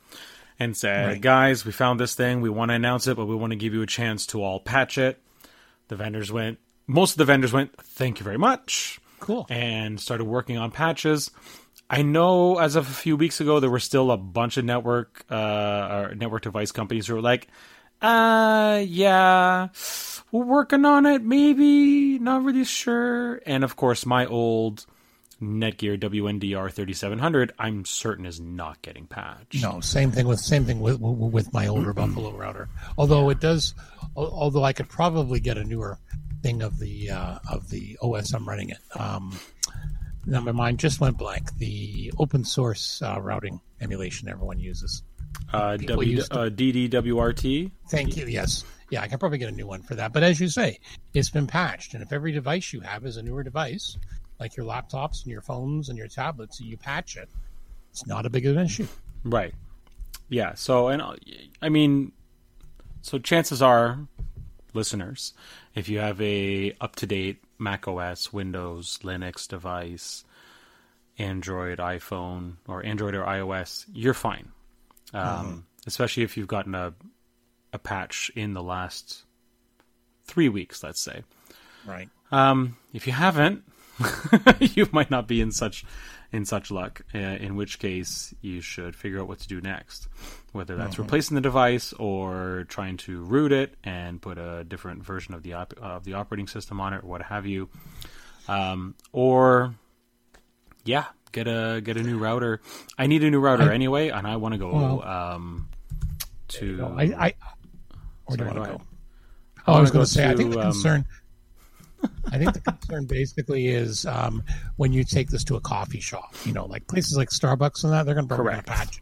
and 0.58 0.76
said, 0.76 1.06
Right. 1.08 1.20
"Guys, 1.20 1.64
we 1.64 1.72
found 1.72 2.00
this 2.00 2.14
thing. 2.14 2.40
We 2.40 2.50
want 2.50 2.70
to 2.70 2.74
announce 2.74 3.06
it, 3.06 3.16
but 3.16 3.26
we 3.26 3.34
want 3.34 3.50
to 3.52 3.56
give 3.56 3.74
you 3.74 3.82
a 3.82 3.86
chance 3.86 4.26
to 4.28 4.42
all 4.42 4.60
patch 4.60 4.98
it." 4.98 5.20
The 5.88 5.96
vendors 5.96 6.32
went. 6.32 6.58
Most 6.86 7.12
of 7.12 7.18
the 7.18 7.24
vendors 7.24 7.52
went, 7.52 7.76
"Thank 7.76 8.18
you 8.20 8.24
very 8.24 8.38
much." 8.38 8.98
Cool. 9.20 9.46
and 9.48 9.98
started 9.98 10.24
working 10.24 10.58
on 10.58 10.70
patches. 10.70 11.30
I 11.88 12.02
know 12.02 12.58
as 12.58 12.76
of 12.76 12.86
a 12.90 12.92
few 12.92 13.16
weeks 13.16 13.40
ago, 13.40 13.58
there 13.58 13.70
were 13.70 13.78
still 13.80 14.10
a 14.10 14.18
bunch 14.18 14.58
of 14.58 14.66
network 14.66 15.24
uh, 15.30 16.08
or 16.10 16.14
network 16.14 16.42
device 16.42 16.72
companies 16.72 17.06
who 17.06 17.14
were 17.14 17.22
like, 17.22 17.48
uh, 18.02 18.82
yeah, 18.86 19.68
we're 20.34 20.44
working 20.44 20.84
on 20.84 21.06
it, 21.06 21.22
maybe, 21.22 22.18
not 22.18 22.42
really 22.42 22.64
sure. 22.64 23.40
And 23.46 23.62
of 23.62 23.76
course, 23.76 24.04
my 24.04 24.26
old 24.26 24.84
Netgear 25.40 25.96
WNDR 25.96 26.72
3700, 26.72 27.52
I'm 27.56 27.84
certain 27.84 28.26
is 28.26 28.40
not 28.40 28.82
getting 28.82 29.06
patched. 29.06 29.62
No, 29.62 29.78
same 29.78 30.10
thing 30.10 30.26
with 30.26 30.40
same 30.40 30.64
thing 30.64 30.80
with 30.80 30.98
with 31.00 31.52
my 31.52 31.68
older 31.68 31.92
Buffalo 32.00 32.32
router. 32.32 32.68
Although 32.98 33.30
it 33.30 33.38
does, 33.38 33.74
although 34.16 34.64
I 34.64 34.72
could 34.72 34.88
probably 34.88 35.38
get 35.38 35.56
a 35.56 35.62
newer 35.62 35.98
thing 36.42 36.62
of 36.62 36.80
the 36.80 37.10
uh, 37.10 37.38
of 37.48 37.70
the 37.70 37.96
OS 38.02 38.34
I'm 38.34 38.44
running 38.48 38.70
it. 38.70 38.78
Um, 38.98 39.38
now 40.26 40.40
my 40.40 40.50
mind 40.52 40.80
just 40.80 41.00
went 41.00 41.16
blank. 41.16 41.56
The 41.58 42.12
open 42.18 42.44
source 42.44 43.00
uh, 43.02 43.20
routing 43.20 43.60
emulation 43.80 44.28
everyone 44.28 44.58
uses. 44.58 45.04
Uh, 45.52 45.76
w, 45.76 46.22
to- 46.22 46.34
uh, 46.34 46.48
DD-WRT. 46.48 47.70
Thank 47.88 48.16
you. 48.16 48.26
Yes, 48.26 48.64
yeah, 48.94 49.02
I 49.02 49.08
can 49.08 49.18
probably 49.18 49.38
get 49.38 49.48
a 49.48 49.52
new 49.52 49.66
one 49.66 49.82
for 49.82 49.96
that. 49.96 50.12
But 50.12 50.22
as 50.22 50.38
you 50.38 50.46
say, 50.46 50.78
it's 51.14 51.28
been 51.28 51.48
patched, 51.48 51.94
and 51.94 52.02
if 52.02 52.12
every 52.12 52.30
device 52.30 52.72
you 52.72 52.78
have 52.80 53.04
is 53.04 53.16
a 53.16 53.22
newer 53.24 53.42
device, 53.42 53.98
like 54.38 54.56
your 54.56 54.64
laptops 54.64 55.24
and 55.24 55.32
your 55.32 55.40
phones 55.40 55.88
and 55.88 55.98
your 55.98 56.06
tablets, 56.06 56.60
you 56.60 56.76
patch 56.76 57.16
it. 57.16 57.28
It's 57.90 58.06
not 58.06 58.24
a 58.24 58.30
big 58.30 58.46
of 58.46 58.56
an 58.56 58.66
issue. 58.66 58.86
Right. 59.24 59.52
Yeah. 60.28 60.54
So, 60.54 60.88
and 60.88 61.02
uh, 61.02 61.16
I 61.60 61.70
mean, 61.70 62.12
so 63.02 63.18
chances 63.18 63.60
are, 63.62 63.98
listeners, 64.74 65.34
if 65.74 65.88
you 65.88 65.98
have 65.98 66.20
a 66.20 66.76
up 66.80 66.94
to 66.96 67.06
date 67.06 67.42
Mac 67.58 67.88
OS, 67.88 68.32
Windows, 68.32 69.00
Linux 69.02 69.48
device, 69.48 70.24
Android, 71.18 71.78
iPhone, 71.78 72.58
or 72.68 72.86
Android 72.86 73.16
or 73.16 73.24
iOS, 73.24 73.86
you're 73.92 74.14
fine. 74.14 74.52
Um, 75.12 75.66
Especially 75.84 76.22
if 76.22 76.36
you've 76.36 76.48
gotten 76.48 76.76
a 76.76 76.94
a 77.74 77.78
patch 77.78 78.30
in 78.34 78.54
the 78.54 78.62
last 78.62 79.24
three 80.24 80.48
weeks, 80.48 80.82
let's 80.82 81.02
say. 81.02 81.22
Right. 81.84 82.08
Um, 82.32 82.76
if 82.94 83.06
you 83.06 83.12
haven't, 83.12 83.64
you 84.60 84.88
might 84.92 85.10
not 85.10 85.28
be 85.28 85.40
in 85.42 85.52
such 85.52 85.84
in 86.32 86.44
such 86.44 86.70
luck. 86.70 87.02
Uh, 87.14 87.18
in 87.18 87.54
which 87.56 87.78
case, 87.78 88.34
you 88.40 88.60
should 88.60 88.96
figure 88.96 89.20
out 89.20 89.28
what 89.28 89.38
to 89.40 89.46
do 89.48 89.60
next, 89.60 90.08
whether 90.52 90.76
that's 90.76 90.98
replacing 90.98 91.34
the 91.36 91.40
device 91.40 91.92
or 91.92 92.64
trying 92.68 92.96
to 92.96 93.22
root 93.22 93.52
it 93.52 93.74
and 93.84 94.20
put 94.22 94.38
a 94.38 94.64
different 94.64 95.04
version 95.04 95.34
of 95.34 95.42
the 95.42 95.52
op- 95.52 95.74
of 95.80 96.04
the 96.04 96.14
operating 96.14 96.48
system 96.48 96.80
on 96.80 96.92
it, 96.94 97.04
or 97.04 97.08
what 97.08 97.22
have 97.22 97.46
you. 97.46 97.68
Um, 98.48 98.94
or 99.12 99.74
yeah, 100.84 101.04
get 101.32 101.46
a 101.46 101.80
get 101.84 101.96
a 101.96 102.02
new 102.02 102.18
router. 102.18 102.60
I 102.98 103.06
need 103.06 103.22
a 103.24 103.30
new 103.30 103.40
router 103.40 103.70
I- 103.70 103.74
anyway, 103.74 104.08
and 104.08 104.26
I 104.26 104.36
want 104.36 104.54
to 104.54 104.58
go 104.58 104.72
Well- 104.72 105.02
um, 105.06 105.68
to. 106.48 106.76
No, 106.78 106.96
I, 106.98 107.34
I 108.28 108.30
where 108.30 108.36
do 108.38 108.44
you 108.44 108.50
want 108.50 108.64
to 108.64 108.76
go? 108.78 108.82
Oh, 109.66 109.72
I 109.74 109.80
was 109.80 109.90
going 109.90 110.04
to 110.04 110.10
say, 110.10 110.28
I 110.28 110.34
think 110.34 110.52
the 110.52 110.58
um, 110.60 110.72
concern. 110.72 111.04
I 112.32 112.36
think 112.38 112.52
the 112.52 112.60
concern 112.60 113.06
basically 113.06 113.68
is 113.68 114.04
um, 114.04 114.42
when 114.76 114.92
you 114.92 115.04
take 115.04 115.30
this 115.30 115.42
to 115.44 115.56
a 115.56 115.60
coffee 115.60 116.00
shop. 116.00 116.34
You 116.44 116.52
know, 116.52 116.66
like 116.66 116.86
places 116.86 117.16
like 117.16 117.30
Starbucks 117.30 117.84
and 117.84 117.92
that, 117.92 118.04
they're 118.04 118.14
going 118.14 118.28
to 118.28 118.36
Correct. 118.36 118.66
patch. 118.66 119.00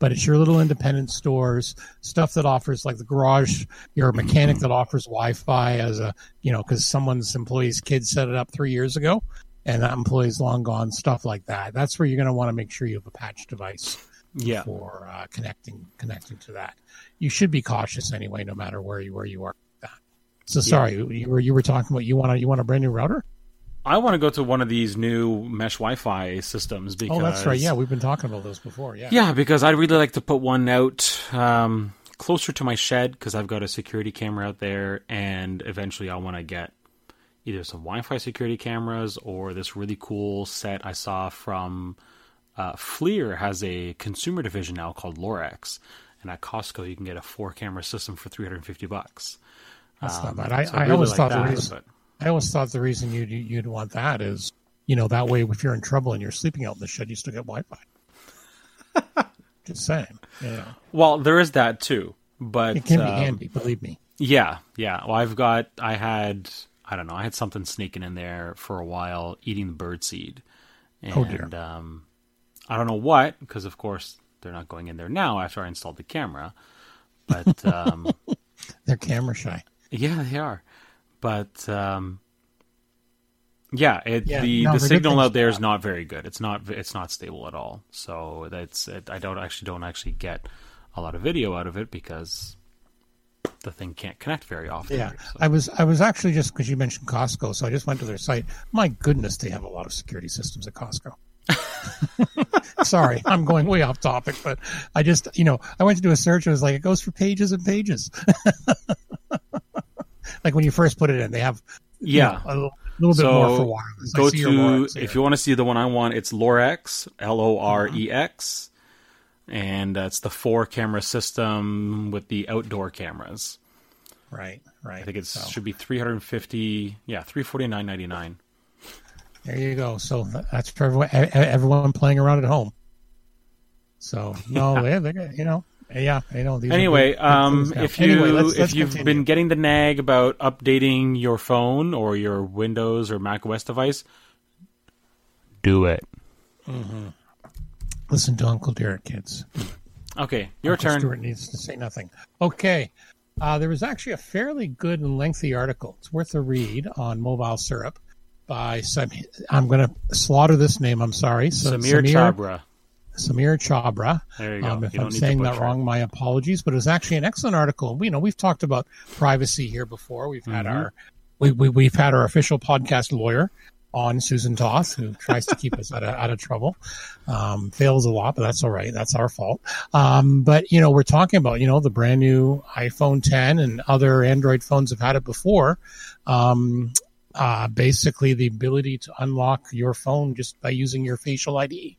but 0.00 0.10
it's 0.10 0.26
your 0.26 0.36
little 0.36 0.60
independent 0.60 1.10
stores, 1.10 1.76
stuff 2.00 2.34
that 2.34 2.44
offers 2.46 2.84
like 2.84 2.96
the 2.96 3.04
garage, 3.04 3.66
your 3.94 4.10
mechanic 4.12 4.58
that 4.58 4.70
offers 4.72 5.04
Wi-Fi 5.04 5.76
as 5.78 6.00
a, 6.00 6.12
you 6.42 6.50
know, 6.50 6.62
because 6.64 6.84
someone's 6.84 7.36
employee's 7.36 7.80
kid 7.80 8.04
set 8.04 8.28
it 8.28 8.34
up 8.34 8.50
three 8.50 8.72
years 8.72 8.96
ago, 8.96 9.22
and 9.66 9.80
that 9.82 9.92
employee's 9.92 10.40
long 10.40 10.64
gone. 10.64 10.90
Stuff 10.90 11.24
like 11.24 11.46
that. 11.46 11.72
That's 11.72 11.98
where 12.00 12.06
you're 12.06 12.16
going 12.16 12.26
to 12.26 12.32
want 12.32 12.48
to 12.48 12.52
make 12.54 12.72
sure 12.72 12.88
you 12.88 12.96
have 12.96 13.06
a 13.06 13.10
patch 13.12 13.46
device 13.46 13.96
Yeah. 14.34 14.64
for 14.64 15.06
uh, 15.08 15.26
connecting 15.32 15.86
connecting 15.98 16.38
to 16.38 16.52
that. 16.52 16.74
You 17.20 17.30
should 17.30 17.52
be 17.52 17.62
cautious 17.62 18.12
anyway, 18.12 18.42
no 18.42 18.56
matter 18.56 18.82
where 18.82 18.98
you 19.00 19.14
where 19.14 19.24
you 19.24 19.44
are. 19.44 19.54
So 20.46 20.60
sorry, 20.60 20.94
you 20.94 21.28
were 21.28 21.38
you 21.38 21.54
were 21.54 21.62
talking 21.62 21.94
about 21.94 22.04
you 22.04 22.16
want 22.16 22.32
to 22.32 22.38
you 22.40 22.48
want 22.48 22.60
a 22.60 22.64
brand 22.64 22.82
new 22.82 22.90
router? 22.90 23.24
I 23.84 23.98
want 23.98 24.14
to 24.14 24.18
go 24.18 24.30
to 24.30 24.42
one 24.42 24.60
of 24.60 24.68
these 24.68 24.96
new 24.96 25.48
mesh 25.48 25.74
Wi-Fi 25.76 26.40
systems 26.40 26.96
because 26.96 27.18
Oh, 27.18 27.22
that's 27.22 27.46
right. 27.46 27.58
Yeah, 27.58 27.72
we've 27.74 27.88
been 27.88 28.00
talking 28.00 28.28
about 28.28 28.42
those 28.42 28.58
before. 28.58 28.96
Yeah. 28.96 29.08
Yeah, 29.12 29.32
because 29.32 29.62
I'd 29.62 29.76
really 29.76 29.96
like 29.96 30.12
to 30.12 30.20
put 30.20 30.36
one 30.36 30.68
out 30.68 31.18
um, 31.32 31.94
closer 32.18 32.52
to 32.52 32.64
my 32.64 32.74
shed 32.74 33.12
because 33.12 33.34
I've 33.34 33.46
got 33.46 33.62
a 33.62 33.68
security 33.68 34.12
camera 34.12 34.48
out 34.48 34.58
there, 34.58 35.02
and 35.08 35.62
eventually 35.64 36.10
I 36.10 36.16
want 36.16 36.36
to 36.36 36.42
get 36.42 36.72
either 37.46 37.64
some 37.64 37.80
Wi-Fi 37.80 38.18
security 38.18 38.56
cameras 38.58 39.16
or 39.18 39.54
this 39.54 39.76
really 39.76 39.96
cool 39.98 40.44
set 40.46 40.84
I 40.84 40.92
saw 40.92 41.28
from 41.30 41.96
uh, 42.58 42.74
FLIR 42.74 43.38
has 43.38 43.62
a 43.64 43.94
consumer 43.94 44.42
division 44.42 44.74
now 44.74 44.92
called 44.92 45.16
Lorex, 45.16 45.78
and 46.22 46.30
at 46.30 46.40
Costco 46.40 46.88
you 46.88 46.96
can 46.96 47.04
get 47.04 47.16
a 47.16 47.22
four-camera 47.22 47.82
system 47.82 48.16
for 48.16 48.28
three 48.28 48.44
hundred 48.46 48.56
and 48.56 48.66
fifty 48.66 48.86
bucks. 48.86 49.38
That's 50.00 50.16
Um, 50.18 50.24
not 50.24 50.36
bad. 50.36 50.52
I, 50.52 50.64
so 50.64 50.74
I 50.74 50.80
really 50.82 50.92
always 50.92 51.10
like 51.10 51.16
thought 51.16 51.30
that, 51.30 51.44
the 51.44 51.50
reason 51.50 51.76
but- 51.76 52.24
I 52.24 52.28
always 52.28 52.50
thought 52.52 52.70
the 52.70 52.80
reason 52.80 53.12
you'd 53.12 53.30
you'd 53.30 53.66
want 53.66 53.92
that 53.92 54.20
is 54.20 54.52
you 54.86 54.96
know 54.96 55.08
that 55.08 55.28
way 55.28 55.42
if 55.42 55.62
you're 55.62 55.74
in 55.74 55.80
trouble 55.80 56.12
and 56.12 56.20
you're 56.22 56.30
sleeping 56.32 56.64
out 56.66 56.74
in 56.76 56.80
the 56.80 56.86
shed, 56.86 57.08
you 57.10 57.16
still 57.16 57.32
get 57.32 57.46
Wi-Fi. 57.46 57.78
Just 59.64 59.86
saying. 59.86 60.18
Yeah, 60.42 60.64
Well, 60.92 61.18
there 61.18 61.38
is 61.38 61.52
that 61.52 61.80
too, 61.80 62.14
but 62.40 62.76
it 62.76 62.84
can 62.86 62.98
be 62.98 63.04
um, 63.04 63.08
handy. 63.22 63.48
Believe 63.48 63.82
me. 63.82 63.98
Yeah, 64.18 64.58
yeah. 64.76 65.02
Well, 65.06 65.14
I've 65.16 65.36
got, 65.36 65.68
I 65.80 65.94
had, 65.94 66.50
I 66.84 66.96
don't 66.96 67.06
know, 67.06 67.14
I 67.14 67.22
had 67.22 67.34
something 67.34 67.64
sneaking 67.64 68.02
in 68.02 68.14
there 68.14 68.54
for 68.56 68.78
a 68.80 68.84
while, 68.84 69.38
eating 69.42 69.68
the 69.68 69.72
bird 69.74 70.02
seed, 70.02 70.42
and 71.02 71.14
Oh, 71.16 71.24
dear. 71.24 71.48
um, 71.58 72.04
I 72.68 72.76
don't 72.76 72.86
know 72.86 72.94
what, 72.94 73.38
because 73.38 73.64
of 73.64 73.76
course 73.78 74.16
they're 74.40 74.52
not 74.52 74.68
going 74.68 74.88
in 74.88 74.96
there 74.96 75.08
now 75.08 75.40
after 75.40 75.62
I 75.62 75.68
installed 75.68 75.96
the 75.96 76.02
camera, 76.02 76.54
but 77.26 77.64
um, 77.74 78.08
They're 78.86 78.96
camera 78.96 79.34
shy. 79.34 79.62
yeah, 79.90 80.22
they 80.28 80.38
are, 80.38 80.62
but 81.20 81.68
um, 81.68 82.20
yeah, 83.72 84.00
it, 84.04 84.26
Yeah, 84.26 84.40
the 84.42 84.64
no, 84.64 84.72
the 84.74 84.80
signal 84.80 85.20
out 85.20 85.32
there 85.32 85.48
is 85.48 85.60
not 85.60 85.80
very 85.82 86.04
good. 86.04 86.26
It's 86.26 86.40
not, 86.40 86.68
it's 86.68 86.92
not 86.94 87.10
stable 87.10 87.46
at 87.46 87.54
all. 87.54 87.82
So 87.90 88.48
that's, 88.50 88.88
it, 88.88 89.08
I 89.10 89.18
don't 89.18 89.38
actually 89.38 89.66
don't 89.66 89.84
actually 89.84 90.12
get 90.12 90.48
a 90.96 91.00
lot 91.00 91.14
of 91.14 91.20
video 91.22 91.54
out 91.54 91.66
of 91.68 91.76
it 91.76 91.90
because 91.90 92.56
the 93.62 93.70
thing 93.70 93.94
can't 93.94 94.18
connect 94.18 94.44
very 94.44 94.68
often. 94.68 94.96
Yeah, 94.98 95.10
So- 95.12 95.38
I 95.40 95.48
was 95.48 95.68
I 95.68 95.84
was 95.84 96.00
actually 96.00 96.32
just 96.32 96.52
because 96.52 96.68
you 96.68 96.76
mentioned 96.76 97.06
Costco, 97.06 97.54
so 97.54 97.66
I 97.66 97.70
just 97.70 97.86
went 97.86 98.00
to 98.00 98.06
their 98.06 98.18
site. 98.18 98.44
My 98.72 98.88
goodness, 98.88 99.36
they 99.36 99.50
have 99.50 99.62
a 99.62 99.68
lot 99.68 99.86
of 99.86 99.92
security 99.92 100.28
systems 100.28 100.66
at 100.66 100.74
Costco. 100.74 101.14
Sorry, 102.82 103.22
I'm 103.24 103.44
going 103.44 103.66
way 103.66 103.82
off 103.82 104.00
topic, 104.00 104.36
but 104.42 104.58
I 104.94 105.02
just, 105.02 105.28
you 105.34 105.44
know, 105.44 105.60
I 105.78 105.84
went 105.84 105.96
to 105.98 106.02
do 106.02 106.10
a 106.10 106.16
search. 106.16 106.46
It 106.46 106.50
was 106.50 106.62
like, 106.62 106.74
it 106.74 106.82
goes 106.82 107.00
for 107.00 107.12
pages 107.12 107.52
and 107.52 107.64
pages. 107.64 108.10
like 110.44 110.54
when 110.54 110.64
you 110.64 110.70
first 110.70 110.98
put 110.98 111.10
it 111.10 111.20
in, 111.20 111.30
they 111.30 111.40
have 111.40 111.62
yeah 112.00 112.40
you 112.48 112.54
know, 112.54 112.70
a 112.98 113.06
little 113.06 113.14
bit 113.14 113.16
so 113.16 113.32
more 113.32 113.56
for 113.56 113.64
wireless. 113.64 114.12
Go 114.12 114.30
to 114.30 114.88
if 114.96 115.14
you 115.14 115.22
want 115.22 115.32
to 115.32 115.36
see 115.36 115.54
the 115.54 115.64
one 115.64 115.76
I 115.76 115.86
want, 115.86 116.14
it's 116.14 116.32
Lorex 116.32 117.08
L 117.18 117.40
O 117.40 117.58
R 117.58 117.88
E 117.88 118.10
X, 118.10 118.70
uh-huh. 119.48 119.56
and 119.58 119.96
that's 119.96 120.20
the 120.20 120.30
four 120.30 120.66
camera 120.66 121.02
system 121.02 122.10
with 122.10 122.28
the 122.28 122.48
outdoor 122.48 122.90
cameras. 122.90 123.58
Right, 124.30 124.60
right. 124.84 125.02
I 125.02 125.02
think 125.02 125.16
it 125.16 125.26
so. 125.26 125.48
should 125.48 125.64
be 125.64 125.72
350. 125.72 126.96
Yeah, 127.06 127.22
349.99 127.24 128.36
there 129.44 129.58
you 129.58 129.74
go. 129.74 129.98
So 129.98 130.24
that's 130.52 130.70
for 130.70 130.84
everyone, 130.84 131.08
everyone 131.12 131.92
playing 131.92 132.18
around 132.18 132.38
at 132.38 132.44
home. 132.44 132.72
So 133.98 134.34
no, 134.50 134.82
they, 134.82 134.98
they 135.12 135.30
you 135.34 135.44
know, 135.44 135.64
yeah, 135.94 136.20
you 136.34 136.44
know. 136.44 136.58
These 136.58 136.70
Anyway, 136.70 137.14
um, 137.16 137.72
if 137.76 137.98
you 137.98 138.12
Anyway, 138.12 138.30
let's- 138.30 138.52
if 138.54 138.58
let's 138.58 138.74
you've 138.74 138.90
continue. 138.90 139.04
been 139.14 139.24
getting 139.24 139.48
the 139.48 139.56
nag 139.56 139.98
about 139.98 140.38
updating 140.38 141.20
your 141.20 141.38
phone 141.38 141.94
or 141.94 142.16
your 142.16 142.42
Windows 142.42 143.10
or 143.10 143.18
Mac 143.18 143.44
OS 143.46 143.64
device, 143.64 144.04
do 145.62 145.84
it. 145.86 146.04
Listen 148.10 148.36
to 148.36 148.46
Uncle 148.46 148.72
Derek, 148.72 149.04
kids. 149.04 149.44
Okay, 150.18 150.50
your 150.62 150.74
Uncle 150.74 150.90
turn. 150.90 151.00
Stuart 151.00 151.20
needs 151.20 151.48
to 151.48 151.56
say 151.56 151.76
nothing. 151.76 152.10
Okay. 152.40 152.90
Uh, 153.40 153.58
there 153.58 153.68
was 153.68 153.82
actually 153.82 154.12
a 154.12 154.16
fairly 154.18 154.66
good 154.66 155.00
and 155.00 155.16
lengthy 155.16 155.54
article. 155.54 155.96
It's 155.98 156.12
worth 156.12 156.34
a 156.34 156.40
read 156.40 156.86
on 156.96 157.20
MobileSyrup 157.20 157.96
by 158.50 158.80
some. 158.80 159.10
I'm 159.48 159.68
going 159.68 159.86
to 159.88 160.14
slaughter 160.14 160.56
this 160.56 160.80
name. 160.80 161.00
I'm 161.00 161.12
sorry. 161.12 161.52
So 161.52 161.70
Sameer 161.78 162.02
Chhabra. 162.04 162.60
Sameer 163.16 163.56
Chhabra. 163.56 164.22
There 164.38 164.56
you 164.56 164.62
go. 164.62 164.68
Um, 164.70 164.82
if 164.84 164.92
You 164.92 165.02
I'm 165.02 165.12
saying 165.12 165.40
that 165.42 165.58
wrong, 165.60 165.84
my 165.84 165.98
apologies. 165.98 166.60
But 166.62 166.72
it 166.72 166.74
was 166.74 166.88
actually 166.88 167.18
an 167.18 167.24
excellent 167.24 167.54
article. 167.54 167.94
We, 167.96 168.08
you 168.08 168.10
know, 168.10 168.18
we've 168.18 168.36
talked 168.36 168.64
about 168.64 168.88
privacy 169.12 169.68
here 169.68 169.86
before. 169.86 170.28
We've 170.28 170.44
had 170.44 170.66
Mm-hmm. 170.66 170.76
our 170.76 170.92
we, 171.38 171.52
we 171.52 171.68
we've 171.68 171.94
had 171.94 172.12
our 172.12 172.24
official 172.24 172.58
podcast 172.58 173.12
lawyer 173.12 173.52
on 173.94 174.20
Susan 174.20 174.56
Toth, 174.56 174.94
who 174.94 175.14
tries 175.14 175.46
to 175.46 175.54
keep 175.56 175.78
us 175.78 175.92
out 175.92 176.02
of, 176.02 176.14
out 176.14 176.30
of 176.30 176.38
trouble. 176.38 176.76
Um, 177.28 177.70
fails 177.70 178.04
a 178.04 178.10
lot, 178.10 178.34
but 178.34 178.42
that's 178.42 178.62
all 178.64 178.70
right. 178.70 178.92
That's 178.92 179.14
our 179.14 179.28
fault. 179.28 179.60
Um, 179.94 180.42
but 180.42 180.72
you 180.72 180.80
know, 180.80 180.90
we're 180.90 181.02
talking 181.04 181.38
about 181.38 181.60
you 181.60 181.68
know 181.68 181.78
the 181.78 181.88
brand 181.90 182.18
new 182.20 182.62
iPhone 182.76 183.22
10 183.22 183.60
and 183.60 183.80
other 183.86 184.24
Android 184.24 184.64
phones 184.64 184.90
have 184.90 184.98
had 185.00 185.14
it 185.14 185.24
before. 185.24 185.78
Um, 186.26 186.92
uh, 187.34 187.68
basically, 187.68 188.34
the 188.34 188.46
ability 188.46 188.98
to 188.98 189.12
unlock 189.18 189.66
your 189.72 189.94
phone 189.94 190.34
just 190.34 190.60
by 190.60 190.70
using 190.70 191.04
your 191.04 191.16
facial 191.16 191.58
ID 191.58 191.96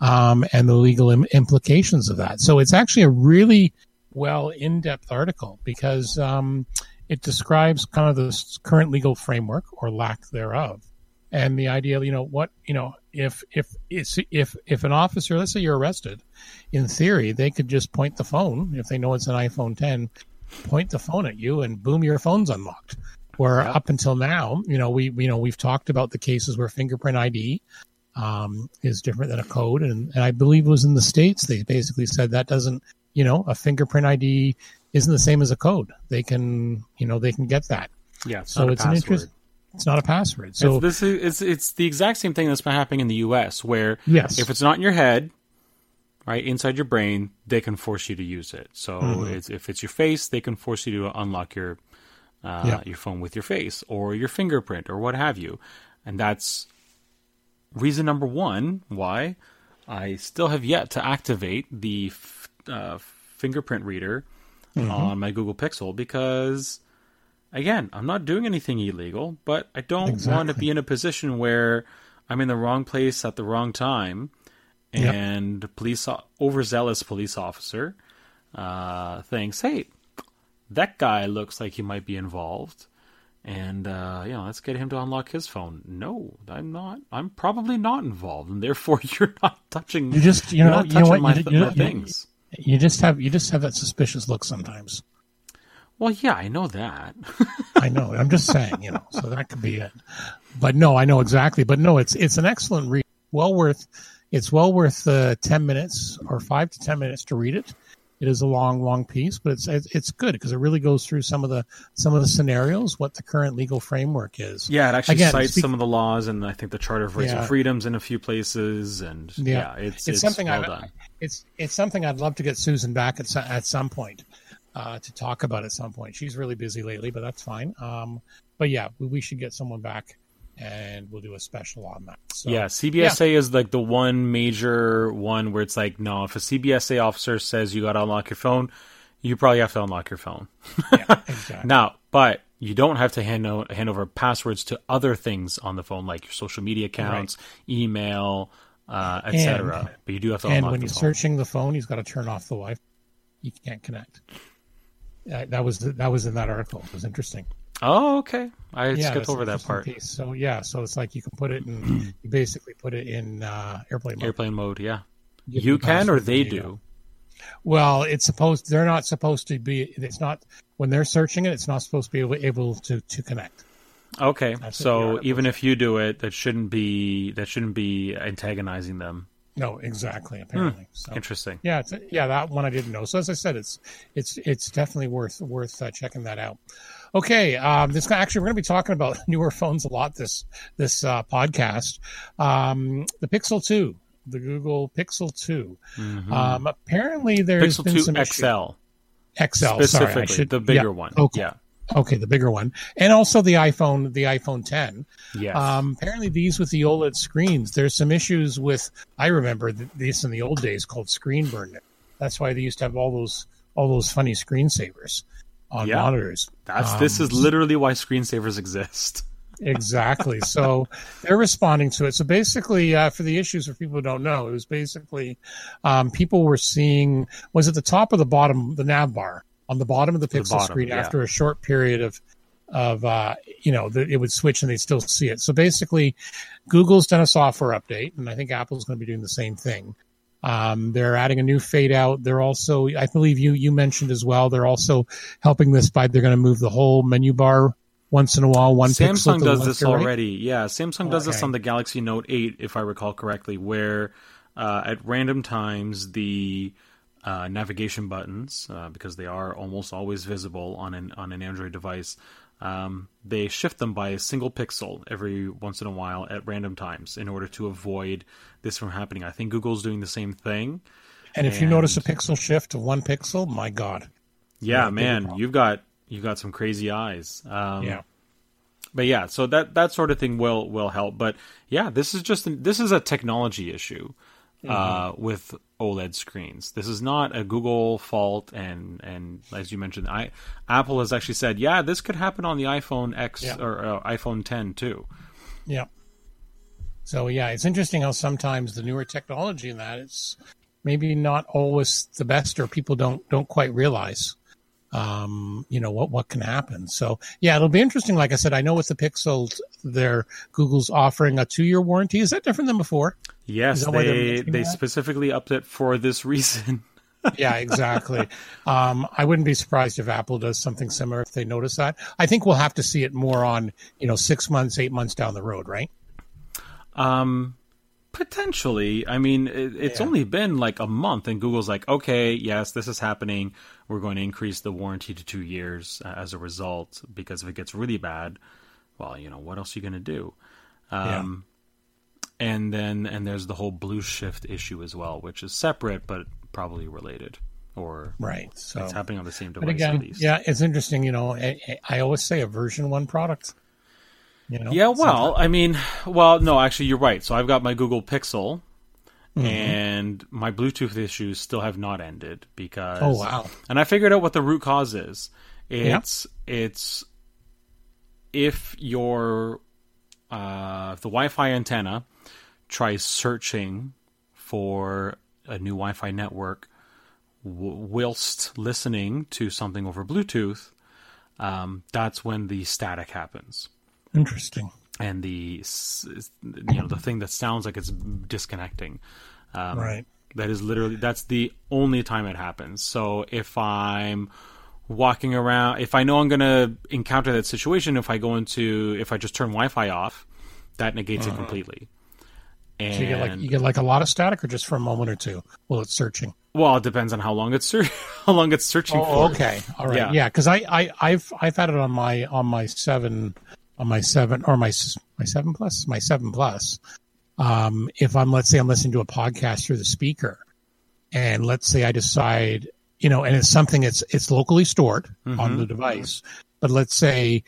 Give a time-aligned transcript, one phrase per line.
[0.00, 2.40] um, and the legal Im- implications of that.
[2.40, 3.72] So it's actually a really
[4.12, 6.66] well in-depth article because um,
[7.08, 10.82] it describes kind of the current legal framework or lack thereof,
[11.32, 13.66] and the idea, you know, what you know, if if
[14.30, 16.22] if if an officer, let's say you're arrested,
[16.72, 20.10] in theory, they could just point the phone if they know it's an iPhone 10,
[20.64, 22.96] point the phone at you, and boom, your phone's unlocked.
[23.38, 26.68] Where up until now, you know, we you know we've talked about the cases where
[26.68, 27.60] fingerprint ID
[28.14, 31.46] um, is different than a code, and, and I believe it was in the states
[31.46, 32.82] they basically said that doesn't,
[33.14, 34.56] you know, a fingerprint ID
[34.92, 35.92] isn't the same as a code.
[36.08, 37.90] They can, you know, they can get that.
[38.24, 39.28] Yeah, it's So it's an interest.
[39.74, 40.56] It's not a password.
[40.56, 43.16] So it's, this is it's it's the exact same thing that's been happening in the
[43.16, 43.62] U.S.
[43.62, 44.38] where Yes.
[44.38, 45.30] if it's not in your head,
[46.26, 48.68] right inside your brain, they can force you to use it.
[48.72, 49.34] So Mm-hmm.
[49.34, 51.76] it's, if it's your face, they can force you to unlock your
[52.46, 52.80] uh, Yeah.
[52.86, 55.58] your phone with your face or your fingerprint or what have you,
[56.04, 56.66] and that's
[57.74, 59.36] reason number one why
[59.88, 62.98] I still have yet to activate the f- uh,
[63.36, 64.24] fingerprint reader
[64.76, 64.90] Mm-hmm.
[64.90, 66.80] on my Google Pixel because
[67.50, 71.38] again, I'm not doing anything illegal, but I don't want to be in a position
[71.38, 71.86] where
[72.28, 74.28] I'm in the wrong place at the wrong time,
[74.92, 75.14] Yep.
[75.14, 76.06] and police
[76.40, 77.96] overzealous police officer
[78.54, 79.86] uh, thinks, "Hey,
[80.70, 82.86] that guy looks like he might be involved."
[83.44, 85.82] And uh, you know, let's get him to unlock his phone.
[85.86, 86.98] No, I'm not.
[87.12, 90.12] I'm probably not involved, and therefore you're not touching.
[90.12, 92.26] You just- you know- you know what, my, you- you- my things.
[92.58, 95.02] you just have you just have that suspicious look sometimes.
[95.98, 97.14] Well, yeah, I know that.
[97.76, 98.12] I know.
[98.14, 99.92] I'm just saying, you know, so that could be it.
[100.60, 101.64] But no, I know exactly.
[101.64, 103.04] But no, it's it's an excellent read.
[103.32, 103.86] Well worth,
[104.32, 107.72] it's well worth uh, ten minutes or five to ten minutes to read it.
[108.18, 111.20] It is a long, long piece, but it's it's good because it really goes through
[111.22, 114.70] some of the some of the scenarios, what the current legal framework is.
[114.70, 117.04] Yeah, it actually Again, cites speak- some of the laws and I think the Charter
[117.04, 117.40] of Rights Yeah.
[117.40, 120.88] and Freedoms in a few places, and yeah, it's, it's something well I've, done.
[121.20, 124.24] it's it's something I'd love to get Susan back at at some point
[124.74, 126.14] uh, to talk about at some point.
[126.14, 127.74] She's really busy lately, but that's fine.
[127.80, 128.22] Um,
[128.56, 130.16] but yeah, we, we should get someone back,
[130.58, 132.18] and we'll do a special on that.
[132.32, 136.38] So, Yeah, CBSA is like the one major one where it's like, no, if a
[136.38, 138.70] CBSA officer says you got to unlock your phone,
[139.20, 140.48] you probably have to unlock your phone.
[140.92, 141.66] yeah, exactly.
[141.68, 145.76] Now, but you don't have to hand, o- hand over passwords to other things on
[145.76, 147.36] the phone, like your social media accounts,
[147.68, 148.50] email,
[148.88, 149.90] uh, etc.
[150.04, 150.58] But you do have to unlock.
[150.62, 151.00] and when the he's phone.
[151.00, 152.80] searching the phone, he's got to turn off the Wi-Fi.
[153.42, 154.20] He can't connect.
[155.30, 156.80] Uh, that was that was in that article.
[156.86, 157.46] It was interesting.
[157.82, 158.50] Oh, okay.
[158.74, 159.84] I yeah, skipped over that part.
[159.84, 160.08] Piece.
[160.08, 162.14] So yeah, so it's like you can put it in.
[162.22, 164.24] you basically put it in uh, airplane mode.
[164.24, 165.00] Airplane mode, yeah.
[165.48, 166.80] Give You can or they you do.
[167.64, 169.82] Well, it's supposed they're not supposed to be.
[169.82, 170.44] It's not
[170.78, 171.52] when they're searching it.
[171.52, 173.64] It's not supposed to be able, able to to connect.
[174.20, 178.98] Okay, That's so even if you do it, that shouldn't be that shouldn't be antagonizing
[178.98, 179.28] them.
[179.58, 180.40] No, exactly.
[180.40, 181.58] Apparently, so Interesting.
[181.62, 183.06] yeah, it's, yeah, that one I didn't know.
[183.06, 183.78] So as I said, it's
[184.14, 186.58] it's it's definitely worth worth uh, checking that out.
[187.16, 190.44] Okay, um, this actually we're going to be talking about newer phones a lot this
[190.76, 191.98] this uh, podcast.
[192.38, 195.78] Um, the Pixel Two, the Google Pixel 2
[196.30, 197.80] Um, apparently, there's Mm-hmm.
[197.80, 198.74] Pixel been 2 some issues- XL
[199.38, 201.12] XL, specifically, sorry, should, the bigger yeah, one.
[201.16, 201.40] Okay.
[201.40, 201.54] Yeah.
[201.94, 205.06] Okay, the bigger one, and also the iPhone, the iPhone 10.
[205.38, 205.56] Yes.
[205.56, 208.90] Um, apparently, these with the OLED screens, there's some issues with.
[209.18, 211.78] I remember this in the old days called screen burn.
[212.18, 215.22] That's why they used to have all those all those funny screensavers
[215.70, 215.96] on Yeah.
[215.96, 216.48] monitors.
[216.64, 219.24] That's Um, this is literally why screensavers exist.
[219.60, 220.40] exactly.
[220.40, 220.86] So
[221.22, 222.14] they're responding to it.
[222.14, 225.38] So basically, uh, for the issues for people who don't know, it was basically
[225.84, 229.78] um, people were seeing was at the top or the bottom, the nav bar on
[229.78, 230.96] the bottom of the pixel bottom, screen yeah.
[230.96, 232.20] after a short period of
[232.68, 235.40] of uh, you know the, it would switch and they'd still see it.
[235.40, 236.14] So basically,
[236.68, 239.56] Google's done a software update, and I think Apple's going to be doing the same
[239.56, 239.94] thing.
[240.46, 242.22] Um, they're adding a new fade out.
[242.22, 244.48] They're also, I believe you you mentioned as well.
[244.48, 245.08] They're also
[245.40, 247.74] helping this by they're going to move the whole menu bar
[248.12, 248.72] once in a while.
[248.76, 249.90] One Samsung does this right.
[249.90, 250.38] already.
[250.40, 254.12] Yeah, Samsung does this on the Galaxy Note 8, if I recall correctly, where
[254.56, 256.72] uh, at random times the
[257.24, 261.72] uh, navigation buttons, uh, because they are almost always visible on an on an Android
[261.72, 262.16] device,
[262.60, 266.74] um, they shift them by a single pixel every once in a while at random
[266.76, 268.24] times in order to avoid
[268.62, 269.24] this from happening.
[269.24, 270.80] I think Google's doing the same thing.
[271.34, 274.08] And if you notice a pixel shift of one pixel, my God.
[274.60, 277.42] Yeah, man, you've got you've got some crazy eyes.
[277.48, 278.02] Um, Yeah.
[278.94, 281.18] but yeah, so that that sort of thing will will help.
[281.18, 281.36] But
[281.68, 284.14] yeah, this is just this is a technology issue
[284.68, 286.72] uh, with OLED screens.
[286.72, 290.30] This is not a Google fault, and and as you mentioned, I
[290.68, 293.56] Apple has actually said, yeah, this could happen on the iPhone X Yeah.
[293.60, 295.06] or uh, iPhone 10 too.
[295.66, 295.84] Yeah.
[297.04, 300.36] So yeah, it's interesting how sometimes the newer technology in that it's
[300.82, 304.34] maybe not always the best, or people don't don't quite realize,
[304.92, 306.88] um, you know, what what can happen.
[306.88, 308.14] So yeah, it'll be interesting.
[308.14, 309.52] Like I said, I know with the Pixel,
[309.84, 312.20] there Google's offering a two year warranty.
[312.20, 313.16] Is that different than before?
[313.46, 314.66] Yes, Is that why they're they they that?
[314.66, 316.82] specifically upped it for this reason.
[317.38, 318.28] yeah, exactly.
[318.66, 321.96] um, I wouldn't be surprised if Apple does something similar if they notice that.
[322.18, 325.14] I think we'll have to see it more on you know six months, eight months
[325.14, 325.90] down the road, right?
[326.94, 327.56] Um,
[328.12, 329.06] potentially.
[329.06, 330.06] I mean, it, it's Yeah.
[330.06, 333.54] only been like a month, and Google's like, okay, yes, this is happening.
[333.88, 337.48] We're going to increase the warranty to two years uh, as a result because if
[337.48, 338.38] it gets really bad,
[338.98, 340.34] well, you know, what else are you going to do?
[340.90, 341.44] Um,
[342.38, 346.26] and then and there's the whole blue shift issue as well, which is separate but
[346.52, 347.38] probably related,
[347.74, 348.50] or Right.
[348.58, 350.22] So it's happening on the same device at again, least.
[350.22, 351.02] yeah, it's interesting.
[351.02, 353.54] You know, I, I always say a version one product.
[354.48, 357.22] You know, Yeah, well, I mean, well, no, actually, you're right.
[357.22, 358.60] So I've got my Google Pixel,
[359.36, 359.46] Mm-hmm.
[359.46, 363.02] and my Bluetooth issues still have not ended because.
[363.02, 363.46] Oh, wow.
[363.68, 365.28] And I figured out what the root cause is.
[365.68, 367.04] It's it's
[368.32, 369.60] if your
[370.30, 372.04] uh, the Wi-Fi antenna
[372.68, 373.92] tries searching
[374.32, 376.68] for a new Wi-Fi network
[377.44, 380.70] w- whilst listening to something over Bluetooth,
[381.38, 383.68] um, that's when the static happens
[384.14, 384.70] interesting.
[385.00, 385.62] And the
[386.42, 389.00] you know the thing that sounds like it's disconnecting.
[389.54, 390.04] Um, Right.
[390.34, 392.82] That is literally that's the only time it happens.
[392.82, 394.28] So if I'm
[394.86, 398.96] walking around, if I know I'm going to encounter that situation, if I go into
[399.00, 400.26] if I just turn Wi-Fi off,
[400.76, 401.34] that negates Uh-huh.
[401.34, 401.88] it completely.
[402.78, 404.76] And So you get like you get like a lot of static, or just for
[404.76, 406.34] a moment or two while it's searching.
[406.54, 407.84] well, it depends on how long it's ser-
[408.26, 409.30] how long it's searching Oh, for.
[409.34, 410.12] okay, all right, Yeah.
[410.12, 410.28] yeah.
[410.28, 413.34] Because I, I I've I've had it on my on my seven
[413.78, 414.72] on my seven or my
[415.18, 416.78] my seven plus my seven plus.
[417.38, 420.38] Um, if I'm let's say I'm listening to a podcast through the speaker,
[421.12, 425.58] and let's say I decide you know, and it's something it's it's locally stored on
[425.58, 426.22] the device,
[426.60, 427.42] but let's say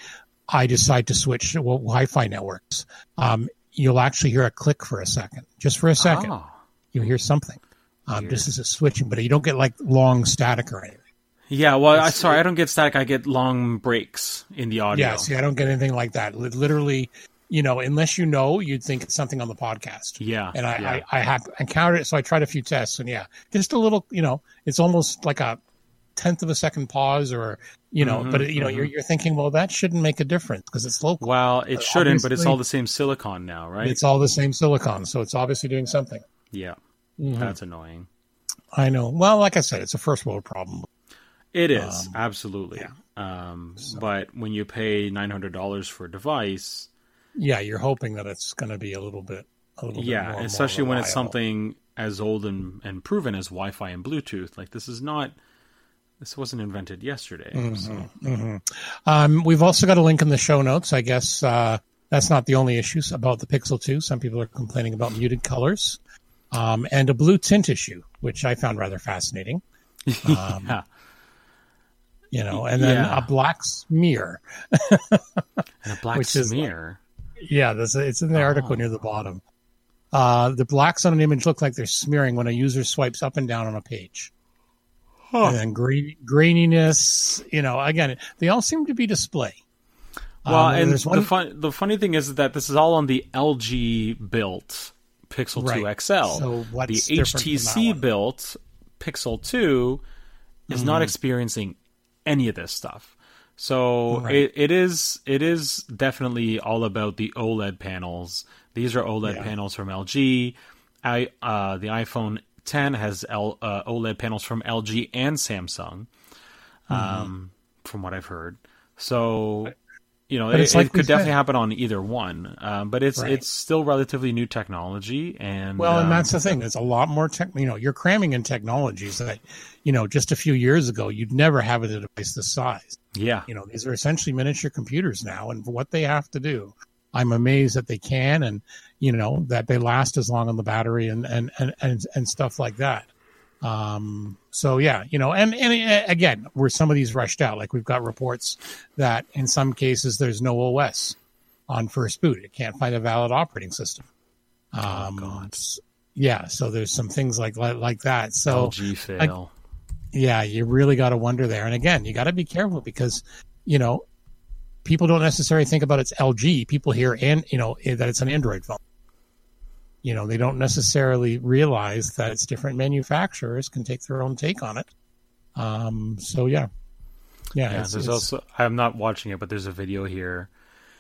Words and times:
I 0.49 0.67
decide 0.67 1.07
to 1.09 1.15
switch 1.15 1.53
to 1.53 1.63
well, 1.63 1.79
Wi-Fi 1.79 2.27
networks. 2.27 2.87
Um, 3.17 3.49
you'll 3.73 4.01
actually 4.01 4.31
hear 4.31 4.45
a 4.45 4.51
click 4.51 4.85
for 4.85 5.01
a 5.01 5.07
second, 5.07 5.47
just 5.59 5.79
for 5.79 5.89
a 5.89 5.95
second. 5.95 6.31
Ah. 6.31 6.51
You'll 6.93 7.05
hear 7.05 7.19
something. 7.19 7.59
Um, 8.07 8.31
just 8.31 8.49
as 8.49 8.59
it's 8.59 8.71
switching, 8.71 9.11
but 9.11 9.23
you 9.23 9.29
don't 9.29 9.45
get 9.45 9.57
like 9.57 9.75
long 9.81 10.25
static 10.25 10.73
or 10.73 10.83
anything. 10.83 10.98
Yeah, 11.49 11.77
well, 11.77 12.01
I, 12.01 12.11
sorry, 12.11 12.39
I 12.39 12.43
don't 12.43 12.55
get 12.57 12.69
static. 12.69 12.95
I 12.97 13.05
get 13.05 13.27
long 13.27 13.79
breaks 13.79 14.45
in 14.55 14.69
the 14.69 14.81
audio. 14.81 15.07
Yeah, 15.07 15.17
see, 15.17 15.35
I 15.35 15.41
don't 15.41 15.55
get 15.57 15.69
anything 15.69 15.95
like 15.95 16.13
that. 16.13 16.35
Li- 16.35 16.51
Literally, 16.51 17.11
you 17.49 17.63
know, 17.63 17.81
unless 17.81 18.19
you 18.19 18.27
know, 18.27 18.61
you'd 18.61 18.83
think 18.85 19.03
it's 19.03 19.15
something 19.15 19.41
on 19.41 19.49
the 19.49 19.55
podcast. 19.55 20.19
Yeah, 20.19 20.53
And 20.55 20.67
I, 20.67 20.79
yeah. 20.79 21.01
I, 21.13 21.19
I 21.19 21.21
have 21.21 21.49
encountered 21.59 22.01
it, 22.01 22.05
so 22.07 22.17
I 22.17 22.23
tried 22.23 22.43
a 22.43 22.47
few 22.47 22.61
tests, 22.63 22.99
and 22.99 23.09
yeah, 23.09 23.27
just 23.53 23.73
a 23.73 23.79
little, 23.79 24.05
you 24.11 24.21
know, 24.21 24.43
it's 24.67 24.79
almost 24.79 25.25
like 25.25 25.41
a 25.41 25.59
tenth 26.17 26.43
of 26.43 26.51
a 26.51 26.55
second 26.55 26.89
pause, 26.89 27.33
or 27.33 27.59
you 27.93 28.05
know, 28.05 28.19
Mm-hmm, 28.19 28.31
but 28.33 28.51
you 28.53 28.61
know, 28.61 28.69
you're 28.69 28.85
you're 28.85 29.01
thinking, 29.03 29.35
well, 29.35 29.51
that 29.53 29.71
shouldn't 29.73 30.03
make 30.03 30.21
a 30.21 30.25
difference 30.25 30.65
because 30.67 30.85
it's 30.85 31.03
local. 31.03 31.27
Well, 31.29 31.63
it 31.63 31.83
shouldn't, 31.83 32.21
but 32.23 32.33
it's 32.33 32.45
all 32.45 32.59
the 32.59 32.65
same 32.65 32.87
silicon 32.87 33.47
now, 33.47 33.71
right? 33.71 33.89
It's 33.89 34.03
all 34.03 34.19
the 34.19 34.29
same 34.29 34.53
silicon, 34.53 35.07
so 35.07 35.23
it's 35.23 35.35
obviously 35.35 35.71
doing 35.71 35.87
something. 35.87 36.21
yeah, 36.51 36.75
Mm-hmm. 37.19 37.41
that's 37.41 37.63
annoying. 37.63 38.07
I 38.77 38.91
know. 38.91 39.09
Well, 39.09 39.39
like 39.39 39.57
I 39.57 39.61
said, 39.61 39.81
it's 39.81 39.95
a 39.95 39.99
first 39.99 40.27
world 40.27 40.45
problem. 40.45 40.85
It 41.53 41.71
is 41.71 42.07
Um, 42.09 42.13
absolutely. 42.15 42.87
Um, 43.17 43.77
But 43.99 44.35
when 44.35 44.53
you 44.53 44.65
pay 44.65 45.11
nine 45.11 45.31
hundred 45.31 45.53
dollars 45.53 45.89
for 45.89 46.07
a 46.07 46.11
device, 46.11 46.89
Yeah, 47.35 47.61
you're 47.61 47.79
hoping 47.79 48.15
that 48.15 48.27
it's 48.27 48.53
going 48.53 48.71
to 48.71 48.79
be 48.79 48.93
a 48.93 49.01
little 49.01 49.23
bit, 49.23 49.47
a 49.79 49.87
little 49.87 50.03
bit 50.03 50.09
yeah, 50.09 50.33
more, 50.33 50.43
especially 50.43 50.85
more 50.85 50.91
when 50.91 50.99
it's 50.99 51.13
something 51.13 51.77
as 51.97 52.21
old 52.21 52.47
and, 52.47 52.81
and 52.85 53.03
proven 53.03 53.35
as 53.35 53.47
Wi-Fi 53.49 53.91
and 53.91 54.05
Bluetooth, 54.05 54.57
like 54.57 54.71
this 54.71 54.89
is 54.89 55.03
not. 55.03 55.33
This 56.21 56.37
wasn't 56.37 56.63
invented 56.63 57.05
yesterday. 57.05 57.53
Mm-hmm. 57.55 58.57
So. 58.57 58.61
Um, 59.07 59.45
we've 59.45 59.63
also 59.63 59.87
got 59.87 59.99
a 59.99 60.03
link 60.03 60.21
in 60.21 60.31
the 60.31 60.37
show 60.37 60.63
notes. 60.63 60.93
I 60.93 61.01
guess 61.01 61.45
uh, 61.45 61.79
that's 62.11 62.29
not 62.29 62.47
the 62.47 62.57
only 62.57 62.77
issues 62.77 63.13
about 63.13 63.39
the 63.39 63.47
Pixel 63.47 63.81
2. 63.81 64.01
Some 64.01 64.19
people 64.19 64.41
are 64.41 64.47
complaining 64.47 64.95
about 64.95 65.17
muted 65.17 65.45
colors 65.45 66.01
um, 66.51 66.89
and 66.91 67.09
a 67.09 67.15
blue 67.15 67.39
tint 67.39 67.69
issue, 67.69 68.03
which 68.21 68.45
I 68.45 68.57
found 68.57 68.79
rather 68.79 68.99
fascinating. 68.99 69.63
yeah, 70.27 70.83
You 72.31 72.45
know, 72.45 72.67
and 72.67 72.83
then 72.83 72.97
Yeah. 73.05 73.19
a 73.19 73.23
black 73.23 73.65
smear. 73.65 74.41
and 74.91 75.93
a 75.93 75.99
black 76.03 76.19
Which 76.19 76.35
is 76.37 76.51
smear. 76.51 77.01
Yeah, 77.41 77.73
that's 77.73 77.95
it's 77.95 78.21
in 78.23 78.33
the 78.33 78.43
article 78.43 78.77
near 78.77 78.89
the 78.89 78.99
bottom. 78.99 79.41
Uh, 80.13 80.51
the 80.51 80.65
blacks 80.65 81.05
on 81.07 81.13
an 81.13 81.21
image 81.21 81.47
look 81.47 81.63
like 81.63 81.75
they're 81.75 81.87
smearing 81.87 82.35
when 82.37 82.47
a 82.47 82.51
user 82.51 82.83
swipes 82.85 83.23
up 83.23 83.37
and 83.37 83.47
down 83.49 83.67
on 83.67 83.75
a 83.75 83.81
page. 83.83 84.33
And 85.33 85.55
then 85.55 85.73
green, 85.75 86.17
graininess, 86.25 87.45
you 87.53 87.61
know, 87.61 87.79
again, 87.81 88.17
they 88.39 88.49
all 88.49 88.63
seem 88.63 88.87
to 88.87 88.95
be 88.95 89.07
display. 89.07 89.55
Well, 90.47 90.55
Um, 90.55 90.75
and 90.77 90.91
there's 90.91 91.05
the 91.05 91.21
fun 91.23 91.61
the 91.61 91.71
funny 91.73 91.99
thing 91.99 92.15
is 92.15 92.37
that 92.37 92.55
this 92.55 92.71
is 92.71 92.77
all 92.77 92.95
on 92.95 93.07
the 93.07 93.27
LG 93.35 94.31
built 94.31 94.93
Pixel 95.29 95.67
Right. 95.69 95.81
2 95.99 96.01
XL. 96.01 96.39
So 96.39 96.63
what's 96.73 97.07
the 97.07 97.17
different 97.17 97.43
from 97.43 97.53
that 97.53 97.59
HTC 97.61 98.01
built 98.01 98.57
Pixel 99.01 99.43
2 99.43 100.01
is 100.71 100.79
Mm-hmm. 100.81 100.87
not 100.87 101.03
experiencing 101.03 101.77
any 102.29 102.49
of 102.49 102.55
this 102.55 102.71
stuff. 102.73 103.17
So 103.57 104.21
Right. 104.21 104.35
it, 104.37 104.53
it 104.55 104.71
is 104.71 105.19
it 105.27 105.43
is 105.43 105.79
definitely 105.85 106.61
all 106.61 106.85
about 106.85 107.17
the 107.17 107.33
OLED 107.37 107.79
panels. 107.81 108.45
These 108.75 108.95
are 108.95 109.03
OLED 109.03 109.35
Yeah. 109.37 109.43
panels 109.43 109.75
from 109.75 109.89
LG. 109.89 110.55
I 111.03 111.31
uh, 111.43 111.77
the 111.79 111.89
iPhone 111.89 112.39
10 112.65 112.95
has 112.95 113.25
L, 113.29 113.59
uh, 113.63 113.83
OLED 113.85 114.19
panels 114.19 114.45
from 114.45 114.63
LG 114.63 115.11
and 115.13 115.37
Samsung. 115.37 116.07
Mm-hmm. 116.91 116.95
Um, 116.95 117.51
from 117.85 118.03
what 118.03 118.15
I've 118.15 118.27
heard. 118.27 118.57
So 118.97 119.73
you 120.29 120.39
know, 120.39 120.51
But 120.51 120.61
it, 120.61 120.61
it's 120.61 120.75
like 120.75 120.87
it 120.87 120.93
could 120.93 121.07
definitely 121.07 121.33
happen 121.33 121.57
on 121.57 121.73
either 121.73 122.01
one. 122.01 122.55
Um, 122.59 122.91
but 122.91 123.03
it's 123.03 123.19
Right. 123.19 123.33
it's 123.33 123.49
still 123.49 123.85
relatively 123.85 124.33
new 124.33 124.47
technology, 124.47 125.37
and 125.41 125.79
Well, 125.79 125.99
um, 125.99 126.03
and 126.05 126.13
that's 126.13 126.33
the 126.33 126.41
thing. 126.41 126.59
There's 126.59 126.75
a 126.75 126.81
lot 126.81 127.09
more 127.09 127.29
tech. 127.29 127.51
You 127.55 127.67
know, 127.67 127.77
you're 127.77 127.93
cramming 127.93 128.33
in 128.33 128.43
technologies 128.43 129.19
that, 129.19 129.39
you 129.85 129.93
know, 129.93 130.07
just 130.07 130.33
a 130.33 130.37
few 130.37 130.53
years 130.55 130.89
ago 130.89 131.09
you'd 131.09 131.33
never 131.33 131.61
have 131.61 131.83
a 131.83 131.89
device 131.89 132.35
this 132.35 132.53
size. 132.53 132.99
yeah, 133.15 133.43
You 133.47 133.55
know, 133.55 133.65
these 133.71 133.87
are 133.87 133.93
essentially 133.93 134.33
miniature 134.33 134.71
computers 134.71 135.25
now, 135.25 135.51
and 135.51 135.65
what 135.67 135.91
they 135.91 136.03
have 136.03 136.31
to 136.33 136.41
do, 136.41 136.75
I'm 137.15 137.33
amazed 137.33 137.77
that 137.77 137.87
they 137.87 137.99
can, 137.99 138.43
and 138.43 138.61
you 138.99 139.13
know 139.13 139.45
that 139.49 139.67
they 139.67 139.79
last 139.79 140.17
as 140.17 140.29
long 140.29 140.49
on 140.49 140.57
the 140.57 140.63
battery 140.63 141.09
and 141.09 141.25
and 141.27 141.51
and 141.59 141.75
and, 141.81 142.01
and 142.15 142.29
stuff 142.29 142.59
like 142.59 142.77
that. 142.77 143.07
Um, 143.63 144.37
so 144.59 144.79
yeah, 144.79 145.05
you 145.09 145.21
know, 145.21 145.33
and 145.33 145.55
and 145.55 146.11
again, 146.11 146.49
were 146.53 146.69
some 146.69 146.91
of 146.91 146.97
these 146.97 147.15
rushed 147.15 147.41
out? 147.41 147.59
Like 147.59 147.73
we've 147.73 147.85
got 147.85 148.03
reports 148.03 148.57
that 148.97 149.25
in 149.33 149.47
some 149.47 149.73
cases 149.73 150.19
there's 150.19 150.43
no 150.43 150.77
OS 150.77 151.15
on 151.69 151.87
first 151.87 152.21
boot; 152.21 152.43
it 152.43 152.53
can't 152.53 152.77
find 152.77 152.93
a 152.93 152.99
valid 152.99 153.31
operating 153.31 153.71
system. 153.71 154.05
Um, 154.73 155.17
God. 155.17 155.57
yeah, 156.15 156.49
so 156.49 156.73
there's 156.73 156.91
some 156.91 157.09
things 157.09 157.39
like 157.39 157.57
like, 157.57 157.77
like 157.77 158.01
that. 158.01 158.35
So 158.35 158.67
LG 158.67 158.97
fail. 158.97 159.53
yeah, 160.13 160.43
you 160.43 160.65
really 160.65 160.97
got 160.97 161.11
to 161.11 161.17
wonder 161.17 161.47
there. 161.47 161.65
And 161.65 161.75
again, 161.75 162.05
you 162.05 162.13
got 162.13 162.25
to 162.25 162.33
be 162.33 162.45
careful 162.45 162.81
because, 162.81 163.23
you 163.65 163.79
know, 163.79 164.07
people 164.83 165.07
don't 165.07 165.23
necessarily 165.23 165.67
think 165.67 165.85
about 165.85 166.01
it's 166.01 166.13
LG. 166.15 166.67
People 166.67 166.91
hear 166.91 167.17
and 167.23 167.45
you 167.53 167.59
know 167.59 167.77
eh, 167.85 167.95
that 167.95 168.09
it's 168.09 168.23
an 168.23 168.29
Android 168.29 168.65
phone. 168.65 168.79
You 170.09 170.15
know, 170.15 170.27
they 170.27 170.39
don't 170.39 170.57
necessarily 170.59 171.37
realize 171.37 172.17
that 172.17 172.31
it's 172.33 172.47
different 172.47 172.79
manufacturers 172.79 173.69
can 173.69 173.85
take 173.85 174.01
their 174.07 174.23
own 174.23 174.37
take 174.37 174.63
on 174.63 174.79
it. 174.79 174.87
Um. 175.55 176.17
So 176.19 176.47
yeah, 176.47 176.69
yeah. 177.55 177.65
yeah, 177.65 177.71
it's- 177.73 177.93
there's 177.93 178.05
it's- 178.09 178.33
also 178.33 178.43
I'm 178.59 178.75
not 178.75 178.97
watching 178.97 179.33
it, 179.33 179.39
but 179.39 179.51
there's 179.51 179.67
a 179.67 179.73
video 179.73 180.05
here 180.07 180.49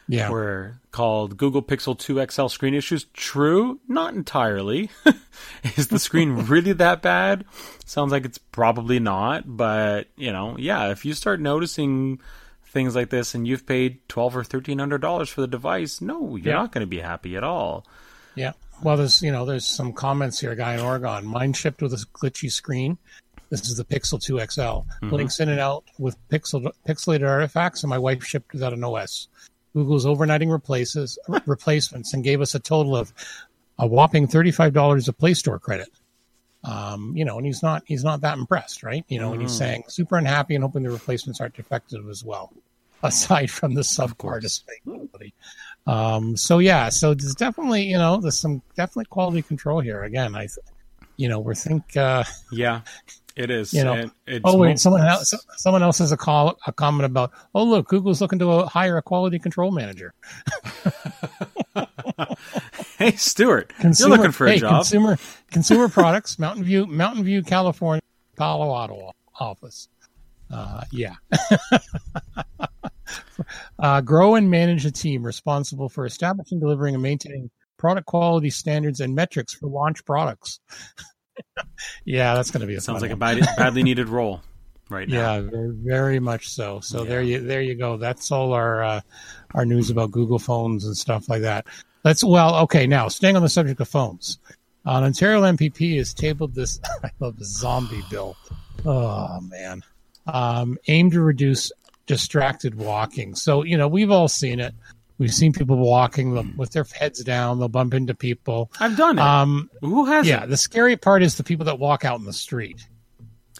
yeah. 0.08 0.28
where 0.30 0.80
called 0.90 1.36
Google 1.38 1.62
Pixel 1.62 1.98
2 1.98 2.26
XL 2.30 2.48
screen 2.48 2.74
issues. 2.74 3.04
True, 3.14 3.80
not 3.88 4.12
entirely. 4.14 4.90
Is 5.76 5.88
the 5.88 5.98
screen 5.98 6.32
really 6.46 6.72
that 6.74 7.00
bad? 7.00 7.44
Sounds 7.86 8.12
like 8.12 8.24
it's 8.26 8.38
probably 8.38 8.98
not, 9.00 9.44
but 9.46 10.08
you 10.16 10.32
know, 10.32 10.56
yeah, 10.58 10.90
if 10.90 11.04
you 11.06 11.14
start 11.14 11.40
noticing 11.40 12.20
things 12.66 12.94
like 12.94 13.08
this 13.08 13.34
and 13.34 13.46
you've 13.48 13.64
paid 13.64 14.06
twelve 14.08 14.36
or 14.36 14.44
thirteen 14.44 14.78
hundred 14.78 15.00
dollars 15.00 15.30
for 15.30 15.40
the 15.40 15.46
device, 15.46 16.00
no, 16.02 16.36
you're 16.36 16.52
Yeah. 16.54 16.60
not 16.60 16.72
going 16.72 16.82
to 16.82 16.86
be 16.86 17.00
happy 17.00 17.36
at 17.36 17.44
all. 17.44 17.86
Yeah. 18.34 18.52
Well, 18.82 18.96
there's 18.96 19.22
you 19.22 19.32
know 19.32 19.44
there's 19.44 19.66
some 19.66 19.92
comments 19.92 20.38
here. 20.40 20.52
A 20.52 20.56
guy 20.56 20.74
in 20.74 20.80
Oregon, 20.80 21.26
mine 21.26 21.52
shipped 21.52 21.82
with 21.82 21.92
a 21.92 22.04
glitchy 22.14 22.50
screen. 22.50 22.98
This 23.50 23.68
is 23.68 23.76
the 23.76 23.84
Pixel 23.84 24.22
2 24.22 24.40
XL. 24.50 25.08
Blinks 25.08 25.40
in 25.40 25.48
and 25.48 25.58
out 25.58 25.84
with 25.98 26.16
pixel 26.28 26.70
pixelated 26.86 27.26
artifacts, 27.26 27.82
and 27.82 27.90
my 27.90 27.98
wife 27.98 28.22
shipped 28.22 28.52
without 28.52 28.72
an 28.74 28.84
OS. 28.84 29.28
Google's 29.74 30.06
overnighting 30.06 30.50
replaces 30.50 31.18
replacements 31.46 32.12
and 32.12 32.22
gave 32.24 32.40
us 32.40 32.54
a 32.54 32.60
total 32.60 32.96
of 32.96 33.12
a 33.78 33.86
whopping 33.86 34.26
thirty 34.26 34.50
five 34.50 34.72
dollars 34.72 35.08
of 35.08 35.18
Play 35.18 35.34
Store 35.34 35.58
credit. 35.58 35.88
Um, 36.64 37.16
you 37.16 37.24
know, 37.24 37.36
and 37.38 37.46
he's 37.46 37.62
not 37.62 37.82
he's 37.86 38.04
not 38.04 38.20
that 38.20 38.38
impressed, 38.38 38.82
right? 38.82 39.04
You 39.08 39.18
know, 39.18 39.32
and 39.32 39.40
he's 39.40 39.56
saying 39.56 39.84
super 39.88 40.16
unhappy 40.16 40.54
and 40.54 40.62
hoping 40.62 40.82
the 40.82 40.90
replacements 40.90 41.40
aren't 41.40 41.54
defective 41.54 42.08
as 42.08 42.24
well. 42.24 42.52
Aside 43.02 43.50
from 43.50 43.74
the 43.74 43.82
display 44.40 44.74
quality. 44.84 45.32
Um, 45.88 46.36
so 46.36 46.58
yeah, 46.58 46.88
so 46.90 47.14
there's 47.14 47.34
definitely 47.34 47.82
you 47.84 47.96
know 47.98 48.20
there's 48.20 48.38
some 48.38 48.62
definitely 48.76 49.06
quality 49.06 49.42
control 49.42 49.80
here. 49.80 50.02
Again, 50.04 50.34
I, 50.36 50.48
you 51.16 51.28
know, 51.28 51.40
we 51.40 51.54
think. 51.54 51.96
Uh, 51.96 52.24
Yeah, 52.52 52.82
it 53.36 53.50
is. 53.50 53.72
You 53.72 53.84
know, 53.84 53.94
And 53.94 54.10
it's 54.26 54.42
oh 54.44 54.58
wait, 54.58 54.68
mo- 54.70 54.76
someone 54.76 55.06
else, 55.06 55.32
someone 55.56 55.82
else 55.82 55.98
has 55.98 56.12
a 56.12 56.16
call 56.16 56.58
a 56.66 56.72
comment 56.72 57.06
about. 57.06 57.32
Oh 57.54 57.64
look, 57.64 57.88
Google's 57.88 58.20
looking 58.20 58.38
to 58.40 58.66
hire 58.66 58.98
a 58.98 59.02
quality 59.02 59.38
control 59.38 59.70
manager. 59.72 60.12
Hey, 62.98 63.12
Stuart, 63.12 63.72
Consumer- 63.78 64.08
you're 64.08 64.16
looking 64.18 64.32
for 64.32 64.46
a 64.48 64.52
hey, 64.52 64.58
job. 64.58 64.72
Consumer 64.72 65.16
Consumer 65.52 65.88
Products, 65.88 66.36
Mountain 66.38 66.64
View, 66.64 66.84
Mountain 66.86 67.22
View, 67.24 67.42
California, 67.44 68.02
Palo 68.36 68.74
Alto 68.76 69.12
office. 69.38 69.88
Uh, 70.50 70.82
yeah. 70.90 71.14
uh, 73.78 74.00
grow 74.00 74.34
and 74.34 74.50
manage 74.50 74.84
a 74.86 74.90
team 74.92 75.22
responsible 75.22 75.88
for 75.88 76.06
establishing, 76.06 76.60
delivering, 76.60 76.94
and 76.94 77.02
maintaining 77.02 77.50
product 77.76 78.06
quality 78.06 78.50
standards 78.50 79.00
and 79.00 79.14
metrics 79.14 79.54
for 79.54 79.68
launch 79.68 80.04
products. 80.04 80.60
yeah, 82.04 82.34
that's 82.34 82.50
going 82.50 82.60
to 82.60 82.66
be 82.66 82.74
a 82.74 82.80
Sounds 82.80 83.02
like 83.02 83.10
a 83.10 83.14
one. 83.14 83.38
bad, 83.38 83.46
badly 83.56 83.82
needed 83.82 84.08
role 84.08 84.40
right 84.90 85.08
now. 85.08 85.36
Yeah, 85.36 85.40
very, 85.42 85.70
very 85.74 86.20
much 86.20 86.48
so. 86.48 86.80
So 86.80 87.02
Yeah. 87.02 87.08
there 87.08 87.22
you 87.22 87.40
there 87.40 87.62
you 87.62 87.74
go. 87.76 87.96
That's 87.96 88.30
all 88.32 88.52
our 88.52 88.82
uh, 88.82 89.00
our 89.54 89.64
news 89.64 89.90
about 89.90 90.10
Google 90.10 90.38
phones 90.38 90.84
and 90.84 90.96
stuff 90.96 91.28
like 91.28 91.42
that. 91.42 91.66
Let's 92.04 92.24
well, 92.24 92.56
okay. 92.64 92.86
Now, 92.86 93.08
staying 93.08 93.36
on 93.36 93.42
the 93.42 93.48
subject 93.48 93.80
of 93.80 93.88
phones, 93.88 94.38
an 94.84 95.04
Ontario 95.04 95.42
MPP 95.42 95.98
has 95.98 96.14
tabled 96.14 96.54
this. 96.54 96.80
I 97.04 97.10
love 97.20 97.36
the 97.38 97.44
zombie 97.44 98.02
bill. 98.10 98.36
Oh 98.86 99.40
man, 99.42 99.82
um, 100.26 100.78
aimed 100.88 101.12
to 101.12 101.20
reduce 101.20 101.70
distracted 102.08 102.74
walking. 102.74 103.36
So 103.36 103.62
you 103.62 103.76
know 103.78 103.86
we've 103.86 104.10
all 104.10 104.26
seen 104.26 104.58
it. 104.58 104.74
We've 105.18 105.32
seen 105.34 105.52
people 105.52 105.76
walking 105.76 106.34
them 106.34 106.54
with 106.56 106.70
their 106.72 106.84
heads 106.84 107.22
down. 107.24 107.58
They'll 107.58 107.68
bump 107.68 107.92
into 107.94 108.14
people. 108.14 108.70
I've 108.80 108.96
done 108.96 109.18
it. 109.18 109.22
Um, 109.22 109.68
Who 109.80 110.06
has 110.06 110.26
yeah, 110.28 110.44
it? 110.44 110.48
the 110.50 110.56
scary 110.56 110.96
part 110.96 111.22
is 111.22 111.36
the 111.36 111.42
people 111.44 111.66
that 111.66 111.78
walk 111.80 112.04
out 112.04 112.18
in 112.20 112.24
the 112.24 112.32
street 112.32 112.84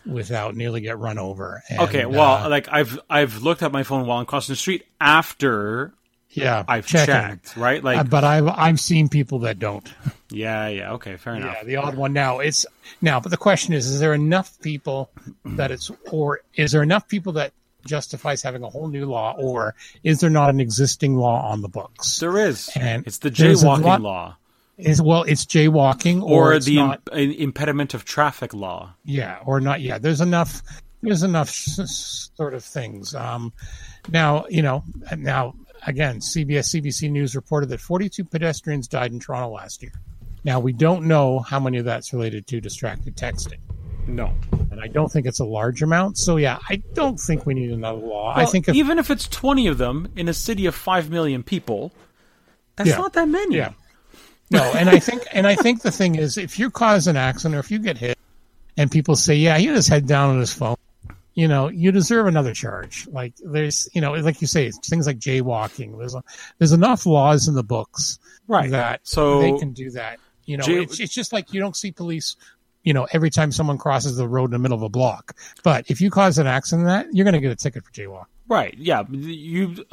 without 0.06 0.54
nearly 0.54 0.80
get 0.80 0.98
run 0.98 1.18
over. 1.18 1.62
And, 1.68 1.80
Okay, 1.80 2.06
well, 2.06 2.44
uh, 2.46 2.48
like 2.48 2.68
I've 2.70 2.98
I've 3.10 3.42
looked 3.42 3.62
at 3.62 3.72
my 3.72 3.82
phone 3.82 4.06
while 4.06 4.18
I'm 4.18 4.26
crossing 4.26 4.52
the 4.52 4.56
street 4.56 4.84
after 5.00 5.92
yeah, 6.30 6.62
I've 6.68 6.86
checking. 6.86 7.06
checked, 7.14 7.56
right? 7.56 7.82
Like, 7.82 7.98
Uh, 7.98 8.04
but 8.04 8.22
I've 8.22 8.46
I've 8.48 8.78
seen 8.78 9.08
people 9.08 9.40
that 9.40 9.58
don't. 9.58 9.92
yeah, 10.30 10.68
yeah, 10.68 10.92
okay, 10.92 11.16
fair 11.16 11.34
enough. 11.34 11.56
Yeah, 11.58 11.64
the 11.64 11.76
odd 11.76 11.96
one. 11.96 12.12
Now 12.12 12.38
it's 12.38 12.66
now, 13.00 13.18
but 13.18 13.30
the 13.30 13.36
question 13.36 13.74
is: 13.74 13.86
Is 13.88 13.98
there 13.98 14.14
enough 14.14 14.60
people 14.60 15.10
that 15.44 15.70
it's, 15.72 15.90
or 16.12 16.40
is 16.54 16.70
there 16.72 16.82
enough 16.82 17.08
people 17.08 17.32
that 17.32 17.52
justifies 17.88 18.42
having 18.42 18.62
a 18.62 18.68
whole 18.68 18.86
new 18.88 19.06
law, 19.06 19.34
or 19.38 19.74
is 20.04 20.20
there 20.20 20.30
not 20.30 20.50
an 20.50 20.60
existing 20.60 21.16
law 21.16 21.42
on 21.50 21.62
the 21.62 21.68
books? 21.68 22.18
There 22.20 22.38
is, 22.38 22.70
And 22.76 23.04
it's 23.06 23.18
the 23.18 23.30
jaywalking 23.30 23.82
lot- 23.84 24.00
law 24.02 24.36
Is 24.76 25.02
well, 25.02 25.24
it's 25.24 25.44
jaywalking, 25.44 26.22
or, 26.22 26.52
or, 26.52 26.54
it's 26.54 26.66
the 26.66 26.76
not. 26.76 27.00
im- 27.12 27.32
impediment 27.32 27.94
of 27.94 28.04
traffic 28.04 28.54
law. 28.54 28.94
Yeah, 29.04 29.38
or 29.44 29.60
not. 29.60 29.80
Yeah, 29.80 29.98
there's 29.98 30.20
enough. 30.20 30.62
There's 31.02 31.22
enough 31.24 31.48
sort 31.50 32.54
of 32.54 32.62
things. 32.64 33.14
Um, 33.14 33.52
now 34.10 34.44
you 34.48 34.62
know. 34.62 34.84
Now 35.16 35.54
again, 35.86 36.20
CBS 36.20 36.68
CBC 36.74 37.10
News 37.10 37.34
reported 37.34 37.68
that 37.70 37.80
42 37.80 38.24
pedestrians 38.24 38.86
died 38.88 39.12
in 39.12 39.18
Toronto 39.20 39.50
last 39.54 39.82
year. 39.82 39.92
Now 40.44 40.60
we 40.60 40.72
don't 40.72 41.04
know 41.06 41.40
how 41.40 41.58
many 41.60 41.78
of 41.78 41.84
that's 41.84 42.12
related 42.12 42.46
to 42.48 42.60
distracted 42.60 43.16
texting. 43.16 43.58
No, 44.08 44.32
and 44.70 44.80
I 44.80 44.86
don't 44.88 45.10
think 45.12 45.26
it's 45.26 45.38
a 45.40 45.44
large 45.44 45.82
amount. 45.82 46.18
So 46.18 46.36
yeah, 46.38 46.58
I 46.68 46.76
don't 46.94 47.18
think 47.20 47.44
we 47.46 47.54
need 47.54 47.70
another 47.70 47.98
law. 47.98 48.32
I 48.34 48.46
think 48.46 48.68
if, 48.68 48.74
even 48.74 48.98
if 48.98 49.10
it's 49.10 49.28
twenty 49.28 49.66
of 49.66 49.78
them 49.78 50.08
in 50.16 50.28
a 50.28 50.34
city 50.34 50.66
of 50.66 50.74
five 50.74 51.10
million 51.10 51.42
people, 51.42 51.92
that's 52.76 52.88
Yeah. 52.90 52.96
not 52.96 53.12
that 53.12 53.28
many. 53.28 53.56
yeah, 53.56 53.72
no, 54.50 54.62
and 54.72 54.88
I 54.88 54.98
think 54.98 55.22
and 55.32 55.46
I 55.46 55.54
think 55.56 55.82
the 55.82 55.90
thing 55.90 56.14
is, 56.14 56.38
if 56.38 56.58
you 56.58 56.70
cause 56.70 57.06
an 57.06 57.16
accident 57.16 57.54
or 57.54 57.58
if 57.60 57.70
you 57.70 57.78
get 57.78 57.98
hit, 57.98 58.18
and 58.76 58.90
people 58.90 59.14
say, 59.14 59.34
yeah, 59.36 59.58
he 59.58 59.66
had 59.66 59.76
his 59.76 59.88
head 59.88 60.06
down 60.06 60.30
on 60.30 60.40
his 60.40 60.52
phone, 60.52 60.76
you 61.34 61.46
know, 61.46 61.68
you 61.68 61.92
deserve 61.92 62.26
another 62.26 62.54
charge. 62.54 63.06
Like 63.08 63.34
there's, 63.44 63.88
you 63.92 64.00
know, 64.00 64.12
like 64.14 64.40
you 64.40 64.46
say, 64.46 64.70
things 64.70 65.06
like 65.06 65.18
jaywalking. 65.18 65.98
There's 65.98 66.16
there's 66.58 66.72
enough 66.72 67.04
laws 67.04 67.46
in 67.46 67.54
the 67.54 67.62
books 67.62 68.18
Right. 68.46 68.70
that 68.70 69.00
So- 69.06 69.40
they 69.42 69.56
can 69.58 69.72
do 69.72 69.90
that. 69.90 70.18
You 70.46 70.56
know, 70.56 70.64
Jay- 70.64 70.82
it's, 70.82 70.98
it's 70.98 71.12
just 71.12 71.30
like 71.30 71.52
you 71.52 71.60
don't 71.60 71.76
see 71.76 71.92
police. 71.92 72.34
You 72.88 72.94
know, 72.94 73.06
every 73.12 73.28
time 73.28 73.52
someone 73.52 73.76
crosses 73.76 74.16
the 74.16 74.26
road 74.26 74.46
in 74.46 74.50
the 74.52 74.58
middle 74.58 74.76
of 74.76 74.82
a 74.82 74.88
block. 74.88 75.36
But 75.62 75.90
if 75.90 76.00
you 76.00 76.10
cause 76.10 76.38
an 76.38 76.46
accident, 76.46 76.86
that 76.88 77.06
you're 77.12 77.24
going 77.24 77.34
to 77.34 77.40
get 77.40 77.52
a 77.52 77.56
ticket 77.56 77.84
for 77.84 77.90
jaywalk. 77.92 78.24
Right. 78.48 78.74
Yeah. 78.78 79.02
You 79.10 79.68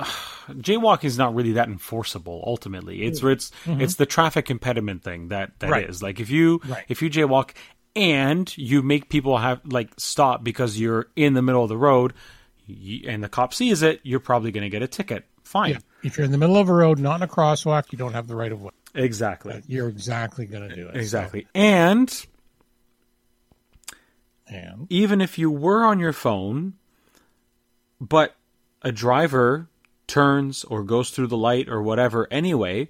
jaywalking 0.49 1.03
is 1.03 1.17
not 1.17 1.35
really 1.35 1.51
that 1.53 1.67
enforceable. 1.67 2.41
Ultimately, 2.47 3.03
it's 3.03 3.21
it's 3.21 3.51
it's 3.65 3.95
the 3.95 4.05
traffic 4.05 4.49
impediment 4.49 5.03
thing 5.03 5.27
that 5.27 5.59
that 5.59 5.67
is 5.89 5.97
Mm-hmm. 5.97 6.05
Right. 6.05 6.09
like 6.09 6.19
if 6.21 6.29
you 6.29 6.61
Right. 6.65 6.85
if 6.87 7.01
you 7.01 7.09
jaywalk 7.09 7.51
and 7.97 8.57
you 8.57 8.81
make 8.81 9.09
people 9.09 9.37
have 9.37 9.59
like 9.65 9.89
stop 9.97 10.43
because 10.43 10.79
you're 10.79 11.07
in 11.17 11.33
the 11.33 11.41
middle 11.41 11.63
of 11.63 11.69
the 11.69 11.77
road, 11.77 12.13
and 13.07 13.23
the 13.23 13.29
cop 13.29 13.53
sees 13.53 13.83
it, 13.83 13.99
you're 14.03 14.19
probably 14.21 14.51
going 14.51 14.63
to 14.63 14.69
get 14.69 14.81
a 14.83 14.87
ticket. 14.87 15.25
Fine. 15.43 15.71
Yeah. 15.71 15.77
If 16.03 16.17
you're 16.17 16.25
in 16.25 16.31
the 16.31 16.37
middle 16.37 16.57
of 16.57 16.69
a 16.69 16.73
road, 16.73 16.97
not 16.99 17.17
in 17.17 17.23
a 17.23 17.27
crosswalk, 17.27 17.91
you 17.91 17.97
don't 17.97 18.13
have 18.13 18.27
the 18.27 18.35
right 18.35 18.51
of 18.51 18.61
way. 18.61 18.71
Exactly. 18.93 19.61
You're 19.67 19.89
exactly 19.89 20.45
going 20.45 20.69
to 20.69 20.75
do 20.75 20.87
it. 20.87 20.95
Exactly. 20.95 21.45
And 21.53 22.09
And 24.47 24.87
even 24.89 25.21
if 25.21 25.37
you 25.37 25.49
were 25.49 25.83
on 25.83 25.99
your 25.99 26.13
phone, 26.13 26.73
but 27.99 28.35
a 28.81 28.91
driver 28.91 29.69
turns 30.07 30.63
or 30.65 30.83
goes 30.83 31.09
through 31.09 31.27
the 31.27 31.37
light 31.37 31.67
or 31.67 31.81
whatever 31.81 32.27
anyway, 32.29 32.89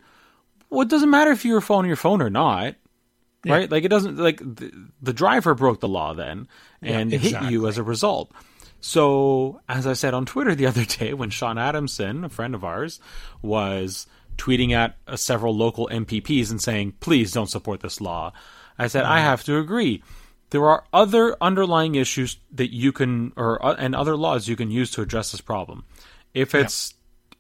well, 0.70 0.82
it 0.82 0.90
doesn't 0.90 1.10
matter 1.10 1.32
if 1.32 1.46
you 1.46 1.54
were 1.54 1.64
on 1.70 1.86
your 1.86 1.96
phone 1.96 2.22
or 2.22 2.30
not. 2.30 2.76
Right? 3.46 3.70
Like 3.70 3.84
it 3.84 3.90
doesn't 3.90 4.18
like 4.18 4.40
the, 4.40 4.72
the 5.02 5.14
driver 5.14 5.54
broke 5.54 5.80
the 5.80 5.88
law 5.88 6.14
then 6.14 6.48
and 6.82 7.12
hit 7.12 7.26
exactly. 7.26 7.52
you 7.52 7.68
as 7.68 7.78
a 7.78 7.84
result. 7.84 8.32
So, 8.82 9.62
as 9.70 9.86
I 9.88 9.94
said 9.94 10.14
on 10.14 10.26
Twitter 10.26 10.56
the 10.56 10.66
other 10.66 10.86
day 10.86 11.14
when 11.14 11.30
Sean 11.30 11.58
Adamson, 11.58 12.24
a 12.24 12.30
friend 12.30 12.56
of 12.56 12.64
ours, 12.64 13.00
was 13.42 14.08
tweeting 14.38 14.72
at 14.72 14.98
uh, 15.08 15.16
several 15.16 15.56
local 15.56 15.88
MPPs 15.92 16.50
and 16.50 16.62
saying, 16.62 16.94
"Please 17.00 17.32
don't 17.32 17.50
support 17.50 17.82
this 17.82 18.02
law." 18.02 18.34
I 18.78 18.88
said, 18.88 19.06
"I 19.06 19.20
have 19.20 19.44
to 19.46 19.58
agree." 19.58 20.04
There 20.52 20.66
are 20.68 20.84
other 20.94 21.36
underlying 21.42 21.96
issues 21.96 22.38
that 22.52 22.74
you 22.74 22.92
can, 22.92 23.34
or 23.36 23.64
uh, 23.66 23.76
and 23.78 23.96
other 23.96 24.16
laws 24.16 24.48
you 24.48 24.56
can 24.56 24.72
use 24.72 24.92
to 24.92 25.02
address 25.02 25.32
this 25.32 25.42
problem. 25.42 25.84
If 26.34 26.54
it's 26.54 26.94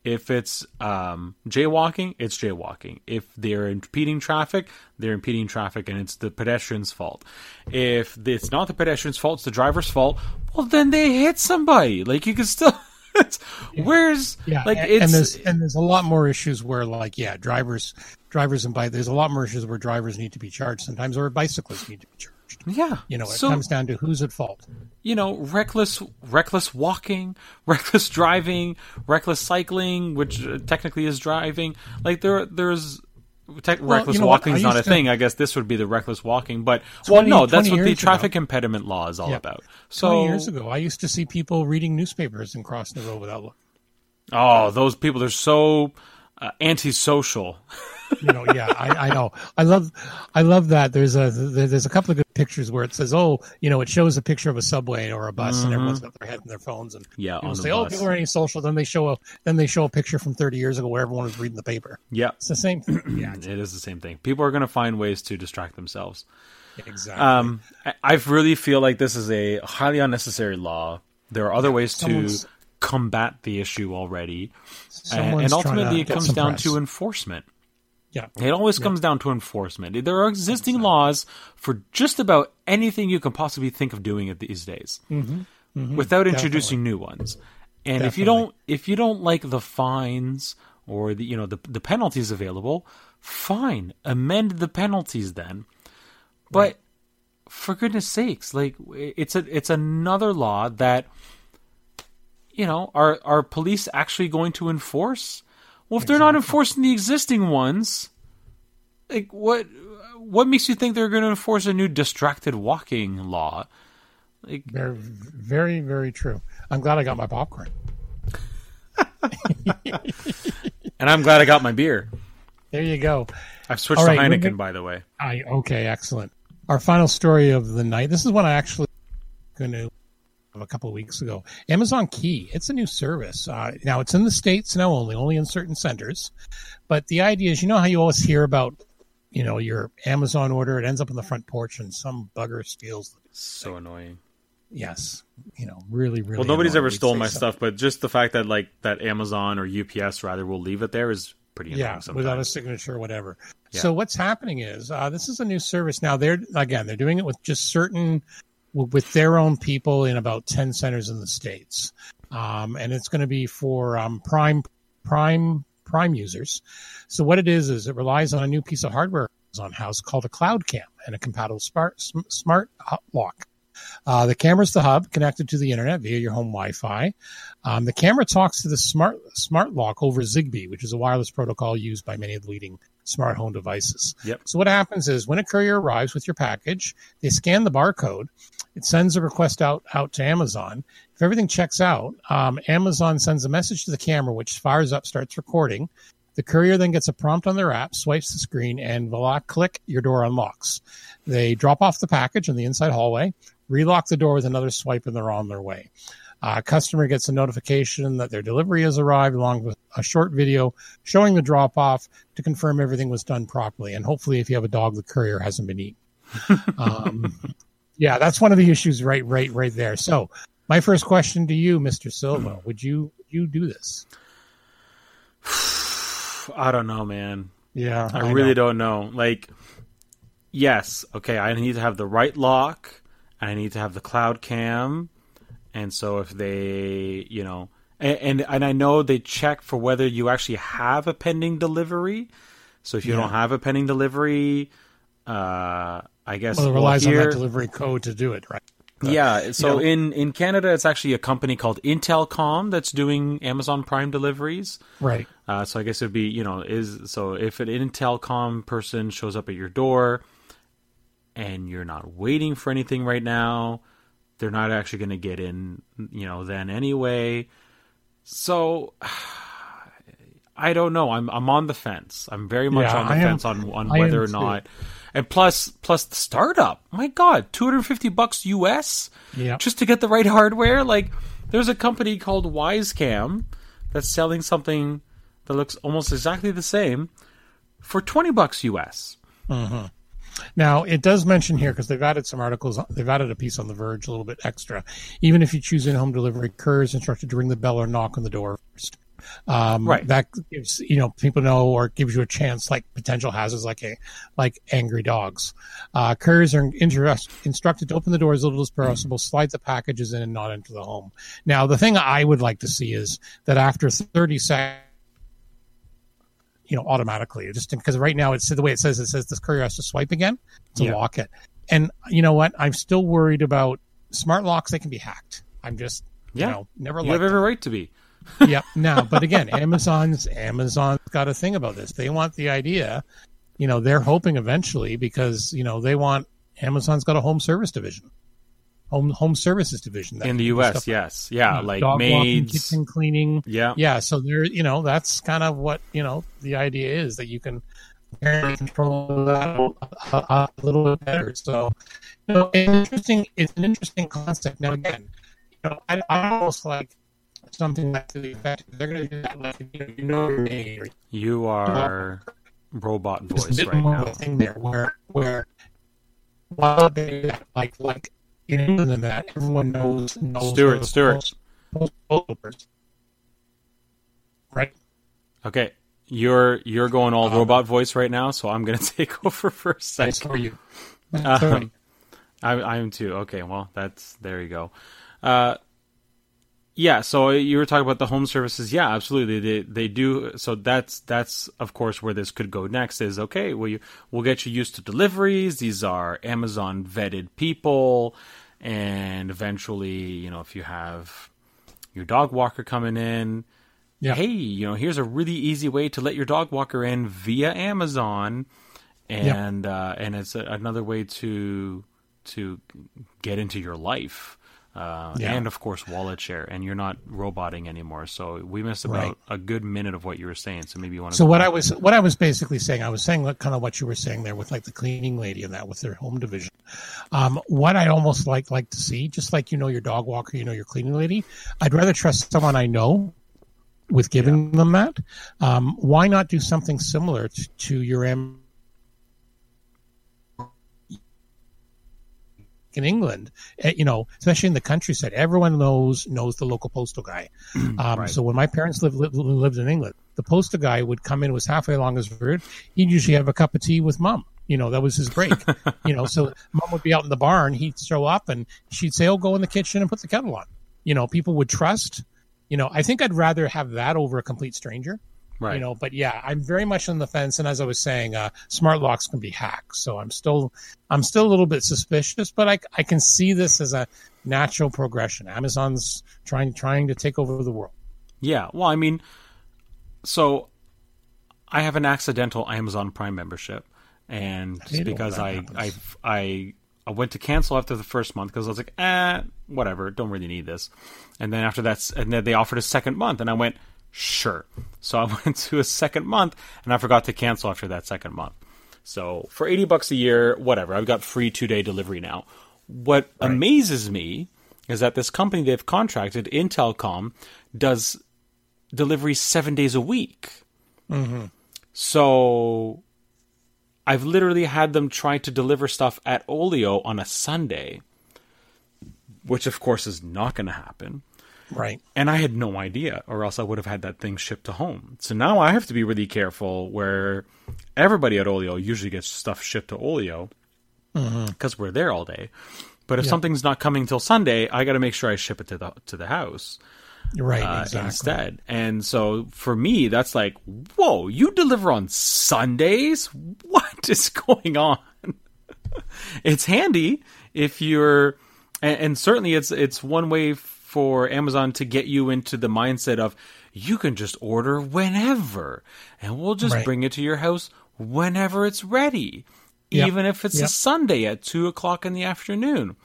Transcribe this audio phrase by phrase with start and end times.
[0.05, 2.99] if it's um, jaywalking, it's jaywalking.
[3.07, 7.25] If they're impeding traffic, they're impeding traffic, and it's the pedestrian's fault.
[7.71, 10.19] If it's not the pedestrian's fault, it's the driver's fault.
[10.53, 12.03] Well, then they hit somebody.
[12.03, 12.77] Like you can still.
[13.15, 13.41] it's,
[13.75, 17.17] Where's yeah, like and, it's and there's and there's a lot more issues where like
[17.17, 17.95] yeah, drivers
[18.29, 18.91] drivers and bike.
[18.91, 22.01] There's a lot more issues where drivers need to be charged sometimes, or bicyclists need
[22.01, 22.34] to be charged.
[22.65, 22.97] Yeah.
[23.07, 24.65] You know, it so, comes down to who's at fault.
[25.03, 27.35] you know, reckless, reckless walking,
[27.65, 28.75] reckless driving,
[29.07, 31.75] reckless cycling, which uh, technically is driving.
[32.03, 33.01] Like there, there's
[33.61, 35.07] tech reckless you know walking is not a to- thing.
[35.07, 37.93] I guess this would be the reckless walking, but 20 well, no, that's what the
[37.95, 39.35] traffic impediment law is all Yeah.
[39.37, 39.63] about.
[39.89, 43.43] So, years ago, I used to see people reading newspapers and crossing the road without
[43.43, 43.59] looking.
[44.31, 45.91] oh, those people are so
[46.41, 47.57] uh, antisocial.
[48.21, 49.91] you know yeah I, I know i love
[50.33, 53.39] i love that there's a there's a couple of good pictures where it says oh
[53.61, 56.13] you know it shows a picture of a subway or a bus and everyone's got
[56.19, 58.61] their head in their phones and Yeah, people on the say oh people are antisocial
[58.61, 61.25] then they show a then they show a picture from 30 years ago where everyone
[61.25, 64.17] was reading the paper Yeah, it's the same thing yeah it is the same thing.
[64.19, 66.25] People are going to find ways to distract themselves.
[66.85, 71.01] exactly Um, I, I really feel like this is a highly unnecessary law.
[71.31, 72.29] There are other ways to
[72.79, 76.63] combat the issue already, and, Someone's and ultimately it comes down press.
[76.63, 77.45] to enforcement.
[78.15, 79.91] Yeah It always comes down to enforcement.
[80.05, 84.39] There are existing laws for just about anything you can possibly think of doing it
[84.39, 85.95] these days, Mm-hmm.
[85.99, 87.35] without introducing new ones.
[87.85, 90.55] And if you don't, if you don't like the fines
[90.87, 92.87] or the you know the the penalties available,
[93.19, 95.65] fine, amend the penalties then.
[96.49, 96.79] But
[97.49, 101.05] for goodness sakes, like it's a it's another law that
[102.51, 105.43] you know are are police actually going to enforce?
[105.89, 108.09] Well, if they're not enforcing the existing ones,
[109.09, 109.67] like what
[110.17, 113.67] what makes you think they're going to enforce a new distracted walking law?
[114.43, 117.67] Like very very very true i'm glad i got my popcorn
[120.99, 122.09] and I'm glad I got my beer.
[122.71, 123.25] there you go
[123.69, 125.01] I've switched All to right, we're Heineken, by the way.
[125.19, 126.31] i okay excellent
[126.69, 128.87] our final story of the night this is one i actually
[129.57, 129.89] going to
[130.61, 131.43] a couple of weeks ago.
[131.69, 133.47] Amazon Key, it's a new service.
[133.47, 136.31] Uh, now it's in the states now only, only in certain centers.
[136.87, 138.75] But the idea is, you know how you always hear about,
[139.31, 142.65] you know, your Amazon order, it ends up on the front porch and some bugger
[142.65, 143.15] steals.
[143.31, 144.17] So annoying.
[144.71, 145.23] Yes,
[145.57, 146.37] you know, really, really.
[146.37, 147.37] Well, nobody's ever We'd stolen my so.
[147.37, 150.91] stuff, but just the fact that like that Amazon or UPS rather will leave it
[150.91, 151.79] there is pretty annoying.
[151.85, 152.15] yeah sometimes.
[152.17, 153.37] without a signature or whatever
[153.71, 153.79] Yeah.
[153.79, 157.17] so what's happening is uh, this is a new service now they're again they're doing
[157.17, 158.21] it with just certain
[158.75, 161.93] with their own people in about 10 centers in the states
[162.31, 164.61] um, and it's going to be for um, prime
[165.03, 166.61] prime prime users
[167.07, 170.01] so what it is is it relies on a new piece of hardware on house
[170.01, 172.69] called a cloud cam and a compatible smart smart
[173.13, 173.47] lock
[174.05, 177.13] uh, the camera's the hub connected to the internet via your home Wi-Fi.
[177.63, 181.31] Um, the camera talks to the smart smart lock over Zigbee, which is a wireless
[181.31, 184.15] protocol used by many of the leading smart home devices.
[184.23, 184.41] Yep.
[184.45, 188.27] So what happens is when a courier arrives with your package, they scan the barcode.
[188.75, 190.83] It sends a request out out to Amazon.
[191.15, 195.05] If everything checks out, um, Amazon sends a message to the camera, which fires up,
[195.05, 195.89] starts recording.
[196.35, 199.81] The courier then gets a prompt on their app, swipes the screen, and voila, click,
[199.85, 200.81] your door unlocks.
[201.25, 203.33] They drop off the package in the inside hallway,
[203.69, 205.89] relock the door with another swipe, and they're on their way.
[206.41, 210.73] Uh, customer gets a notification that their delivery has arrived, along with a short video
[211.03, 213.93] showing the drop off to confirm everything was done properly.
[213.93, 215.95] And hopefully, if you have a dog, the courier hasn't been eaten.
[216.77, 217.33] um,
[217.97, 219.95] yeah, that's one of the issues right, right, right there.
[219.95, 220.29] So,
[220.67, 222.11] my first question to you, Mr.
[222.11, 224.05] Silva, would you would you do this?
[226.55, 227.49] I don't know, man.
[227.73, 229.09] Yeah, I, really don't know.
[229.13, 229.49] Like,
[230.51, 233.01] yes, okay, I need to have the right lock,
[233.41, 235.09] and I need to have the cloud cam,
[235.73, 237.69] and so if they, you know,
[237.99, 242.29] and and, and I know they check for whether you actually have a pending delivery.
[242.83, 243.21] So if you Yeah.
[243.21, 244.69] don't have a pending delivery,
[245.25, 248.61] uh, I guess Well, it well, relies on that delivery code to do it, right?
[249.03, 249.51] yeah.
[249.51, 254.09] So know- in in Canada, it's actually a company called Intelcom that's doing Amazon Prime
[254.09, 254.79] deliveries.
[254.99, 255.27] Right.
[255.47, 259.35] Uh, so I guess it'd be you know is so if an Intelcom person shows
[259.35, 260.21] up at your door,
[261.35, 263.81] and you're not waiting for anything right now,
[264.39, 265.81] they're not actually going to get in.
[266.11, 267.47] You know then anyway.
[268.23, 268.93] So.
[270.57, 271.11] I don't know.
[271.11, 272.29] I'm I'm on the fence.
[272.31, 274.31] I'm very much Yeah, on the I am- fence on on I whether or too.
[275.15, 276.83] And plus plus the startup.
[276.91, 279.57] My God, 250 bucks US Yeah.
[279.57, 280.83] just to get the right hardware.
[280.83, 281.11] Like,
[281.49, 283.47] there's a company called Wyze Cam
[283.93, 285.01] that's selling something
[285.45, 287.09] that looks almost exactly the same
[287.79, 289.15] for 20 bucks US.
[289.49, 289.85] Mm-hmm.
[290.57, 292.77] Now, it does mention here because they've added some articles.
[292.89, 294.83] They've added a piece on The Verge, a little bit extra.
[295.21, 298.17] Even if you choose in-home delivery, courier is instructed to ring the bell or knock
[298.17, 298.97] on the door first.
[299.47, 300.05] Um, Right.
[300.07, 303.83] That gives you know people know or gives you a chance, like potential hazards, like
[303.83, 303.95] a
[304.37, 305.53] like angry dogs.
[305.93, 309.59] Uh, couriers are interest, instructed to open the door as little as possible, slide the
[309.59, 311.11] packages in, and not enter the home.
[311.45, 314.81] Now, the thing I would like to see is that after 30 seconds
[316.67, 317.47] you know, automatically.
[317.53, 319.83] Just because right now it's the way it says it says this courier has to
[319.83, 320.39] swipe again
[320.75, 320.95] to Yeah.
[320.95, 321.29] lock it.
[321.69, 322.53] And you know what?
[322.57, 324.71] I'm still worried about smart locks.
[324.71, 325.43] They can be hacked.
[325.63, 326.03] I'm just
[326.33, 326.47] Yeah.
[326.47, 327.91] you know never You have every right to be.
[328.45, 328.63] Yep.
[328.75, 331.91] Now, but again, Amazon's Amazon's got a thing about this.
[331.93, 333.03] They want the idea.
[333.57, 336.27] You know, they're hoping eventually because you know they want
[336.61, 338.11] Amazon's got a home service division,
[338.89, 341.29] home home services division In the US, yes.
[341.31, 342.51] Yeah, like like dog walking, maids.
[342.51, 343.43] kitchen cleaning.
[343.45, 343.73] Yeah.
[343.77, 347.27] Yeah, so there, you know, that's kind of what you know the idea is that
[347.27, 347.61] you can
[348.21, 351.35] control that a, a, a little bit better.
[351.35, 351.71] So,
[352.27, 353.27] you know, it's interesting.
[353.35, 354.59] It's an interesting concept.
[354.61, 355.09] Now, again,
[355.51, 356.89] you know, I, I almost like
[357.57, 360.29] something like to the effect they're going to do that, like you know, you know
[360.29, 360.83] your name.
[361.11, 362.21] You are
[362.71, 364.11] robot there's a voice bit right more of now.
[364.11, 365.47] a thing there where where
[366.49, 368.11] while they like like
[368.47, 371.33] in England and that everyone knows knows Stuart, the Stuart.
[371.73, 372.69] postal person.
[374.53, 374.71] right.
[375.45, 375.71] Okay.
[376.07, 379.49] You're you're going all Um, robot voice right now, so I'm going to take over
[379.49, 380.29] for a second.
[380.29, 380.57] for you.
[381.13, 381.71] Um,
[382.43, 383.13] I, I am too.
[383.25, 384.71] Okay, well, that's there you go.
[385.23, 385.55] Uh,
[386.75, 387.01] yeah.
[387.01, 388.71] So you were talking about the home services.
[388.71, 389.39] Yeah, absolutely.
[389.39, 390.37] They they do.
[390.37, 393.01] So that's that's of course where this could go next.
[393.01, 393.53] Is okay.
[393.53, 393.79] Well, you,
[394.11, 395.59] we'll get you used to deliveries.
[395.59, 398.15] These are Amazon vetted people,
[398.61, 401.29] and eventually, you know, if you have
[401.93, 403.45] your dog walker coming in.
[404.01, 404.13] Yeah.
[404.13, 407.53] Hey, you know, here's a really easy way to let your dog walker in via
[407.53, 408.45] Amazon
[409.09, 411.83] and uh, and it's a, another way to
[412.25, 412.59] to
[413.21, 414.37] get into your life.
[414.75, 415.33] Uh, Yeah.
[415.33, 418.05] and of course wallet share, and you're not roboting anymore.
[418.07, 419.15] So we missed about Right.
[419.29, 420.67] a good minute of what you were saying.
[420.67, 421.17] So maybe you want to.
[421.17, 423.61] So what I was what I was basically saying, I was saying like, kind of
[423.61, 426.19] what you were saying there with like the cleaning lady and that with their home
[426.19, 426.49] division.
[427.11, 430.35] Um, what I'd almost like like to see, just like you know your dog walker,
[430.37, 431.23] you know your cleaning lady,
[431.61, 433.13] I'd rather trust someone I know
[433.91, 434.97] with giving them that.
[435.41, 438.39] Um, why not do something similar to, to your M
[442.77, 447.03] in England, eh, you know, especially in the countryside, everyone knows knows the local postal
[447.03, 447.29] guy.
[447.55, 448.09] Um, Right.
[448.09, 451.33] So when my parents lived, lived lived in England, the postal guy would come in,
[451.33, 452.41] was halfway along his route.
[452.75, 454.25] He'd usually have a cup of tea with mom.
[454.47, 455.33] You know, that was his break.
[455.85, 457.53] you know, so mom would be out in the barn.
[457.53, 460.35] He'd show up and she'd say, "Oh, go in the kitchen and put the kettle
[460.35, 460.45] on."
[460.83, 462.03] You know, people would trust.
[462.49, 464.99] You know, I think I'd rather have that over a complete stranger
[465.39, 465.55] right.
[465.55, 467.39] you know but yeah i'm very much on the fence.
[467.39, 469.75] And as i was saying uh, smart locks can be hacked.
[469.75, 470.53] So i'm still
[470.89, 473.87] i'm still a little bit suspicious but i, I can see this as a
[474.25, 475.27] natural progression.
[475.27, 477.73] Amazon's trying trying to take over the world.
[478.21, 479.01] Yeah, well, I mean,
[480.03, 480.49] so
[481.47, 483.65] I have an accidental Amazon Prime membership,
[484.09, 485.71] and hate because I, I.
[486.03, 486.53] I
[486.87, 490.11] I went to cancel after the first month because I was like, eh, whatever, don't
[490.11, 490.69] really need this.
[491.19, 493.55] And then after that, and then they offered a second month, and I went,
[493.95, 494.45] sure.
[494.81, 498.13] So I went to a second month, and I forgot to cancel after that second
[498.13, 498.33] month.
[498.83, 502.25] So for eighty bucks a year, whatever, I've got free two day delivery now.
[502.67, 504.27] What amazes me
[504.67, 507.11] is that this company they've contracted, Intelcom,
[507.55, 508.01] does
[508.73, 510.31] delivery seven days a week.
[510.89, 511.25] Mm-hmm.
[511.73, 512.83] So
[513.87, 517.81] I've literally had them try to deliver stuff at Olio on a Sunday,
[519.25, 521.03] which of course is not going to happen.
[521.51, 524.45] Right And I had no idea, or else I would have had that thing shipped
[524.45, 524.97] to home.
[524.99, 527.25] So now I have to be really careful where
[527.77, 530.29] everybody at Olio usually gets stuff shipped to Olio
[530.93, 532.29] because we're there all day.
[532.87, 535.47] But if something's not coming till Sunday, I got to make sure I ship it
[535.47, 536.59] to the to the house
[537.17, 538.41] right uh, exactly instead.
[538.47, 540.35] And so for me, that's like,
[540.75, 543.09] whoa, you deliver on Sundays?
[543.43, 544.79] What is going on?
[546.23, 548.17] it's handy if you're,
[548.61, 550.33] and, and certainly it's it's one way
[550.75, 553.15] for Amazon to get you into the mindset of
[553.53, 555.63] you can just order whenever,
[556.01, 556.65] and we'll just Right.
[556.65, 559.23] bring it to your house whenever it's ready,
[559.71, 559.87] Yep.
[559.87, 560.45] even if it's Yep.
[560.45, 562.75] a Sunday at two o'clock in the afternoon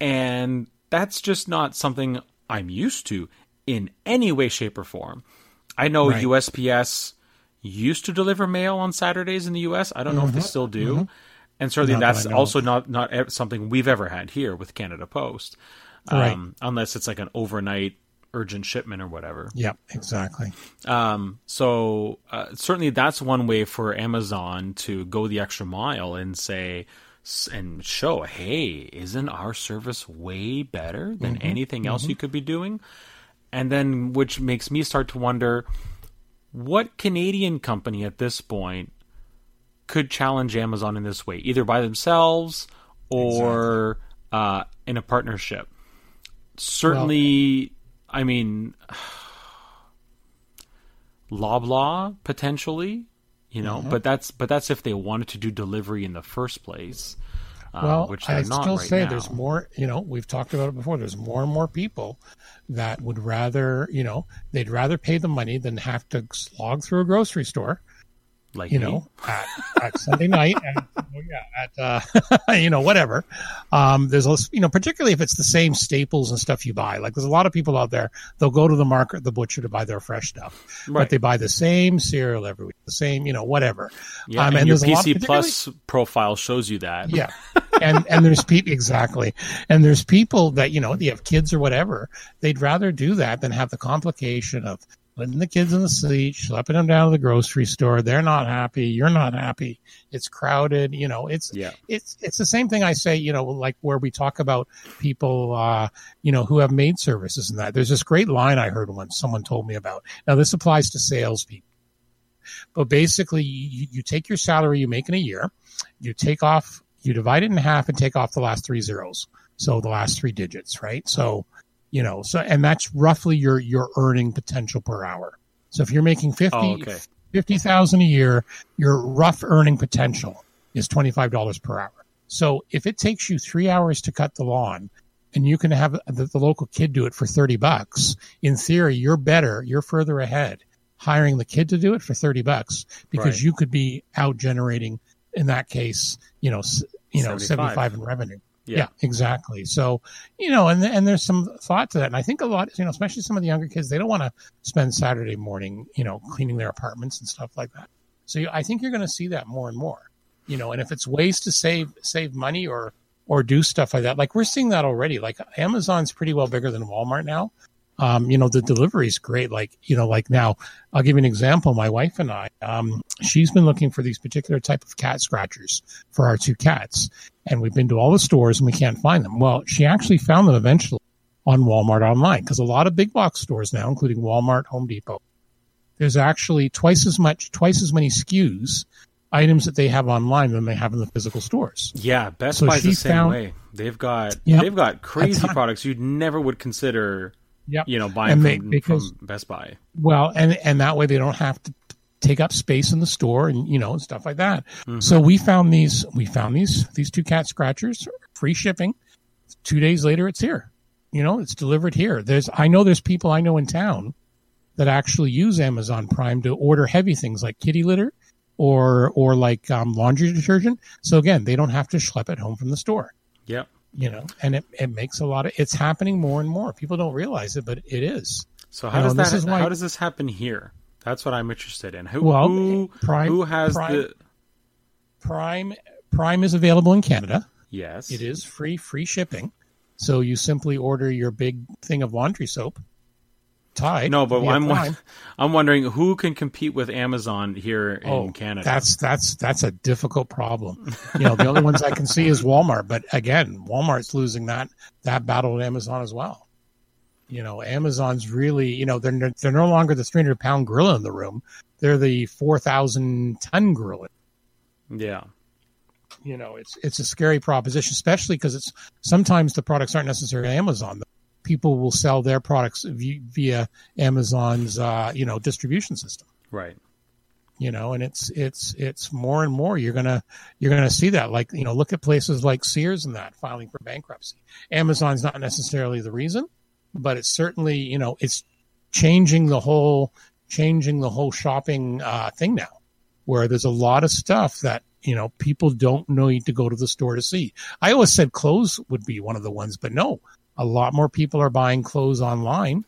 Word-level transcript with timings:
and 0.00 0.66
that's 0.90 1.20
just 1.20 1.46
not 1.48 1.76
something 1.76 2.18
I'm 2.50 2.68
used 2.68 3.06
to 3.06 3.28
in 3.66 3.90
any 4.04 4.32
way, 4.32 4.48
shape, 4.48 4.76
or 4.76 4.84
form. 4.84 5.22
I 5.78 5.86
know 5.88 6.10
Right. 6.10 6.22
USPS 6.22 7.14
used 7.62 8.04
to 8.06 8.12
deliver 8.12 8.46
mail 8.46 8.76
on 8.76 8.92
Saturdays 8.92 9.46
in 9.46 9.52
the 9.52 9.60
US. 9.60 9.92
I 9.96 10.02
don't 10.02 10.16
know 10.16 10.26
if 10.26 10.34
they 10.34 10.40
still 10.40 10.66
do, 10.66 11.08
and 11.60 11.72
certainly 11.72 11.94
Mm-hmm. 11.94 12.00
Not 12.00 12.14
that's 12.14 12.26
know 12.26 12.36
also 12.36 12.60
not 12.60 12.90
not 12.90 13.32
something 13.32 13.70
we've 13.70 13.88
ever 13.88 14.08
had 14.08 14.30
here 14.30 14.54
with 14.54 14.74
Canada 14.74 15.06
Post, 15.06 15.56
Right. 16.10 16.32
um, 16.32 16.54
unless 16.60 16.96
it's 16.96 17.06
like 17.06 17.18
an 17.18 17.30
overnight 17.34 17.96
urgent 18.34 18.66
shipment 18.66 19.00
or 19.00 19.06
whatever. 19.06 19.48
yep 19.54 19.78
exactly 19.90 20.52
Um, 20.86 21.38
so 21.46 22.18
uh, 22.32 22.46
certainly 22.54 22.90
that's 22.90 23.22
one 23.22 23.46
way 23.46 23.64
for 23.64 23.96
Amazon 23.96 24.74
to 24.74 25.04
go 25.06 25.28
the 25.28 25.40
extra 25.40 25.64
mile 25.64 26.14
and 26.14 26.36
say 26.36 26.86
and 27.52 27.82
show, 27.82 28.22
hey, 28.22 28.90
isn't 28.92 29.28
our 29.30 29.54
service 29.54 30.06
way 30.06 30.62
better 30.62 31.16
than 31.16 31.40
anything 31.40 31.86
else 31.86 32.06
you 32.06 32.14
could 32.14 32.30
be 32.30 32.42
doing? 32.42 32.80
And 33.50 33.72
then, 33.72 34.12
which 34.12 34.40
makes 34.40 34.70
me 34.70 34.82
start 34.82 35.08
to 35.08 35.18
wonder, 35.18 35.64
what 36.52 36.98
Canadian 36.98 37.60
company 37.60 38.04
at 38.04 38.18
this 38.18 38.42
point 38.42 38.92
could 39.86 40.10
challenge 40.10 40.54
Amazon 40.54 40.98
in 40.98 41.02
this 41.02 41.26
way, 41.26 41.36
either 41.38 41.64
by 41.64 41.80
themselves 41.80 42.66
or 43.08 44.00
uh, 44.30 44.64
in 44.86 44.98
a 44.98 45.02
partnership? 45.02 45.68
Certainly, 46.56 47.72
I 48.08 48.24
mean, 48.24 48.74
Loblaw 51.30 52.16
potentially, 52.24 53.06
you 53.50 53.62
know, 53.62 53.78
Mm-hmm. 53.78 53.90
but 53.90 54.04
that's 54.04 54.30
but 54.30 54.48
that's 54.48 54.70
if 54.70 54.82
they 54.82 54.94
wanted 54.94 55.28
to 55.28 55.38
do 55.38 55.50
delivery 55.50 56.04
in 56.04 56.12
the 56.12 56.22
first 56.22 56.62
place, 56.62 57.16
uh, 57.72 57.80
well 57.82 58.08
which 58.08 58.28
i 58.28 58.40
not 58.42 58.62
still 58.62 58.76
right 58.76 58.88
say 58.88 59.02
now. 59.04 59.10
there's 59.10 59.30
more 59.30 59.68
you 59.76 59.86
know 59.86 60.00
we've 60.00 60.28
talked 60.28 60.54
about 60.54 60.68
it 60.68 60.76
before 60.76 60.96
there's 60.96 61.16
more 61.16 61.42
and 61.42 61.50
more 61.52 61.66
people 61.66 62.20
that 62.68 63.00
would 63.00 63.18
rather 63.18 63.88
you 63.90 64.04
know 64.04 64.26
they'd 64.52 64.70
rather 64.70 64.96
pay 64.96 65.18
the 65.18 65.26
money 65.26 65.58
than 65.58 65.76
have 65.76 66.08
to 66.08 66.24
slog 66.32 66.84
through 66.84 67.00
a 67.00 67.04
grocery 67.04 67.44
store 67.44 67.80
like 68.54 68.70
you 68.72 68.78
me. 68.80 68.84
know, 68.86 69.08
at, 69.26 69.46
at 69.82 69.98
Sunday 69.98 70.28
night, 70.28 70.56
and 70.64 70.78
oh 70.96 71.02
yeah, 71.28 71.42
at 71.62 72.40
uh, 72.48 72.52
you 72.54 72.70
know 72.70 72.80
whatever. 72.80 73.24
Um, 73.72 74.08
there's 74.08 74.26
a- 74.26 74.36
you 74.52 74.60
know, 74.60 74.68
particularly 74.68 75.12
if 75.12 75.20
it's 75.20 75.36
the 75.36 75.44
same 75.44 75.74
staples 75.74 76.30
and 76.30 76.38
stuff 76.38 76.64
you 76.66 76.74
buy. 76.74 76.98
Like 76.98 77.14
there's 77.14 77.24
a 77.24 77.30
lot 77.30 77.46
of 77.46 77.52
people 77.52 77.76
out 77.76 77.90
there. 77.90 78.10
They'll 78.38 78.50
go 78.50 78.68
to 78.68 78.76
the 78.76 78.84
market, 78.84 79.24
the 79.24 79.32
butcher, 79.32 79.62
to 79.62 79.68
buy 79.68 79.84
their 79.84 80.00
fresh 80.00 80.28
stuff, 80.28 80.84
Right. 80.88 81.02
but 81.02 81.10
they 81.10 81.16
buy 81.18 81.36
the 81.36 81.48
same 81.48 81.98
cereal 81.98 82.46
every 82.46 82.66
week, 82.66 82.76
the 82.84 82.92
same, 82.92 83.26
you 83.26 83.32
know, 83.32 83.44
whatever. 83.44 83.90
Yeah, 84.28 84.46
Um, 84.46 84.56
and, 84.56 84.66
your 84.68 84.76
there's 84.76 84.82
a 84.88 84.94
lot- 84.94 85.04
PC 85.04 85.12
particularly- 85.14 85.42
Plus 85.42 85.68
profile 85.86 86.36
shows 86.36 86.68
you 86.70 86.78
that. 86.80 87.10
yeah. 87.10 87.30
And 87.82 88.06
and 88.08 88.24
there's 88.24 88.44
people 88.44 88.72
exactly, 88.72 89.34
and 89.68 89.84
there's 89.84 90.04
people 90.04 90.52
that 90.52 90.70
you 90.70 90.80
know 90.80 90.94
they 90.94 91.06
have 91.06 91.24
kids 91.24 91.52
or 91.52 91.58
whatever. 91.58 92.08
They'd 92.40 92.60
rather 92.60 92.92
do 92.92 93.16
that 93.16 93.40
than 93.40 93.50
have 93.50 93.70
the 93.70 93.76
complication 93.76 94.64
of 94.64 94.78
putting 95.16 95.38
the 95.38 95.46
kids 95.46 95.72
in 95.72 95.80
the 95.80 95.88
seat, 95.88 96.34
schlepping 96.34 96.74
them 96.74 96.86
down 96.86 97.06
to 97.06 97.10
the 97.12 97.18
grocery 97.18 97.64
store. 97.64 98.02
They're 98.02 98.22
not 98.22 98.46
happy. 98.46 98.86
You're 98.86 99.10
not 99.10 99.32
happy. 99.34 99.80
It's 100.10 100.28
crowded. 100.28 100.94
You 100.94 101.08
know, 101.08 101.28
it's 101.28 101.50
Yeah. 101.54 101.70
it's 101.88 102.16
it's 102.20 102.38
the 102.38 102.46
same 102.46 102.68
thing 102.68 102.82
I 102.82 102.92
say. 102.94 103.16
You 103.16 103.32
know, 103.32 103.44
like 103.44 103.76
where 103.80 103.98
we 103.98 104.10
talk 104.10 104.38
about 104.38 104.68
people, 104.98 105.54
uh, 105.54 105.88
you 106.22 106.32
know, 106.32 106.44
who 106.44 106.58
have 106.58 106.70
maid 106.72 106.98
services 106.98 107.50
and 107.50 107.58
that. 107.58 107.74
There's 107.74 107.88
this 107.88 108.02
great 108.02 108.28
line 108.28 108.58
I 108.58 108.70
heard 108.70 108.90
once. 108.90 109.18
Someone 109.18 109.44
told 109.44 109.66
me 109.66 109.74
about. 109.74 110.04
Now 110.26 110.34
this 110.34 110.52
applies 110.52 110.90
to 110.90 110.98
salespeople. 110.98 111.68
But 112.74 112.88
basically, 112.88 113.42
you, 113.42 113.86
you 113.90 114.02
take 114.02 114.28
your 114.28 114.36
salary 114.36 114.78
you 114.80 114.88
make 114.88 115.08
in 115.08 115.14
a 115.14 115.18
year, 115.18 115.50
you 116.00 116.12
take 116.12 116.42
off, 116.42 116.82
you 117.02 117.14
divide 117.14 117.42
it 117.42 117.50
in 117.50 117.56
half 117.56 117.88
and 117.88 117.96
take 117.96 118.16
off 118.16 118.32
the 118.32 118.40
last 118.40 118.66
three 118.66 118.80
zeros. 118.82 119.26
So 119.56 119.80
the 119.80 119.88
last 119.88 120.18
three 120.20 120.32
digits, 120.32 120.82
right? 120.82 121.08
So, 121.08 121.46
you 121.94 122.02
know, 122.02 122.22
so, 122.22 122.40
and 122.40 122.64
that's 122.64 122.92
roughly 122.92 123.36
your, 123.36 123.60
your 123.60 123.88
earning 123.96 124.32
potential 124.32 124.80
per 124.80 125.04
hour. 125.04 125.38
So 125.70 125.84
if 125.84 125.92
you're 125.92 126.02
making 126.02 126.32
50, 126.32 126.56
Oh, 126.56 126.72
okay. 126.72 126.98
50,000 127.32 128.00
a 128.00 128.04
year, 128.04 128.44
your 128.76 129.00
rough 129.00 129.44
earning 129.44 129.78
potential 129.78 130.44
is 130.74 130.88
$25 130.88 131.62
per 131.62 131.78
hour. 131.78 131.92
So 132.26 132.64
if 132.72 132.88
it 132.88 132.98
takes 132.98 133.30
you 133.30 133.38
three 133.38 133.70
hours 133.70 134.00
to 134.02 134.12
cut 134.12 134.34
the 134.34 134.42
lawn 134.42 134.90
and 135.36 135.46
you 135.46 135.56
can 135.56 135.70
have 135.70 135.92
the, 136.08 136.26
the 136.26 136.38
local 136.38 136.66
kid 136.66 136.92
do 136.92 137.06
it 137.06 137.14
for 137.14 137.28
30 137.28 137.58
bucks, 137.58 138.16
in 138.42 138.56
theory, 138.56 138.96
you're 138.96 139.16
better, 139.16 139.62
you're 139.64 139.80
further 139.80 140.18
ahead 140.18 140.64
hiring 140.96 141.38
the 141.38 141.44
kid 141.44 141.68
to 141.68 141.78
do 141.78 141.94
it 141.94 142.02
for 142.02 142.14
30 142.14 142.42
bucks 142.42 142.86
because 143.10 143.36
Right. 143.36 143.42
you 143.42 143.52
could 143.52 143.70
be 143.70 144.02
out 144.16 144.36
generating 144.36 144.98
in 145.32 145.46
that 145.46 145.68
case, 145.68 146.18
you 146.40 146.50
know, 146.50 146.62
you 147.12 147.22
know, 147.22 147.38
75. 147.38 147.46
75 147.46 147.94
in 147.94 148.00
revenue. 148.02 148.38
Yeah. 148.66 148.78
Yeah. 148.78 148.86
exactly. 149.02 149.64
So, 149.64 150.00
you 150.38 150.50
know, 150.50 150.68
and 150.68 150.82
and 150.82 151.06
there's 151.06 151.22
some 151.22 151.50
thought 151.60 151.90
to 151.90 151.98
that, 151.98 152.06
and 152.06 152.16
I 152.16 152.22
think 152.22 152.40
a 152.40 152.46
lot, 152.46 152.76
you 152.78 152.84
know, 152.84 152.90
especially 152.90 153.22
some 153.22 153.36
of 153.36 153.42
the 153.42 153.48
younger 153.48 153.68
kids, 153.68 153.88
they 153.88 153.98
don't 153.98 154.08
want 154.08 154.22
to 154.22 154.32
spend 154.62 154.94
Saturday 154.94 155.36
morning, 155.36 155.86
you 155.94 156.04
know, 156.04 156.20
cleaning 156.30 156.56
their 156.56 156.70
apartments 156.70 157.20
and 157.20 157.28
stuff 157.28 157.56
like 157.56 157.72
that. 157.74 157.88
So 158.26 158.38
you, 158.38 158.48
I 158.52 158.62
think 158.62 158.80
you're 158.80 158.90
going 158.90 159.00
to 159.02 159.08
see 159.08 159.28
that 159.28 159.46
more 159.46 159.68
and 159.68 159.76
more, 159.76 160.10
you 160.46 160.56
know, 160.56 160.72
and 160.72 160.80
if 160.80 160.92
it's 160.92 161.06
ways 161.06 161.40
to 161.40 161.52
save 161.52 161.92
save 162.02 162.34
money 162.34 162.66
or 162.66 162.94
or 163.26 163.42
do 163.42 163.62
stuff 163.62 163.94
like 163.94 164.02
that, 164.04 164.18
like 164.18 164.34
we're 164.34 164.44
seeing 164.44 164.70
that 164.70 164.84
already. 164.84 165.18
Like 165.18 165.38
Amazon's 165.56 166.12
pretty 166.12 166.34
well 166.34 166.46
bigger 166.46 166.70
than 166.70 166.84
Walmart 166.84 167.24
now. 167.24 167.52
Um, 167.98 168.30
you 168.30 168.36
know, 168.38 168.48
the 168.48 168.60
delivery 168.60 169.06
is 169.06 169.18
great. 169.18 169.52
Like, 169.52 169.78
you 169.84 169.96
know, 169.96 170.08
like 170.08 170.28
now, 170.28 170.56
I'll 170.92 171.02
give 171.02 171.14
you 171.14 171.18
an 171.18 171.24
example. 171.24 171.74
My 171.74 171.88
wife 171.88 172.18
and 172.18 172.30
I, 172.30 172.50
um, 172.60 173.00
she's 173.22 173.52
been 173.52 173.64
looking 173.64 173.90
for 173.90 174.02
these 174.02 174.18
particular 174.18 174.58
type 174.58 174.82
of 174.84 174.96
cat 174.96 175.20
scratchers 175.20 175.82
for 176.10 176.26
our 176.26 176.36
two 176.36 176.56
cats, 176.56 177.08
and 177.46 177.60
we've 177.60 177.74
been 177.74 177.88
to 177.88 177.96
all 177.98 178.10
the 178.12 178.18
stores 178.18 178.58
and 178.60 178.66
we 178.66 178.72
can't 178.72 178.98
find 178.98 179.24
them. 179.24 179.38
Well, 179.38 179.62
she 179.66 179.84
actually 179.84 180.18
found 180.18 180.48
them 180.48 180.54
eventually 180.54 181.00
on 181.46 181.60
Walmart 181.62 182.02
online 182.02 182.40
because 182.42 182.58
a 182.58 182.64
lot 182.64 182.86
of 182.86 182.96
big 182.96 183.12
box 183.12 183.40
stores 183.40 183.72
now, 183.72 183.88
including 183.88 184.18
Walmart, 184.18 184.66
Home 184.66 184.86
Depot, 184.86 185.20
there's 185.98 186.16
actually 186.16 186.70
twice 186.70 187.06
as 187.06 187.18
much, 187.18 187.50
twice 187.50 187.82
as 187.82 187.92
many 187.92 188.08
SKUs 188.08 188.84
items 189.32 189.64
that 189.66 189.74
they 189.76 189.88
have 189.88 190.08
online 190.08 190.52
than 190.52 190.64
they 190.64 190.74
have 190.74 190.92
in 190.92 191.00
the 191.00 191.06
physical 191.06 191.40
stores. 191.40 191.92
Yeah, 191.96 192.30
Best 192.30 192.58
So 192.60 192.66
Buy's 192.66 192.82
the 192.82 192.94
same 192.94 193.12
found- 193.12 193.30
way. 193.30 193.52
They've 193.72 193.98
got 193.98 194.36
Yep. 194.44 194.62
they've 194.62 194.74
got 194.74 195.02
crazy 195.02 195.46
products 195.48 195.84
you'd 195.84 195.98
never 196.00 196.40
would 196.40 196.58
consider, 196.60 197.32
Yep. 197.68 197.88
you 197.88 197.98
know, 197.98 198.08
buying 198.08 198.40
they- 198.42 198.58
from, 198.58 198.70
because- 198.70 199.12
from 199.18 199.26
Best 199.26 199.48
Buy. 199.48 199.76
Well, 200.00 200.32
and 200.34 200.52
and 200.64 200.80
that 200.80 200.96
way 200.96 201.06
they 201.06 201.18
don't 201.18 201.34
have 201.36 201.60
to 201.64 201.74
take 202.24 202.40
up 202.40 202.52
space 202.52 202.92
in 202.92 203.00
the 203.00 203.06
store 203.06 203.48
and 203.48 203.68
you 203.68 203.78
know 203.78 203.92
and 203.92 204.02
stuff 204.02 204.24
like 204.26 204.36
that. 204.38 204.64
So 205.00 205.20
we 205.20 205.36
found 205.38 205.72
these 205.72 206.04
we 206.14 206.26
found 206.26 206.56
these 206.56 206.88
these 206.90 207.10
two 207.10 207.22
cat 207.24 207.46
scratchers, 207.46 208.08
free 208.34 208.54
shipping. 208.54 208.94
Two 209.62 209.78
days 209.80 210.04
later, 210.04 210.26
it's 210.28 210.40
here. 210.40 210.70
You 211.12 211.22
know, 211.22 211.38
it's 211.38 211.54
delivered 211.54 211.94
here. 211.94 212.22
There's 212.22 212.50
I 212.52 212.66
know 212.68 212.82
there's 212.84 213.00
people 213.00 213.30
I 213.30 213.40
know 213.40 213.56
in 213.58 213.66
town 213.66 214.14
that 214.76 214.88
actually 214.88 215.30
use 215.30 215.60
Amazon 215.60 216.08
Prime 216.08 216.42
to 216.42 216.56
order 216.56 216.86
heavy 216.86 217.14
things 217.14 217.42
like 217.42 217.58
kitty 217.60 217.82
litter 217.84 218.12
or 218.56 219.12
or 219.14 219.34
like 219.36 219.70
um, 219.70 219.92
laundry 219.92 220.32
detergent. 220.32 220.80
So 221.02 221.18
again, 221.18 221.44
they 221.44 221.54
don't 221.56 221.70
have 221.70 221.88
to 221.88 221.98
schlep 221.98 222.28
it 222.30 222.38
home 222.38 222.56
from 222.56 222.70
the 222.70 222.76
store 222.76 223.12
Yep. 223.46 223.68
you 223.94 224.10
know 224.10 224.26
and 224.42 224.56
it, 224.56 224.64
it 224.80 224.88
makes 224.90 225.20
a 225.20 225.26
lot 225.26 225.44
of 225.46 225.52
it's 225.56 225.74
happening 225.74 226.18
more 226.18 226.40
and 226.40 226.48
more 226.48 226.72
people 226.72 226.96
don't 226.96 227.12
realize 227.12 227.56
it 227.56 227.64
but 227.66 227.78
it 227.84 228.02
is 228.02 228.46
So 228.70 228.86
You 228.86 228.90
how 228.92 228.98
know, 229.00 229.04
does 229.08 229.16
this 229.16 229.30
that 229.30 229.36
is 229.36 229.44
why- 229.46 229.58
how 229.58 229.68
does 229.68 229.80
this 229.80 229.96
happen 229.96 230.26
here? 230.28 230.72
That's 231.04 231.24
what 231.24 231.34
I'm 231.34 231.50
interested 231.50 231.94
in. 231.94 232.06
Who 232.06 232.22
Well, 232.22 232.48
who, 232.48 232.90
Prime- 233.02 233.28
who 233.28 233.42
has 233.44 233.74
Prime- 233.74 233.92
the 233.92 234.14
prime 235.20 235.72
prime 236.12 236.44
is 236.44 236.52
available 236.54 236.92
in 236.92 237.00
canada 237.00 237.46
Yes. 237.70 238.10
it 238.10 238.20
is 238.20 238.44
free 238.44 238.76
free 238.76 239.04
shipping 239.06 239.52
so 239.96 240.20
you 240.20 240.36
simply 240.36 240.76
order 240.76 241.10
your 241.10 241.30
big 241.30 241.64
thing 241.82 242.02
of 242.02 242.12
laundry 242.12 242.46
soap 242.46 242.78
tide 243.74 244.10
No, 244.10 244.26
but 244.26 244.46
I'm 244.46 244.66
Prime. 244.66 244.96
I'm 245.38 245.52
wondering 245.54 245.84
who 245.84 246.14
can 246.14 246.34
compete 246.34 246.74
with 246.74 246.90
Amazon 246.90 247.54
here 247.54 247.94
in 247.94 248.08
oh 248.10 248.30
Canada. 248.32 248.64
that's 248.64 248.96
that's 248.96 249.34
that's 249.36 249.62
a 249.62 249.70
difficult 249.72 250.28
problem 250.28 250.94
you 251.18 251.24
know 251.24 251.34
the 251.36 251.46
only 251.46 251.62
ones 251.62 251.82
i 251.82 251.90
can 251.90 252.06
see 252.06 252.26
is 252.28 252.42
walmart 252.42 252.86
but 252.86 253.02
again 253.12 253.64
walmart's 253.66 254.12
losing 254.14 254.46
that 254.46 254.68
that 255.04 255.24
battle 255.26 255.58
at 255.58 255.66
amazon 255.66 256.02
as 256.02 256.12
well 256.14 256.46
you 257.34 257.42
know 257.42 257.62
amazon's 257.62 258.30
really 258.30 258.72
you 258.72 258.86
know 258.86 259.00
they're 259.00 259.32
they're 259.42 259.50
no 259.50 259.68
longer 259.68 259.94
the 259.94 260.04
300 260.04 260.38
pound 260.38 260.66
gorilla 260.68 260.94
in 260.94 261.02
the 261.02 261.12
room. 261.12 261.42
They're 261.80 261.98
the 261.98 262.26
4000 262.26 263.40
ton 263.40 263.74
gorilla. 263.74 264.06
Yeah. 264.88 265.24
you 266.22 266.36
know 266.36 266.56
it's 266.56 266.78
it's 266.84 266.98
a 267.00 267.04
scary 267.04 267.40
proposition 267.40 267.92
especially 267.92 268.36
because 268.36 268.54
it's 268.54 268.72
sometimes 269.00 269.54
the 269.54 269.62
products 269.62 269.94
aren't 269.94 270.06
necessarily 270.06 270.54
amazon 270.54 271.02
people 271.42 271.78
will 271.78 271.90
sell 271.90 272.22
their 272.22 272.40
products 272.40 272.84
via 272.88 273.68
amazon's 273.98 274.78
uh, 274.78 275.10
you 275.14 275.26
know 275.26 275.38
distribution 275.38 275.96
system. 275.96 276.28
Right. 276.52 276.76
you 277.58 277.72
know 277.72 277.94
and 277.94 278.02
it's 278.02 278.30
it's 278.30 278.74
it's 278.74 279.12
more 279.12 279.42
and 279.42 279.52
more 279.52 279.76
you're 279.76 279.92
gonna 279.92 280.22
you're 280.60 280.70
gonna 280.70 280.90
see 280.90 281.10
that. 281.10 281.32
Like 281.32 281.52
you 281.52 281.64
know 281.64 281.74
look 281.74 281.92
at 281.92 282.00
places 282.00 282.44
like 282.44 282.64
sears 282.64 283.04
and 283.06 283.16
that 283.16 283.34
filing 283.34 283.68
for 283.70 283.78
bankruptcy. 283.80 284.36
Amazon's 284.70 285.24
not 285.24 285.40
necessarily 285.40 286.00
the 286.00 286.12
reason 286.12 286.46
but 286.94 287.16
it's 287.16 287.28
certainly 287.28 287.76
you 287.76 287.98
know 287.98 288.16
it's 288.20 288.44
changing 288.92 289.46
the 289.46 289.60
whole 289.60 290.12
changing 290.48 291.00
the 291.00 291.10
whole 291.10 291.32
shopping 291.32 292.00
uh, 292.02 292.30
thing 292.36 292.54
now 292.54 292.68
where 293.24 293.48
there's 293.48 293.64
a 293.64 293.70
lot 293.70 294.04
of 294.04 294.10
stuff 294.10 294.60
that 294.60 294.82
you 295.02 295.14
know 295.14 295.30
people 295.38 295.70
don't 295.70 296.08
need 296.08 296.46
to 296.46 296.52
go 296.52 296.68
to 296.68 296.76
the 296.76 296.86
store 296.88 297.16
to 297.16 297.22
see. 297.22 297.52
I 297.82 297.92
always 297.92 298.12
said 298.12 298.32
clothes 298.32 298.78
would 298.88 299.04
be 299.04 299.20
one 299.20 299.36
of 299.36 299.42
the 299.42 299.50
ones 299.50 299.76
but 299.76 299.92
no 299.92 300.20
a 300.56 300.64
lot 300.64 300.94
more 300.94 301.08
people 301.08 301.40
are 301.40 301.50
buying 301.50 301.82
clothes 301.82 302.20
online 302.22 302.84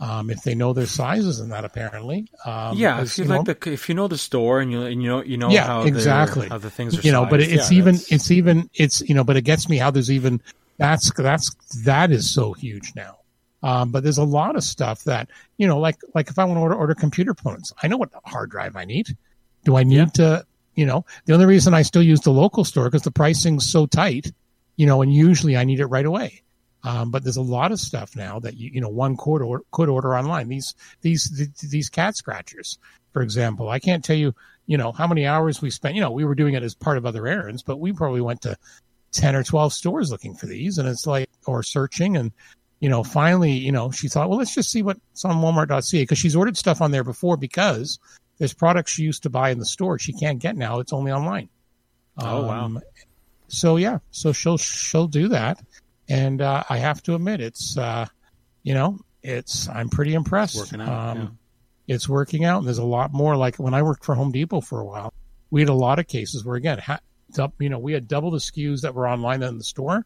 um, 0.00 0.30
if 0.30 0.42
they 0.42 0.54
know 0.54 0.72
their 0.72 0.86
sizes 0.86 1.38
and 1.38 1.52
that 1.52 1.64
apparently. 1.64 2.26
Um, 2.44 2.76
yeah, 2.76 3.02
if 3.02 3.18
you, 3.18 3.24
you 3.24 3.30
know, 3.30 3.42
the 3.44 3.56
if 3.70 3.88
you 3.88 3.94
know 3.94 4.08
the 4.08 4.18
store 4.18 4.60
and 4.60 4.72
you 4.72 4.82
and 4.82 5.00
you 5.02 5.08
know 5.08 5.22
you 5.22 5.36
know 5.36 5.50
Yeah, 5.50 5.66
how 5.66 5.82
exactly. 5.82 6.48
the, 6.48 6.54
how 6.54 6.58
the 6.58 6.70
things 6.70 6.98
are 6.98 7.02
you 7.02 7.12
know 7.12 7.24
but 7.26 7.40
sized, 7.40 7.52
it's 7.52 7.70
yeah, 7.70 7.78
even 7.78 7.94
that's- 7.94 8.12
it's 8.12 8.30
even 8.30 8.70
it's 8.74 9.00
you 9.02 9.14
know 9.14 9.22
but 9.22 9.36
it 9.36 9.42
gets 9.42 9.68
me 9.68 9.76
how 9.76 9.90
there's 9.90 10.10
even 10.10 10.40
that's 10.78 11.12
that's 11.12 11.54
that 11.84 12.10
is 12.10 12.28
so 12.28 12.52
huge 12.52 12.92
now 12.96 13.18
um, 13.62 13.90
but 13.90 14.02
there's 14.02 14.18
a 14.18 14.24
lot 14.24 14.56
of 14.56 14.64
stuff 14.64 15.04
that 15.04 15.28
you 15.58 15.66
know 15.66 15.78
like 15.78 15.96
like 16.14 16.28
if 16.28 16.38
i 16.38 16.44
want 16.44 16.56
to 16.56 16.60
order, 16.60 16.74
order 16.74 16.94
computer 16.94 17.34
components 17.34 17.72
i 17.82 17.88
know 17.88 17.96
what 17.96 18.10
hard 18.24 18.50
drive 18.50 18.76
i 18.76 18.84
need 18.84 19.16
do 19.64 19.76
i 19.76 19.82
need 19.82 19.96
Yeah. 19.96 20.04
to 20.14 20.46
you 20.74 20.86
know 20.86 21.04
the 21.26 21.34
only 21.34 21.46
reason 21.46 21.74
i 21.74 21.82
still 21.82 22.02
use 22.02 22.20
the 22.20 22.32
local 22.32 22.64
store 22.64 22.84
because 22.84 23.02
the 23.02 23.10
pricing's 23.10 23.68
so 23.70 23.86
tight 23.86 24.32
you 24.76 24.86
know 24.86 25.02
and 25.02 25.12
usually 25.14 25.56
i 25.56 25.64
need 25.64 25.80
it 25.80 25.86
right 25.86 26.06
away 26.06 26.42
um, 26.84 27.12
but 27.12 27.22
there's 27.22 27.36
a 27.36 27.42
lot 27.42 27.70
of 27.70 27.78
stuff 27.78 28.16
now 28.16 28.40
that 28.40 28.56
you 28.56 28.70
you 28.74 28.80
know 28.80 28.88
one 28.88 29.16
could 29.16 29.40
order, 29.40 29.62
could 29.70 29.88
order 29.88 30.16
online. 30.16 30.48
These 30.48 30.74
these 31.00 31.30
th- 31.36 31.70
these 31.70 31.88
cat 31.88 32.16
scratchers, 32.16 32.76
for 33.12 33.22
example, 33.22 33.68
I 33.68 33.78
can't 33.78 34.04
tell 34.04 34.16
you 34.16 34.34
you 34.66 34.76
know 34.76 34.90
how 34.90 35.06
many 35.06 35.24
hours 35.24 35.62
we 35.62 35.70
spent. 35.70 35.94
You 35.94 36.00
know, 36.00 36.10
we 36.10 36.24
were 36.24 36.34
doing 36.34 36.54
it 36.54 36.64
as 36.64 36.74
part 36.74 36.98
of 36.98 37.06
other 37.06 37.24
errands, 37.28 37.62
but 37.62 37.78
we 37.78 37.92
probably 37.92 38.20
went 38.20 38.40
to 38.42 38.56
ten 39.12 39.36
or 39.36 39.44
twelve 39.44 39.72
stores 39.72 40.10
looking 40.10 40.34
for 40.34 40.46
these, 40.46 40.78
and 40.78 40.88
it's 40.88 41.06
like 41.06 41.30
or 41.46 41.62
searching 41.62 42.16
and. 42.16 42.32
You 42.82 42.88
know, 42.88 43.04
finally, 43.04 43.52
you 43.52 43.70
know, 43.70 43.92
she 43.92 44.08
thought, 44.08 44.28
well, 44.28 44.38
let's 44.38 44.56
just 44.56 44.72
see 44.72 44.82
what's 44.82 45.24
on 45.24 45.36
Walmart.ca 45.36 46.02
because 46.02 46.18
she's 46.18 46.34
ordered 46.34 46.56
stuff 46.56 46.80
on 46.82 46.90
there 46.90 47.04
before 47.04 47.36
because 47.36 48.00
there's 48.38 48.52
products 48.52 48.90
she 48.90 49.04
used 49.04 49.22
to 49.22 49.30
buy 49.30 49.50
in 49.50 49.60
the 49.60 49.64
store 49.64 50.00
she 50.00 50.12
can't 50.12 50.40
get 50.40 50.56
now. 50.56 50.80
It's 50.80 50.92
only 50.92 51.12
online. 51.12 51.48
Oh, 52.18 52.46
wow. 52.46 52.64
Um, 52.64 52.80
So 53.46 53.76
yeah, 53.76 53.98
so 54.10 54.32
she'll 54.32 54.56
she'll 54.58 55.06
do 55.06 55.28
that, 55.28 55.62
and 56.08 56.42
uh, 56.42 56.64
I 56.68 56.78
have 56.78 57.02
to 57.04 57.14
admit, 57.14 57.40
it's 57.40 57.78
uh, 57.78 58.06
you 58.64 58.74
know, 58.74 58.98
it's 59.22 59.68
I'm 59.68 59.88
pretty 59.88 60.14
impressed. 60.14 60.56
Working 60.56 60.80
out, 60.80 61.16
Um, 61.16 61.38
It's 61.86 62.08
working 62.08 62.44
out, 62.44 62.58
and 62.58 62.66
there's 62.66 62.78
a 62.78 62.84
lot 62.84 63.12
more. 63.12 63.36
Like 63.36 63.56
when 63.56 63.74
I 63.74 63.82
worked 63.82 64.04
for 64.04 64.16
Home 64.16 64.32
Depot 64.32 64.60
for 64.60 64.80
a 64.80 64.84
while, 64.84 65.12
we 65.50 65.60
had 65.60 65.68
a 65.68 65.74
lot 65.74 66.00
of 66.00 66.08
cases 66.08 66.44
where 66.44 66.56
again, 66.56 66.78
ha- 66.78 66.98
you 67.60 67.68
know, 67.68 67.78
we 67.78 67.92
had 67.92 68.08
double 68.08 68.32
the 68.32 68.38
SKUs 68.38 68.80
that 68.80 68.94
were 68.94 69.06
online 69.08 69.38
than 69.40 69.50
in 69.50 69.58
the 69.58 69.64
store. 69.64 70.04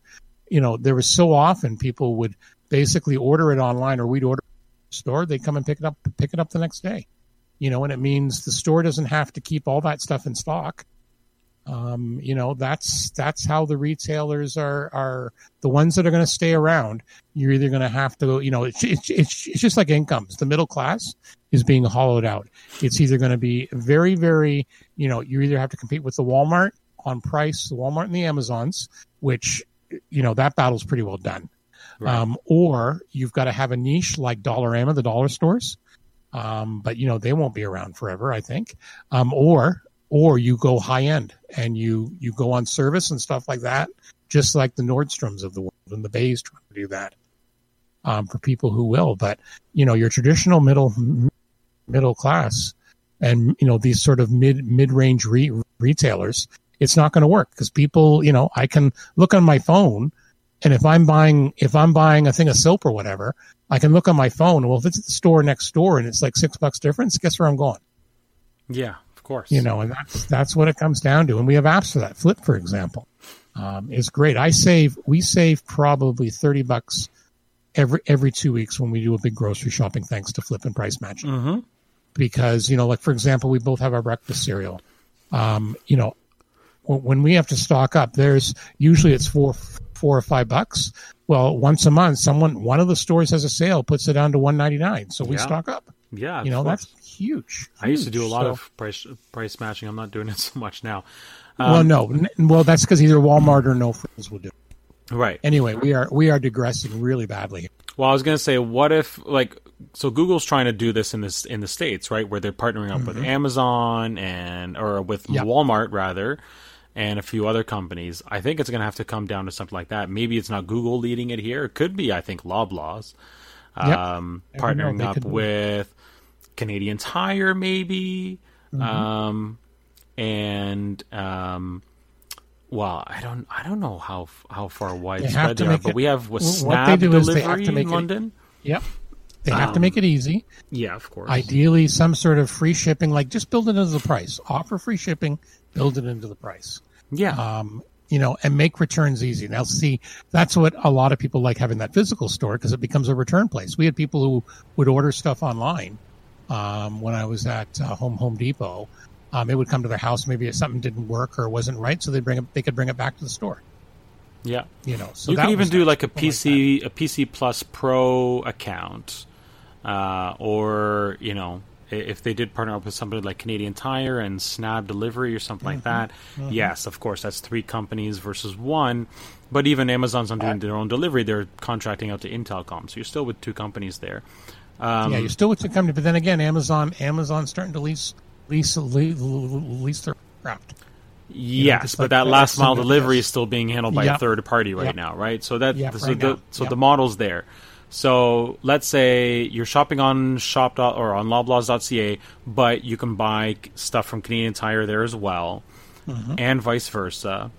You 0.50 0.60
know, 0.60 0.76
there 0.76 0.94
was 0.94 1.08
so 1.08 1.32
often 1.32 1.76
people 1.78 2.16
would 2.16 2.34
basically 2.68 3.16
order 3.16 3.52
it 3.52 3.58
online, 3.58 4.00
or 4.00 4.06
we'd 4.06 4.24
order 4.24 4.42
store. 4.90 5.26
They 5.26 5.38
come 5.38 5.56
and 5.56 5.66
pick 5.66 5.78
it 5.78 5.84
up, 5.84 5.96
pick 6.16 6.32
it 6.32 6.40
up 6.40 6.50
the 6.50 6.58
next 6.58 6.80
day. 6.80 7.06
You 7.58 7.70
know, 7.70 7.84
and 7.84 7.92
it 7.92 7.98
means 7.98 8.44
the 8.44 8.52
store 8.52 8.82
doesn't 8.82 9.06
have 9.06 9.32
to 9.34 9.40
keep 9.40 9.66
all 9.66 9.80
that 9.82 10.00
stuff 10.00 10.26
in 10.26 10.34
stock. 10.34 10.84
Um, 11.66 12.20
you 12.22 12.36
know 12.36 12.54
that's 12.54 13.10
that's 13.10 13.44
how 13.44 13.66
the 13.66 13.76
retailers 13.76 14.56
are 14.56 14.88
are 14.92 15.32
the 15.62 15.68
ones 15.68 15.96
that 15.96 16.06
are 16.06 16.12
going 16.12 16.22
to 16.22 16.26
stay 16.26 16.54
around. 16.54 17.02
You're 17.34 17.52
either 17.52 17.70
going 17.70 17.80
to 17.80 17.88
have 17.88 18.16
to 18.18 18.40
you 18.40 18.52
know 18.52 18.64
it's, 18.64 18.84
it's 18.84 19.10
it's 19.10 19.48
it's 19.48 19.60
just 19.60 19.76
like 19.76 19.90
incomes 19.90 20.36
the 20.36 20.46
middle 20.46 20.68
class 20.68 21.14
is 21.50 21.64
being 21.64 21.82
hollowed 21.82 22.24
out. 22.24 22.48
It's 22.82 23.00
either 23.00 23.18
going 23.18 23.32
to 23.32 23.36
be 23.36 23.68
very 23.72 24.14
very 24.14 24.68
you 24.94 25.08
know 25.08 25.22
you 25.22 25.40
either 25.40 25.58
have 25.58 25.70
to 25.70 25.76
compete 25.76 26.04
with 26.04 26.14
the 26.14 26.22
walmart 26.22 26.70
on 27.04 27.20
price 27.20 27.68
the 27.68 27.74
walmart 27.74 28.04
and 28.04 28.14
the 28.14 28.24
amazons 28.24 28.88
which 29.20 29.62
you 30.10 30.22
know 30.22 30.34
that 30.34 30.56
battle's 30.56 30.84
pretty 30.84 31.02
well 31.02 31.16
done 31.16 31.48
Right. 31.98 32.14
um, 32.14 32.36
or 32.44 33.00
you've 33.10 33.32
got 33.32 33.44
to 33.44 33.52
have 33.52 33.72
a 33.72 33.76
niche 33.76 34.18
like 34.18 34.42
dollarama 34.42 34.94
the 34.94 35.02
dollar 35.02 35.28
stores. 35.28 35.76
Um, 36.32 36.80
but 36.80 36.96
you 36.96 37.06
know 37.06 37.18
they 37.18 37.32
won't 37.32 37.54
be 37.54 37.64
around 37.64 37.96
forever 37.96 38.32
i 38.32 38.40
think. 38.40 38.76
Um, 39.10 39.32
or 39.32 39.82
or 40.10 40.38
you 40.38 40.56
go 40.56 40.78
high 40.78 41.04
end 41.04 41.34
and 41.56 41.76
you 41.76 42.12
you 42.18 42.32
go 42.32 42.52
on 42.52 42.66
service 42.66 43.10
and 43.10 43.20
stuff 43.20 43.48
like 43.48 43.60
that 43.60 43.88
just 44.28 44.54
like 44.54 44.74
the 44.74 44.82
nordstroms 44.82 45.44
of 45.44 45.54
the 45.54 45.60
world 45.60 45.72
and 45.90 46.04
the 46.04 46.08
bays 46.08 46.42
trying 46.42 46.62
to 46.68 46.74
do 46.74 46.86
that 46.88 47.14
um, 48.04 48.26
for 48.26 48.38
people 48.38 48.70
who 48.70 48.84
will. 48.84 49.16
But 49.16 49.38
you 49.72 49.86
know 49.86 49.94
your 49.94 50.08
traditional 50.08 50.60
middle 50.60 50.92
middle 51.88 52.14
class 52.14 52.74
and 53.20 53.56
you 53.60 53.66
know 53.66 53.78
these 53.78 54.02
sort 54.02 54.20
of 54.20 54.30
mid 54.30 54.66
mid 54.66 54.92
range 54.92 55.24
re- 55.24 55.52
retailers 55.78 56.48
it's 56.80 56.96
not 56.96 57.12
going 57.12 57.22
to 57.22 57.28
work 57.28 57.50
because 57.50 57.70
people 57.70 58.24
you 58.24 58.32
know 58.32 58.50
i 58.56 58.66
can 58.66 58.92
look 59.16 59.32
on 59.34 59.44
my 59.44 59.58
phone 59.58 60.12
and 60.62 60.72
if 60.72 60.84
i'm 60.84 61.06
buying 61.06 61.52
if 61.56 61.74
i'm 61.74 61.92
buying 61.92 62.26
a 62.26 62.32
thing 62.32 62.48
of 62.48 62.56
soap 62.56 62.84
or 62.84 62.92
whatever 62.92 63.34
i 63.70 63.78
can 63.78 63.92
look 63.92 64.08
on 64.08 64.16
my 64.16 64.28
phone 64.28 64.66
well 64.68 64.78
if 64.78 64.86
it's 64.86 64.98
at 64.98 65.04
the 65.04 65.12
store 65.12 65.42
next 65.42 65.72
door 65.72 65.98
and 65.98 66.06
it's 66.06 66.22
like 66.22 66.36
six 66.36 66.56
bucks 66.56 66.78
difference 66.78 67.18
guess 67.18 67.38
where 67.38 67.48
i'm 67.48 67.56
going 67.56 67.78
yeah, 68.68 68.96
of 69.16 69.22
course. 69.22 69.50
you 69.50 69.62
know, 69.62 69.80
and 69.80 69.92
that's 69.92 70.24
that's 70.26 70.56
what 70.56 70.68
it 70.68 70.76
comes 70.76 71.00
down 71.00 71.26
to. 71.28 71.38
And 71.38 71.46
we 71.46 71.54
have 71.54 71.64
apps 71.64 71.92
for 71.92 72.00
that. 72.00 72.14
Flipp, 72.14 72.44
for 72.44 72.56
example, 72.56 73.06
um, 73.54 73.92
is 73.92 74.10
great. 74.10 74.36
I 74.36 74.50
save 74.50 74.98
we 75.06 75.20
save 75.20 75.64
probably 75.66 76.30
thirty 76.30 76.62
bucks 76.62 77.08
every 77.74 78.00
every 78.06 78.32
two 78.32 78.52
weeks 78.52 78.80
when 78.80 78.90
we 78.90 79.02
do 79.02 79.14
a 79.14 79.18
big 79.20 79.34
grocery 79.34 79.70
shopping, 79.70 80.04
thanks 80.04 80.32
to 80.32 80.40
Flipp 80.40 80.64
and 80.64 80.74
price 80.74 81.00
matching. 81.00 81.30
Mm-hmm. 81.30 81.58
Because 82.14 82.68
you 82.68 82.76
know, 82.76 82.88
like 82.88 83.00
for 83.00 83.12
example, 83.12 83.50
we 83.50 83.58
both 83.58 83.80
have 83.80 83.94
our 83.94 84.02
breakfast 84.02 84.44
cereal. 84.44 84.80
Um, 85.32 85.76
you 85.86 85.96
know, 85.96 86.16
when 86.84 87.22
we 87.22 87.34
have 87.34 87.48
to 87.48 87.56
stock 87.56 87.94
up, 87.94 88.14
there's 88.14 88.54
usually 88.78 89.12
it's 89.12 89.26
four 89.26 89.54
four 89.96 90.16
or 90.16 90.22
five 90.22 90.48
bucks. 90.48 90.92
Well, 91.26 91.56
once 91.58 91.86
a 91.86 91.90
month, 91.90 92.18
someone 92.18 92.62
one 92.62 92.78
of 92.80 92.86
the 92.88 92.96
stores 92.96 93.30
has 93.30 93.42
a 93.44 93.48
sale, 93.48 93.82
puts 93.82 94.06
it 94.08 94.12
down 94.12 94.32
to 94.32 94.38
one 94.38 94.56
ninety 94.56 94.78
nine, 94.78 95.10
so 95.10 95.24
we 95.24 95.36
Yeah. 95.36 95.42
stock 95.42 95.68
up. 95.68 95.84
Yeah, 96.12 96.44
You 96.44 96.50
know, 96.52 96.62
course. 96.62 96.86
that's 96.86 97.16
huge. 97.16 97.68
I 97.82 97.88
used 97.88 98.04
to 98.04 98.10
do 98.10 98.24
a 98.24 98.28
lot 98.28 98.42
So- 98.42 98.50
of 98.50 98.76
price 98.76 99.06
price 99.32 99.58
matching. 99.58 99.88
I'm 99.88 99.96
not 99.96 100.10
doing 100.12 100.28
it 100.28 100.38
so 100.38 100.58
much 100.60 100.84
now. 100.84 101.04
well, 101.58 101.82
no, 101.82 102.12
well, 102.38 102.62
that's 102.64 102.82
because 102.82 103.02
either 103.02 103.16
Walmart 103.16 103.66
or 103.66 103.74
No 103.74 103.92
Frills 103.92 104.30
will 104.30 104.38
do. 104.38 104.48
it. 104.48 105.14
Right. 105.14 105.40
Anyway, 105.44 105.74
we 105.74 105.94
are 105.94 106.08
we 106.12 106.30
are 106.30 106.38
digressing 106.38 107.00
really 107.00 107.26
badly. 107.26 107.68
Well, 107.96 108.10
I 108.10 108.12
was 108.12 108.22
gonna 108.22 108.38
say, 108.38 108.58
what 108.58 108.92
if 108.92 109.18
like 109.26 109.56
so 109.94 110.10
Google's 110.10 110.44
trying 110.44 110.64
to 110.66 110.72
do 110.72 110.92
this 110.92 111.12
in 111.14 111.20
this 111.22 111.44
in 111.44 111.60
the 111.60 111.68
states, 111.68 112.10
right, 112.10 112.28
where 112.28 112.40
they're 112.40 112.52
partnering 112.52 112.90
up 112.90 113.04
with 113.06 113.16
Amazon 113.18 114.16
and 114.18 114.76
or 114.76 115.02
with 115.02 115.24
Mm-hmm. 115.24 115.34
Yep. 115.34 115.44
Walmart 115.44 115.92
rather, 115.92 116.38
and 116.96 117.18
a 117.20 117.22
few 117.22 117.46
other 117.46 117.62
companies. 117.62 118.22
I 118.26 118.40
think 118.40 118.58
it's 118.58 118.70
gonna 118.70 118.84
have 118.84 118.96
to 118.96 119.04
come 119.04 119.26
down 119.26 119.44
to 119.44 119.52
something 119.52 119.76
like 119.76 119.88
that. 119.88 120.10
Maybe 120.10 120.36
it's 120.38 120.50
not 120.50 120.66
Google 120.66 120.98
leading 120.98 121.30
it 121.30 121.38
here. 121.38 121.64
It 121.66 121.74
could 121.74 121.94
be, 121.96 122.12
I 122.12 122.20
think, 122.22 122.42
Loblaws, 122.42 123.14
Yep. 123.76 123.98
um, 123.98 124.42
know, 124.54 124.60
partnering 124.64 125.02
up 125.04 125.24
with 125.24 125.94
Canadian 126.56 126.96
Tire, 126.98 127.54
maybe, 127.54 128.38
Mm-hmm. 128.74 128.82
um, 128.82 129.58
and 130.18 131.02
um. 131.12 131.82
Well, 132.68 133.04
I 133.06 133.20
don't, 133.20 133.46
I 133.48 133.62
don't 133.62 133.78
know 133.78 133.96
how 133.98 134.26
how 134.50 134.66
far 134.68 134.94
widespread 134.96 135.56
to 135.58 135.64
they 135.64 135.70
are, 135.70 135.78
but 135.78 135.90
it- 135.90 135.94
we 135.94 136.04
have 136.04 136.28
with 136.30 136.42
what 136.42 136.48
Snap 136.52 136.88
they 136.98 137.06
do 137.06 137.16
is 137.16 137.26
they 137.28 137.34
have 137.34 137.42
delivery 137.44 137.64
to 137.66 137.72
make 137.72 137.82
in 137.86 137.88
it- 137.92 137.94
London. 137.94 138.32
Yep, 138.64 138.82
they 139.44 139.52
have 139.52 139.68
Um, 139.68 139.74
to 139.74 139.80
make 139.80 139.96
it 139.96 140.02
easy. 140.04 140.44
Yeah, 140.70 140.96
of 140.96 141.08
course. 141.10 141.30
Ideally, 141.30 141.86
some 141.86 142.14
sort 142.16 142.38
of 142.38 142.50
free 142.50 142.74
shipping, 142.74 143.10
like 143.10 143.28
just 143.28 143.50
build 143.50 143.68
it 143.68 143.76
into 143.76 143.86
the 143.92 144.00
price. 144.00 144.40
Offer 144.48 144.78
free 144.78 144.96
shipping, 144.96 145.38
build 145.74 145.96
it 145.96 146.06
into 146.06 146.26
the 146.26 146.34
price. 146.34 146.80
Yeah, 147.10 147.30
Um, 147.58 147.82
you 148.08 148.18
know, 148.18 148.36
and 148.42 148.56
make 148.56 148.78
returns 148.78 149.24
easy. 149.24 149.48
Now, 149.48 149.64
see, 149.64 150.00
that's 150.30 150.56
what 150.56 150.74
a 150.84 150.90
lot 150.90 151.12
of 151.12 151.18
people 151.18 151.40
like 151.40 151.58
having 151.58 151.78
that 151.78 151.92
physical 151.92 152.28
store 152.28 152.52
because 152.52 152.72
it 152.72 152.80
becomes 152.80 153.08
a 153.08 153.14
return 153.14 153.48
place. 153.48 153.76
We 153.76 153.84
had 153.84 153.96
people 153.96 154.22
who 154.22 154.44
would 154.76 154.88
order 154.88 155.10
stuff 155.10 155.42
online 155.42 155.98
um, 156.48 157.00
when 157.00 157.14
I 157.14 157.24
was 157.24 157.46
at 157.46 157.80
uh, 157.80 157.94
Home 157.96 158.16
Home 158.16 158.36
Depot. 158.36 158.88
Um, 159.32 159.50
it 159.50 159.56
would 159.56 159.68
come 159.68 159.82
to 159.82 159.88
their 159.88 159.98
house. 159.98 160.26
Maybe 160.26 160.46
if 160.46 160.54
something 160.54 160.80
didn't 160.80 161.08
work 161.08 161.38
or 161.38 161.48
wasn't 161.48 161.78
right, 161.78 162.00
so 162.02 162.10
they 162.10 162.20
bring 162.20 162.38
it. 162.38 162.54
They 162.54 162.62
could 162.62 162.76
bring 162.76 162.88
it 162.88 162.96
back 162.96 163.16
to 163.18 163.24
the 163.24 163.30
store. 163.30 163.60
yeah. 164.44 164.64
You 164.84 164.96
know, 164.96 165.10
so 165.14 165.32
you 165.32 165.36
can 165.36 165.50
even 165.50 165.68
do 165.68 165.84
like 165.84 166.04
a 166.04 166.08
PC, 166.08 166.84
a 166.84 166.90
PC 166.90 167.30
Plus 167.30 167.64
Pro 167.64 168.42
account, 168.42 169.26
uh, 169.84 170.34
or 170.38 171.16
you 171.20 171.34
know, 171.34 171.60
if 171.90 172.22
they 172.22 172.34
did 172.34 172.52
partner 172.54 172.74
up 172.76 172.84
with 172.84 172.94
somebody 172.94 173.22
like 173.22 173.38
Canadian 173.38 173.74
Tire 173.74 174.18
and 174.18 174.40
Snab 174.40 174.86
Delivery 174.86 175.34
or 175.34 175.38
something 175.38 175.66
like 175.66 175.82
that. 175.84 176.10
Mm-hmm. 176.36 176.50
Yes, 176.52 176.86
of 176.86 177.00
course, 177.00 177.22
that's 177.22 177.40
three 177.40 177.62
companies 177.62 178.18
versus 178.18 178.56
one. 178.56 179.06
But 179.52 179.66
even 179.68 179.88
Amazon's 179.90 180.30
not 180.30 180.40
doing 180.40 180.58
their 180.58 180.74
own 180.74 180.88
delivery; 180.88 181.22
they're 181.22 181.46
contracting 181.60 182.10
out 182.10 182.22
to 182.22 182.30
Intelcom, 182.30 182.90
so 182.90 182.96
you're 182.96 183.04
still 183.04 183.24
with 183.24 183.40
two 183.40 183.52
companies 183.54 183.98
there. 183.98 184.22
Um, 184.80 185.12
yeah, 185.12 185.18
you're 185.18 185.28
still 185.28 185.48
with 185.48 185.60
the 185.60 185.68
company, 185.68 185.92
but 185.92 186.02
then 186.04 186.16
again, 186.16 186.40
Amazon, 186.40 186.92
Amazon's 187.00 187.50
starting 187.50 187.72
to 187.74 187.80
lease 187.80 188.14
lease 188.48 188.76
lease, 188.76 189.16
lease 189.20 190.00
their 190.00 190.14
craft. 190.42 190.74
Yes, 191.28 191.82
just 191.82 191.96
but 191.96 192.04
like 192.04 192.10
that 192.10 192.26
last 192.26 192.58
mile 192.58 192.74
delivery 192.74 193.18
is 193.18 193.26
still 193.26 193.46
being 193.46 193.68
handled 193.68 193.94
by 193.94 194.04
Yeah. 194.04 194.14
a 194.14 194.18
third 194.18 194.44
party 194.44 194.74
right 194.74 194.86
Yeah. 194.86 194.92
now, 194.92 195.16
right? 195.16 195.42
So 195.42 195.58
that 195.58 195.76
Yeah, 195.76 195.90
so 195.90 196.08
right 196.08 196.18
the 196.20 196.38
so 196.50 196.64
the 196.64 196.76
model's 196.76 197.16
there. 197.16 197.44
So 197.88 198.58
let's 198.62 198.86
say 198.86 199.42
you're 199.42 199.64
shopping 199.64 200.00
on 200.00 200.38
shop 200.38 200.78
or 200.78 201.14
on 201.14 201.26
loblaws.ca, 201.28 202.18
but 202.46 202.84
you 202.84 202.96
can 202.96 203.14
buy 203.14 203.56
stuff 203.74 204.06
from 204.06 204.22
Canadian 204.22 204.54
Tire 204.54 204.86
there 204.86 205.02
as 205.02 205.14
well, 205.14 205.62
and 206.38 206.60
vice 206.60 206.88
versa. 206.88 207.50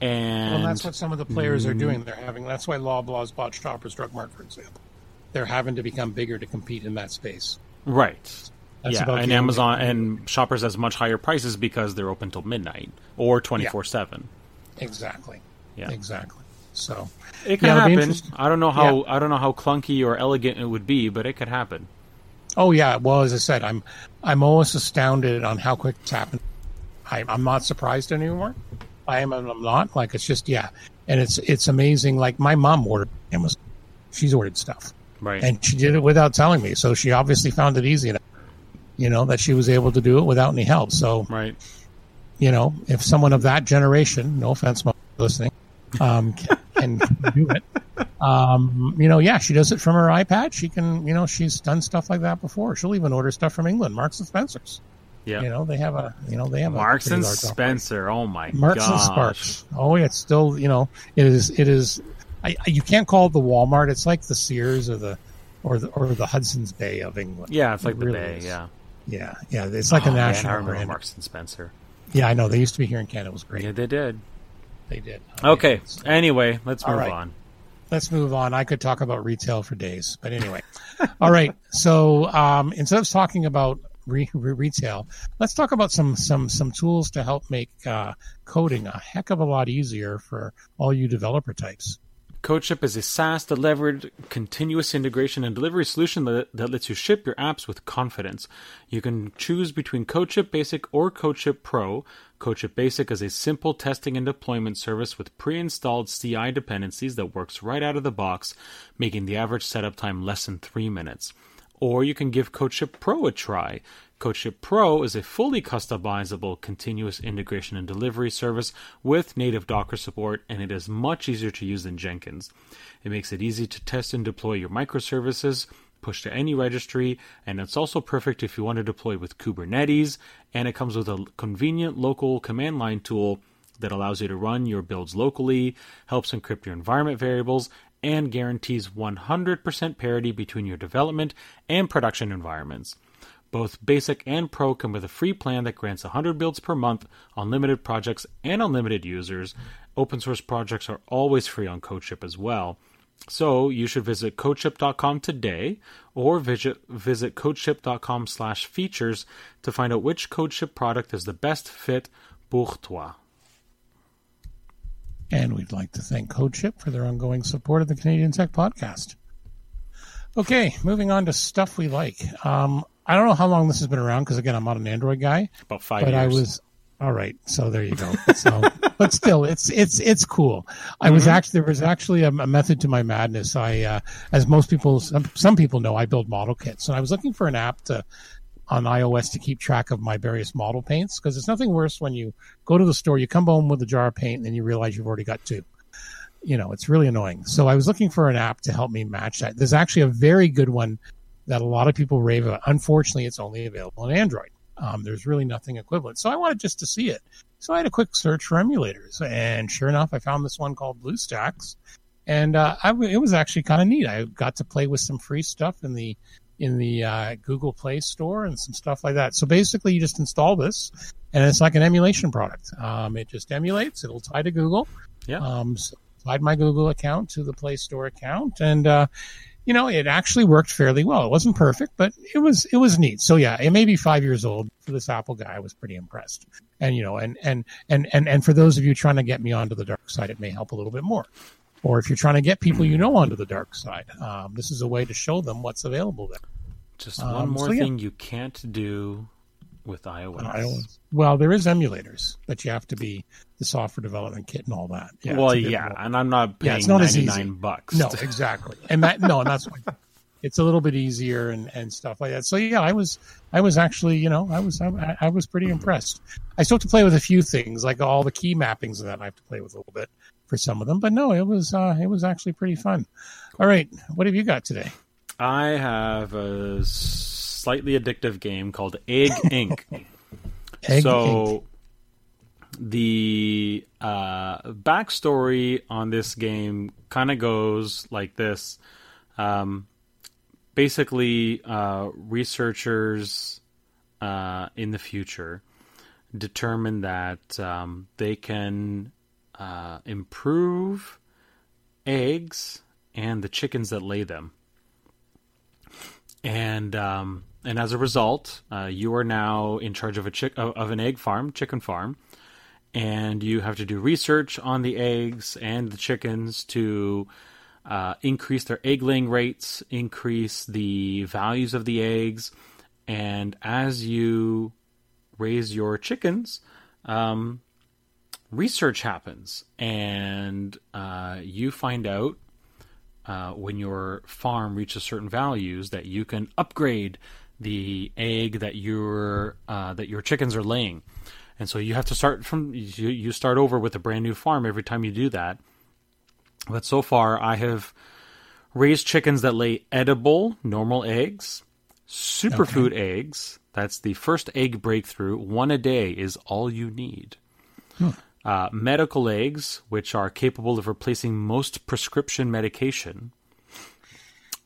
And 0.00 0.54
Mm-hmm. 0.54 0.54
Well, 0.54 0.68
that's 0.68 0.84
what 0.84 0.94
some 0.94 1.12
of 1.12 1.18
the 1.18 1.24
players 1.24 1.66
are 1.66 1.74
doing. 1.74 2.04
They're 2.04 2.14
having. 2.14 2.44
That's 2.44 2.68
why 2.68 2.78
Loblaws 2.78 3.34
bought 3.34 3.54
Shoppers 3.54 3.94
Drug 3.94 4.12
Mart, 4.12 4.32
for 4.32 4.42
example. 4.42 4.80
They're 5.32 5.44
having 5.44 5.76
to 5.76 5.82
become 5.82 6.12
bigger 6.12 6.38
to 6.38 6.46
compete 6.46 6.84
in 6.84 6.94
that 6.94 7.10
space. 7.10 7.58
right, 7.84 8.50
That's 8.82 8.94
yeah, 8.94 9.02
about 9.02 9.20
and 9.20 9.32
Amazon 9.32 9.80
and 9.80 10.30
Shoppers 10.30 10.62
has 10.62 10.78
much 10.78 10.94
higher 10.94 11.18
prices 11.18 11.56
because 11.56 11.94
they're 11.94 12.08
open 12.10 12.30
till 12.30 12.42
midnight 12.42 12.90
or 13.16 13.40
twenty 13.40 13.66
four 13.66 13.82
seven. 13.84 14.28
Exactly. 14.78 15.40
Yeah. 15.76 15.90
Exactly. 15.90 16.44
So 16.78 17.08
It 17.46 17.58
can 17.58 17.68
Yeah, 17.68 17.88
happen. 17.88 18.14
I 18.36 18.48
don't 18.48 18.60
know 18.60 18.70
how 18.70 19.04
I 19.06 19.18
don't 19.18 19.30
know 19.30 19.36
how 19.36 19.52
clunky 19.52 20.04
or 20.04 20.16
elegant 20.16 20.58
it 20.58 20.66
would 20.66 20.86
be, 20.86 21.08
but 21.08 21.26
it 21.26 21.34
could 21.34 21.48
happen. 21.48 21.86
Oh 22.56 22.70
yeah. 22.72 22.96
Well, 22.96 23.22
as 23.22 23.32
I 23.32 23.36
said, 23.38 23.62
I'm 23.62 23.82
I'm 24.22 24.42
almost 24.42 24.74
astounded 24.74 25.44
on 25.44 25.58
how 25.58 25.76
quick 25.76 25.96
it's 26.02 26.10
happened. 26.10 26.40
I, 27.10 27.24
I'm 27.28 27.44
not 27.44 27.64
surprised 27.64 28.12
anymore. 28.12 28.54
I 29.06 29.20
am. 29.20 29.32
I'm 29.32 29.62
not. 29.62 29.94
Like 29.96 30.14
it's 30.14 30.26
just 30.26 30.48
yeah, 30.48 30.68
and 31.06 31.20
it's 31.20 31.38
it's 31.38 31.68
amazing. 31.68 32.16
Like 32.18 32.38
my 32.38 32.54
mom 32.54 32.86
ordered 32.86 33.08
Amazon. 33.32 33.60
She's 34.12 34.34
ordered 34.34 34.56
stuff, 34.56 34.92
Right. 35.20 35.42
and 35.42 35.62
she 35.64 35.76
did 35.76 35.94
it 35.94 36.02
without 36.02 36.34
telling 36.34 36.60
me. 36.62 36.74
So 36.74 36.94
she 36.94 37.12
obviously 37.12 37.50
found 37.50 37.76
it 37.76 37.84
easy 37.84 38.08
enough. 38.10 38.22
You 38.96 39.08
know 39.10 39.24
that 39.26 39.38
she 39.40 39.54
was 39.54 39.68
able 39.68 39.92
to 39.92 40.00
do 40.00 40.18
it 40.18 40.22
without 40.24 40.52
any 40.52 40.64
help. 40.64 40.90
So 40.92 41.26
right. 41.30 41.54
you 42.38 42.50
know, 42.50 42.74
if 42.88 43.02
someone 43.02 43.32
of 43.32 43.42
that 43.42 43.64
generation, 43.64 44.38
no 44.40 44.50
offense, 44.50 44.82
listening, 45.18 45.52
um, 46.00 46.32
can, 46.34 46.58
can 46.74 46.98
do 47.34 47.48
it, 47.50 47.62
um, 48.20 48.94
you 48.98 49.08
know, 49.08 49.18
yeah, 49.18 49.38
she 49.38 49.54
does 49.54 49.72
it 49.72 49.80
from 49.80 49.94
her 49.94 50.06
iPad. 50.08 50.52
She 50.52 50.68
can, 50.68 51.06
you 51.06 51.14
know, 51.14 51.26
she's 51.26 51.60
done 51.60 51.82
stuff 51.82 52.10
like 52.10 52.20
that 52.22 52.40
before. 52.40 52.76
She'll 52.76 52.94
even 52.94 53.12
order 53.12 53.30
stuff 53.30 53.52
from 53.52 53.66
England, 53.66 53.94
Marks 53.94 54.18
and 54.20 54.26
Spencers. 54.28 54.80
Yeah. 55.24 55.42
You 55.42 55.50
know, 55.50 55.64
they 55.64 55.76
have 55.76 55.94
a, 55.94 56.14
you 56.28 56.36
know, 56.36 56.46
they 56.46 56.62
have 56.62 56.72
Marks 56.72 57.08
and. 57.08 57.24
Spencer. 57.24 58.08
Oh 58.08 58.26
my 58.26 58.50
god. 58.50 58.60
Marks 58.60 58.78
gosh. 58.78 58.90
and 58.90 59.00
Sparks. 59.00 59.64
Oh, 59.76 59.96
yeah, 59.96 60.06
it's 60.06 60.16
still, 60.16 60.58
you 60.58 60.68
know, 60.68 60.88
it 61.16 61.26
is, 61.26 61.50
it 61.58 61.68
is. 61.68 62.00
I, 62.42 62.56
you 62.66 62.80
can't 62.82 63.06
call 63.06 63.26
it 63.26 63.32
the 63.32 63.40
Walmart. 63.40 63.90
It's 63.90 64.06
like 64.06 64.22
the 64.22 64.34
Sears 64.34 64.88
or 64.88 64.96
the, 64.96 65.18
or 65.64 65.78
the, 65.78 65.88
or 65.88 66.06
the 66.08 66.24
Hudson's 66.26 66.72
Bay 66.72 67.00
of 67.00 67.18
England. 67.18 67.52
Yeah, 67.52 67.74
it's 67.74 67.84
like 67.84 67.96
It 67.96 68.00
the 68.00 68.06
really 68.06 68.18
Bay. 68.20 68.36
is. 68.38 68.44
Yeah. 68.44 68.68
Yeah, 69.06 69.34
yeah. 69.50 69.66
It's 69.66 69.90
like 69.92 70.06
Oh, 70.06 70.10
a 70.10 70.12
man, 70.14 70.28
national 70.32 70.52
I 70.52 70.54
remember 70.56 70.72
brand. 70.74 70.88
Marks 70.88 71.14
and 71.14 71.24
Spencer. 71.24 71.72
Yeah, 72.12 72.28
I 72.28 72.34
know. 72.34 72.48
They 72.48 72.58
used 72.58 72.74
to 72.74 72.78
be 72.78 72.86
here 72.86 73.00
in 73.00 73.06
Canada. 73.06 73.30
It 73.30 73.32
was 73.32 73.42
great. 73.44 73.64
Yeah, 73.64 73.72
they 73.72 73.86
did. 73.86 74.18
They 74.88 75.00
did. 75.00 75.20
Okay. 75.44 75.80
Anyway, 76.04 76.60
let's 76.64 76.86
move 76.86 76.98
right. 76.98 77.12
on. 77.12 77.34
let's 77.90 78.10
move 78.10 78.32
on. 78.32 78.54
I 78.54 78.64
could 78.64 78.80
talk 78.80 79.00
about 79.00 79.24
retail 79.24 79.62
for 79.62 79.74
days, 79.74 80.16
but 80.20 80.32
anyway. 80.32 80.62
All 81.20 81.30
right. 81.30 81.54
So 81.70 82.26
um, 82.26 82.72
instead 82.72 82.98
of 82.98 83.08
talking 83.08 83.44
about 83.44 83.80
re- 84.06 84.30
re- 84.32 84.52
retail, 84.52 85.06
let's 85.38 85.54
talk 85.54 85.72
about 85.72 85.92
some 85.92 86.16
some 86.16 86.48
some 86.48 86.72
tools 86.72 87.10
to 87.12 87.22
help 87.22 87.50
make 87.50 87.70
uh, 87.86 88.14
coding 88.44 88.86
a 88.86 88.98
heck 88.98 89.30
of 89.30 89.40
a 89.40 89.44
lot 89.44 89.68
easier 89.68 90.18
for 90.18 90.52
all 90.78 90.92
you 90.92 91.06
developer 91.06 91.52
types. 91.52 91.98
CodeShip 92.42 92.84
is 92.84 92.96
a 92.96 93.02
SaaS 93.02 93.44
delivered 93.44 94.12
continuous 94.28 94.94
integration 94.94 95.42
and 95.42 95.54
delivery 95.54 95.84
solution 95.84 96.24
that, 96.24 96.48
that 96.54 96.70
lets 96.70 96.88
you 96.88 96.94
ship 96.94 97.26
your 97.26 97.34
apps 97.34 97.66
with 97.66 97.84
confidence. 97.84 98.46
You 98.88 99.00
can 99.00 99.32
choose 99.36 99.72
between 99.72 100.06
CodeShip 100.06 100.50
Basic 100.52 100.84
or 100.94 101.10
CodeShip 101.10 101.62
Pro. 101.62 102.04
CodeShip 102.38 102.76
Basic 102.76 103.10
is 103.10 103.20
a 103.20 103.30
simple 103.30 103.74
testing 103.74 104.16
and 104.16 104.24
deployment 104.24 104.78
service 104.78 105.18
with 105.18 105.36
pre-installed 105.38 106.08
CI 106.08 106.52
dependencies 106.52 107.16
that 107.16 107.34
works 107.34 107.64
right 107.64 107.82
out 107.82 107.96
of 107.96 108.04
the 108.04 108.12
box, 108.12 108.54
making 108.96 109.26
the 109.26 109.36
average 109.36 109.64
setup 109.64 109.96
time 109.96 110.24
less 110.24 110.46
than 110.46 110.58
3 110.58 110.88
minutes. 110.88 111.32
Or 111.80 112.04
you 112.04 112.14
can 112.14 112.30
give 112.30 112.52
CodeShip 112.52 113.00
Pro 113.00 113.26
a 113.26 113.32
try. 113.32 113.80
CodeShip 114.20 114.56
Pro 114.60 115.02
is 115.02 115.16
a 115.16 115.22
fully 115.22 115.60
customizable 115.60 116.60
continuous 116.60 117.18
integration 117.18 117.76
and 117.76 117.88
delivery 117.88 118.30
service 118.30 118.72
with 119.02 119.36
native 119.36 119.66
Docker 119.66 119.96
support, 119.96 120.44
and 120.48 120.62
it 120.62 120.70
is 120.70 120.88
much 120.88 121.28
easier 121.28 121.50
to 121.50 121.66
use 121.66 121.82
than 121.82 121.98
Jenkins. 121.98 122.52
It 123.02 123.10
makes 123.10 123.32
it 123.32 123.42
easy 123.42 123.66
to 123.66 123.84
test 123.84 124.14
and 124.14 124.24
deploy 124.24 124.54
your 124.54 124.70
microservices, 124.70 125.66
push 126.00 126.22
to 126.22 126.32
any 126.32 126.54
registry, 126.54 127.18
and 127.46 127.60
it's 127.60 127.76
also 127.76 128.00
perfect 128.00 128.42
if 128.42 128.56
you 128.56 128.64
want 128.64 128.76
to 128.76 128.82
deploy 128.82 129.18
with 129.18 129.38
Kubernetes, 129.38 130.18
and 130.54 130.68
it 130.68 130.74
comes 130.74 130.96
with 130.96 131.08
a 131.08 131.24
convenient 131.36 131.98
local 131.98 132.40
command 132.40 132.78
line 132.78 133.00
tool 133.00 133.40
that 133.80 133.92
allows 133.92 134.20
you 134.20 134.28
to 134.28 134.36
run 134.36 134.66
your 134.66 134.82
builds 134.82 135.14
locally, 135.14 135.76
helps 136.06 136.32
encrypt 136.32 136.66
your 136.66 136.74
environment 136.74 137.18
variables, 137.18 137.70
and 138.02 138.30
guarantees 138.30 138.88
100% 138.88 139.98
parity 139.98 140.32
between 140.32 140.66
your 140.66 140.76
development 140.76 141.34
and 141.68 141.90
production 141.90 142.32
environments. 142.32 142.96
Both 143.50 143.84
Basic 143.84 144.22
and 144.26 144.52
Pro 144.52 144.74
come 144.74 144.92
with 144.92 145.04
a 145.04 145.08
free 145.08 145.32
plan 145.32 145.64
that 145.64 145.74
grants 145.74 146.04
100 146.04 146.34
builds 146.36 146.60
per 146.60 146.74
month, 146.74 147.06
unlimited 147.36 147.82
projects, 147.82 148.26
and 148.44 148.62
unlimited 148.62 149.04
users. 149.04 149.54
Open 149.96 150.20
source 150.20 150.42
projects 150.42 150.88
are 150.88 151.00
always 151.08 151.46
free 151.46 151.66
on 151.66 151.80
CodeShip 151.80 152.22
as 152.22 152.36
well. 152.36 152.78
So 153.28 153.68
you 153.68 153.86
should 153.86 154.04
visit 154.04 154.36
codeship.com 154.36 155.20
today 155.20 155.80
or 156.14 156.38
visit, 156.38 156.78
visit 156.88 157.34
codeship.com 157.34 158.26
slash 158.26 158.66
features 158.66 159.26
to 159.62 159.72
find 159.72 159.92
out 159.92 160.02
which 160.02 160.30
CodeShip 160.30 160.74
product 160.74 161.12
is 161.12 161.24
the 161.24 161.34
best 161.34 161.68
fit 161.68 162.08
pour 162.48 162.74
toi. 162.76 163.12
And 165.30 165.54
we'd 165.54 165.72
like 165.72 165.92
to 165.92 166.00
thank 166.00 166.32
CodeShip 166.32 166.80
for 166.80 166.90
their 166.90 167.04
ongoing 167.04 167.42
support 167.42 167.82
of 167.82 167.88
the 167.88 167.96
Canadian 167.96 168.32
Tech 168.32 168.50
Podcast. 168.52 169.16
Okay, 170.36 170.74
moving 170.84 171.10
on 171.10 171.26
to 171.26 171.32
stuff 171.32 171.76
we 171.76 171.88
like. 171.88 172.16
Um, 172.46 172.84
I 173.06 173.16
don't 173.16 173.26
know 173.26 173.34
how 173.34 173.46
long 173.46 173.68
this 173.68 173.80
has 173.80 173.88
been 173.88 173.98
around 173.98 174.24
because 174.24 174.38
again, 174.38 174.54
I'm 174.54 174.64
not 174.64 174.76
an 174.76 174.86
Android 174.86 175.20
guy. 175.20 175.50
About 175.62 175.82
five 175.82 176.04
but 176.04 176.14
years. 176.14 176.22
I 176.22 176.26
was 176.26 176.60
all 177.00 177.12
right. 177.12 177.36
So 177.46 177.70
there 177.70 177.84
you 177.84 177.94
go. 177.94 178.12
So, 178.34 178.60
but 178.98 179.12
still, 179.12 179.44
it's 179.44 179.70
it's 179.70 180.00
it's 180.00 180.24
cool. 180.24 180.66
I 181.00 181.10
was 181.10 181.28
actually 181.28 181.60
there 181.60 181.68
was 181.68 181.80
actually 181.80 182.24
a, 182.24 182.28
a 182.28 182.46
method 182.46 182.80
to 182.80 182.88
my 182.88 183.04
madness. 183.04 183.54
I, 183.54 183.82
uh, 183.82 184.00
as 184.32 184.48
most 184.48 184.68
people, 184.68 184.98
some, 184.98 185.30
some 185.34 185.54
people 185.54 185.78
know, 185.78 185.94
I 185.94 186.06
build 186.06 186.28
model 186.28 186.56
kits, 186.56 186.88
and 186.88 186.96
I 186.96 187.00
was 187.00 187.12
looking 187.12 187.32
for 187.32 187.46
an 187.46 187.54
app 187.54 187.82
to 187.82 188.04
on 188.70 188.84
iOS 188.84 189.32
to 189.32 189.38
keep 189.38 189.60
track 189.60 189.90
of 189.90 190.00
my 190.00 190.16
various 190.16 190.54
model 190.54 190.82
paints 190.82 191.18
because 191.18 191.36
it's 191.36 191.48
nothing 191.48 191.70
worse 191.70 192.00
when 192.00 192.12
you 192.12 192.34
go 192.64 192.76
to 192.76 192.84
the 192.84 192.92
store, 192.92 193.16
you 193.16 193.26
come 193.26 193.46
home 193.46 193.68
with 193.68 193.80
a 193.80 193.86
jar 193.86 194.08
of 194.08 194.14
paint, 194.14 194.38
and 194.38 194.46
then 194.46 194.54
you 194.54 194.62
realize 194.62 194.96
you've 194.96 195.06
already 195.06 195.24
got 195.24 195.42
two. 195.44 195.64
You 196.42 196.56
know, 196.56 196.72
it's 196.72 196.88
really 196.88 197.06
annoying. 197.06 197.44
So 197.44 197.68
I 197.68 197.74
was 197.74 197.86
looking 197.86 198.10
for 198.10 198.28
an 198.28 198.36
app 198.36 198.60
to 198.62 198.72
help 198.72 198.90
me 198.90 199.04
match 199.04 199.40
that. 199.40 199.56
There's 199.56 199.72
actually 199.72 200.02
a 200.02 200.08
very 200.08 200.48
good 200.48 200.68
one 200.68 200.98
that 201.46 201.62
a 201.62 201.64
lot 201.64 201.88
of 201.88 201.94
people 201.94 202.22
rave 202.22 202.46
about. 202.46 202.60
Unfortunately, 202.66 203.24
it's 203.24 203.38
only 203.38 203.66
available 203.66 204.04
on 204.04 204.12
Android. 204.12 204.50
Um, 204.80 205.04
there's 205.04 205.26
really 205.26 205.44
nothing 205.44 205.76
equivalent. 205.76 206.18
So 206.18 206.30
I 206.30 206.36
wanted 206.36 206.60
just 206.60 206.78
to 206.80 206.86
see 206.86 207.10
it. 207.10 207.22
So 207.58 207.74
I 207.74 207.78
had 207.78 207.86
a 207.86 207.90
quick 207.90 208.14
search 208.14 208.44
for 208.44 208.56
emulators, 208.56 209.20
and 209.20 209.70
sure 209.70 209.88
enough, 209.88 210.10
I 210.12 210.20
found 210.20 210.44
this 210.44 210.58
one 210.58 210.74
called 210.76 211.02
BlueStacks, 211.02 211.76
and 212.26 212.54
uh, 212.54 212.76
I, 212.82 212.90
it 212.90 213.16
was 213.16 213.32
actually 213.32 213.64
kind 213.64 213.82
of 213.82 213.88
neat. 213.88 214.06
I 214.06 214.24
got 214.24 214.56
to 214.56 214.64
play 214.64 214.86
with 214.86 215.00
some 215.00 215.18
free 215.18 215.42
stuff 215.42 215.82
in 215.82 215.94
the 215.94 216.16
in 216.60 216.78
the 216.78 217.04
uh, 217.04 217.36
Google 217.42 217.72
Play 217.72 218.00
Store 218.00 218.44
and 218.44 218.58
some 218.58 218.74
stuff 218.74 219.04
like 219.04 219.14
that. 219.14 219.34
So 219.34 219.46
basically, 219.46 219.94
you 219.94 220.00
just 220.00 220.18
install 220.18 220.54
this, 220.56 220.92
and 221.32 221.44
it's 221.44 221.60
like 221.60 221.74
an 221.74 221.82
emulation 221.82 222.30
product. 222.30 222.70
Um, 222.80 223.16
it 223.16 223.28
just 223.28 223.50
emulates. 223.50 224.04
It'll 224.04 224.20
tie 224.20 224.42
to 224.42 224.50
Google. 224.50 224.86
Yeah. 225.26 225.38
Um, 225.38 225.76
so 225.76 225.96
tied 226.24 226.42
my 226.42 226.54
Google 226.54 226.88
account 226.90 227.30
to 227.30 227.42
the 227.42 227.52
Play 227.52 227.76
Store 227.76 228.06
account, 228.06 228.60
and 228.60 228.86
uh, 228.86 229.06
you 229.68 229.74
know, 229.74 229.86
it 229.86 230.06
actually 230.06 230.44
worked 230.46 230.70
fairly 230.70 231.04
well. 231.04 231.26
It 231.26 231.30
wasn't 231.30 231.54
perfect, 231.54 231.92
but 231.98 232.14
it 232.34 232.38
was 232.38 232.64
it 232.72 232.78
was 232.78 232.98
neat. 232.98 233.20
So 233.20 233.36
yeah, 233.36 233.60
it 233.60 233.70
may 233.70 233.84
be 233.84 233.96
five 233.96 234.22
years 234.24 234.42
old 234.46 234.70
for 234.80 234.92
this 234.92 235.10
Apple 235.10 235.34
guy. 235.34 235.54
I 235.56 235.58
was 235.58 235.74
pretty 235.74 235.94
impressed. 235.94 236.46
And 236.80 236.96
you 236.96 237.02
know, 237.02 237.18
and 237.18 237.36
and 237.42 237.66
and 237.90 238.08
and 238.14 238.26
and 238.26 238.42
for 238.42 238.54
those 238.54 238.78
of 238.78 238.84
you 238.84 238.94
trying 238.94 239.16
to 239.16 239.22
get 239.22 239.42
me 239.42 239.52
onto 239.52 239.74
the 239.74 239.84
dark 239.84 240.08
side, 240.08 240.30
it 240.30 240.40
may 240.40 240.48
help 240.48 240.72
a 240.72 240.74
little 240.74 240.90
bit 240.90 241.04
more. 241.04 241.26
Or 241.82 241.98
if 241.98 242.08
you're 242.08 242.16
trying 242.16 242.36
to 242.36 242.40
get 242.40 242.60
people 242.60 242.84
you 242.86 242.96
know 242.96 243.14
onto 243.16 243.36
the 243.36 243.44
dark 243.44 243.74
side, 243.74 244.06
um, 244.22 244.54
this 244.54 244.70
is 244.70 244.80
a 244.80 244.88
way 244.88 245.04
to 245.04 245.12
show 245.12 245.42
them 245.42 245.62
what's 245.62 245.84
available 245.84 246.28
there. 246.28 246.40
Just 246.96 247.22
one 247.22 247.34
Um, 247.34 247.50
more 247.50 247.66
so, 247.66 247.72
yeah. 247.72 247.82
thing 247.82 247.98
you 247.98 248.10
can't 248.12 248.72
do 248.72 249.28
with 249.88 250.02
iOS. 250.04 250.44
I 250.44 250.60
don't- 250.60 250.86
well, 251.12 251.36
there 251.36 251.52
is 251.52 251.66
emulators, 251.66 252.36
but 252.46 252.64
you 252.64 252.70
have 252.70 252.86
to 252.88 252.96
be 252.96 253.24
the 253.58 253.64
software 253.64 254.02
development 254.02 254.46
kit 254.46 254.64
and 254.66 254.74
all 254.74 254.86
that. 254.88 255.10
Yeah, 255.22 255.36
well, 255.36 255.50
it's 255.50 255.60
a 255.60 255.62
bit 255.64 255.72
yeah, 255.72 255.92
and 255.96 256.16
I'm 256.16 256.28
not 256.28 256.50
Yeah, 256.50 256.54
paying 256.72 256.76
it's 256.78 256.86
not 256.86 257.00
as 257.02 257.16
easy. 257.16 257.26
99 257.26 257.54
bucks. 257.60 257.94
No, 257.96 258.08
exactly. 258.22 258.76
And 258.90 259.02
that 259.02 259.20
no, 259.20 259.40
and 259.40 259.48
that's 259.50 259.66
why 259.68 259.78
it's 260.44 260.58
a 260.58 260.62
little 260.62 260.80
bit 260.80 260.94
easier 260.94 261.50
and, 261.50 261.68
and 261.74 261.92
stuff 261.92 262.20
like 262.20 262.30
that. 262.30 262.44
So 262.44 262.56
yeah, 262.56 262.80
I 262.80 262.92
was 262.92 263.18
I 263.52 263.60
was 263.60 263.76
actually 263.78 264.18
you 264.18 264.28
know 264.30 264.48
I 264.52 264.60
was 264.60 264.80
I, 264.80 265.16
I 265.20 265.28
was 265.30 265.46
pretty 265.46 265.68
impressed. 265.70 266.20
I 266.58 266.62
still 266.62 266.76
have 266.76 266.82
to 266.82 266.88
play 266.88 267.02
with 267.02 267.14
a 267.14 267.20
few 267.20 267.42
things 267.42 267.82
like 267.84 268.00
all 268.00 268.22
the 268.22 268.30
key 268.30 268.54
mappings 268.54 269.00
and 269.00 269.08
that 269.08 269.20
I 269.20 269.24
have 269.24 269.36
to 269.36 269.42
play 269.44 269.60
with 269.60 269.74
a 269.74 269.78
little 269.78 269.92
bit 269.94 270.08
for 270.46 270.56
some 270.56 270.80
of 270.80 270.86
them. 270.86 271.00
But 271.00 271.12
no, 271.12 271.32
it 271.32 271.46
was 271.46 271.74
uh, 271.74 271.96
it 272.00 272.06
was 272.06 272.22
actually 272.22 272.52
pretty 272.52 272.76
fun. 272.76 273.06
All 273.58 273.66
right, 273.66 273.88
what 274.14 274.26
have 274.28 274.36
you 274.36 274.44
got 274.44 274.64
today? 274.64 274.92
I 275.40 275.68
have 275.68 276.34
a 276.34 276.84
slightly 277.68 278.00
addictive 278.00 278.40
game 278.40 278.72
called 278.72 278.96
Egg 279.06 279.30
Inc. 279.50 279.84
Egg 280.84 281.02
so 281.02 281.64
Inc. 282.72 282.80
the 282.80 283.86
uh, 284.00 284.62
backstory 284.62 285.82
on 285.90 286.08
this 286.08 286.34
game 286.34 286.90
kind 287.10 287.30
of 287.30 287.38
goes 287.38 288.08
like 288.10 288.36
this. 288.36 288.78
Um, 289.36 289.86
basically, 290.74 291.60
uh, 291.62 292.08
researchers 292.14 293.60
uh, 294.22 294.70
in 294.74 294.90
the 294.90 294.98
future 294.98 295.62
determine 296.36 297.02
that 297.02 297.60
um, 297.60 298.08
they 298.16 298.34
can 298.34 299.12
uh, 299.58 299.98
improve 300.06 301.18
eggs 302.06 302.80
and 303.14 303.44
the 303.44 303.48
chickens 303.50 303.90
that 303.90 304.00
lay 304.00 304.22
them 304.22 304.52
and 306.42 306.94
um, 306.96 307.44
and 307.64 307.78
as 307.78 307.92
a 307.92 307.98
result, 307.98 308.62
uh, 308.70 308.86
you 308.86 309.14
are 309.14 309.24
now 309.24 309.78
in 309.78 309.94
charge 309.94 310.18
of 310.18 310.26
a 310.26 310.30
chick 310.30 310.52
of 310.56 310.90
an 310.90 311.00
egg 311.00 311.18
farm, 311.18 311.52
chicken 311.52 311.80
farm, 311.80 312.16
and 312.94 313.42
you 313.42 313.60
have 313.60 313.76
to 313.76 313.84
do 313.84 314.00
research 314.00 314.58
on 314.58 314.82
the 314.82 314.96
eggs 314.96 315.56
and 315.60 315.90
the 315.90 315.96
chickens 315.96 316.64
to 316.64 317.26
uh, 317.84 318.14
increase 318.22 318.64
their 318.64 318.80
egg 318.84 319.02
laying 319.02 319.28
rates, 319.28 319.82
increase 319.90 320.66
the 320.66 321.24
values 321.24 321.74
of 321.74 321.84
the 321.84 322.02
eggs, 322.02 322.50
and 323.06 323.56
as 323.62 324.06
you 324.06 324.72
raise 325.38 325.74
your 325.74 325.96
chickens, 325.98 326.60
um, 327.06 327.60
research 328.50 329.02
happens, 329.02 329.64
and 329.78 330.76
uh, 330.94 331.38
you 331.42 331.70
find 331.70 332.06
out 332.06 332.36
uh, 333.26 333.52
when 333.52 333.78
your 333.78 334.22
farm 334.26 334.74
reaches 334.74 335.02
certain 335.02 335.28
values 335.28 335.90
that 335.90 336.06
you 336.06 336.24
can 336.24 336.50
upgrade 336.56 337.18
the 337.60 338.12
egg 338.16 338.60
that 338.60 338.76
your 338.76 339.56
uh, 339.68 339.94
that 339.94 340.08
your 340.08 340.22
chickens 340.22 340.54
are 340.56 340.62
laying, 340.62 341.02
and 341.58 341.68
so 341.68 341.78
you 341.78 341.94
have 341.94 342.06
to 342.06 342.14
start 342.14 342.44
from 342.44 342.74
you, 342.74 343.08
you 343.08 343.32
start 343.32 343.58
over 343.58 343.78
with 343.78 343.94
a 343.94 343.98
brand 343.98 344.22
new 344.22 344.34
farm 344.34 344.66
every 344.66 344.82
time 344.82 345.04
you 345.04 345.10
do 345.10 345.28
that. 345.30 345.58
But 346.68 346.84
so 346.84 347.02
far, 347.02 347.40
I 347.42 347.56
have 347.56 347.94
raised 348.74 349.06
chickens 349.06 349.42
that 349.42 349.54
lay 349.54 349.84
edible 349.90 350.56
normal 350.62 351.04
eggs, 351.04 351.62
superfood 352.08 352.92
eggs. 352.92 353.58
That's 353.72 353.98
the 354.00 354.14
first 354.14 354.50
egg 354.54 354.82
breakthrough. 354.82 355.36
One 355.36 355.70
a 355.70 355.78
day 355.78 356.10
is 356.10 356.36
all 356.46 356.70
you 356.70 356.90
need 356.90 357.36
uh, 358.44 358.68
medical 358.72 359.28
eggs, 359.28 359.82
which 359.88 360.14
are 360.14 360.30
capable 360.30 360.78
of 360.78 360.86
replacing 360.86 361.36
most 361.36 361.86
prescription 361.86 362.50
medication. 362.50 363.32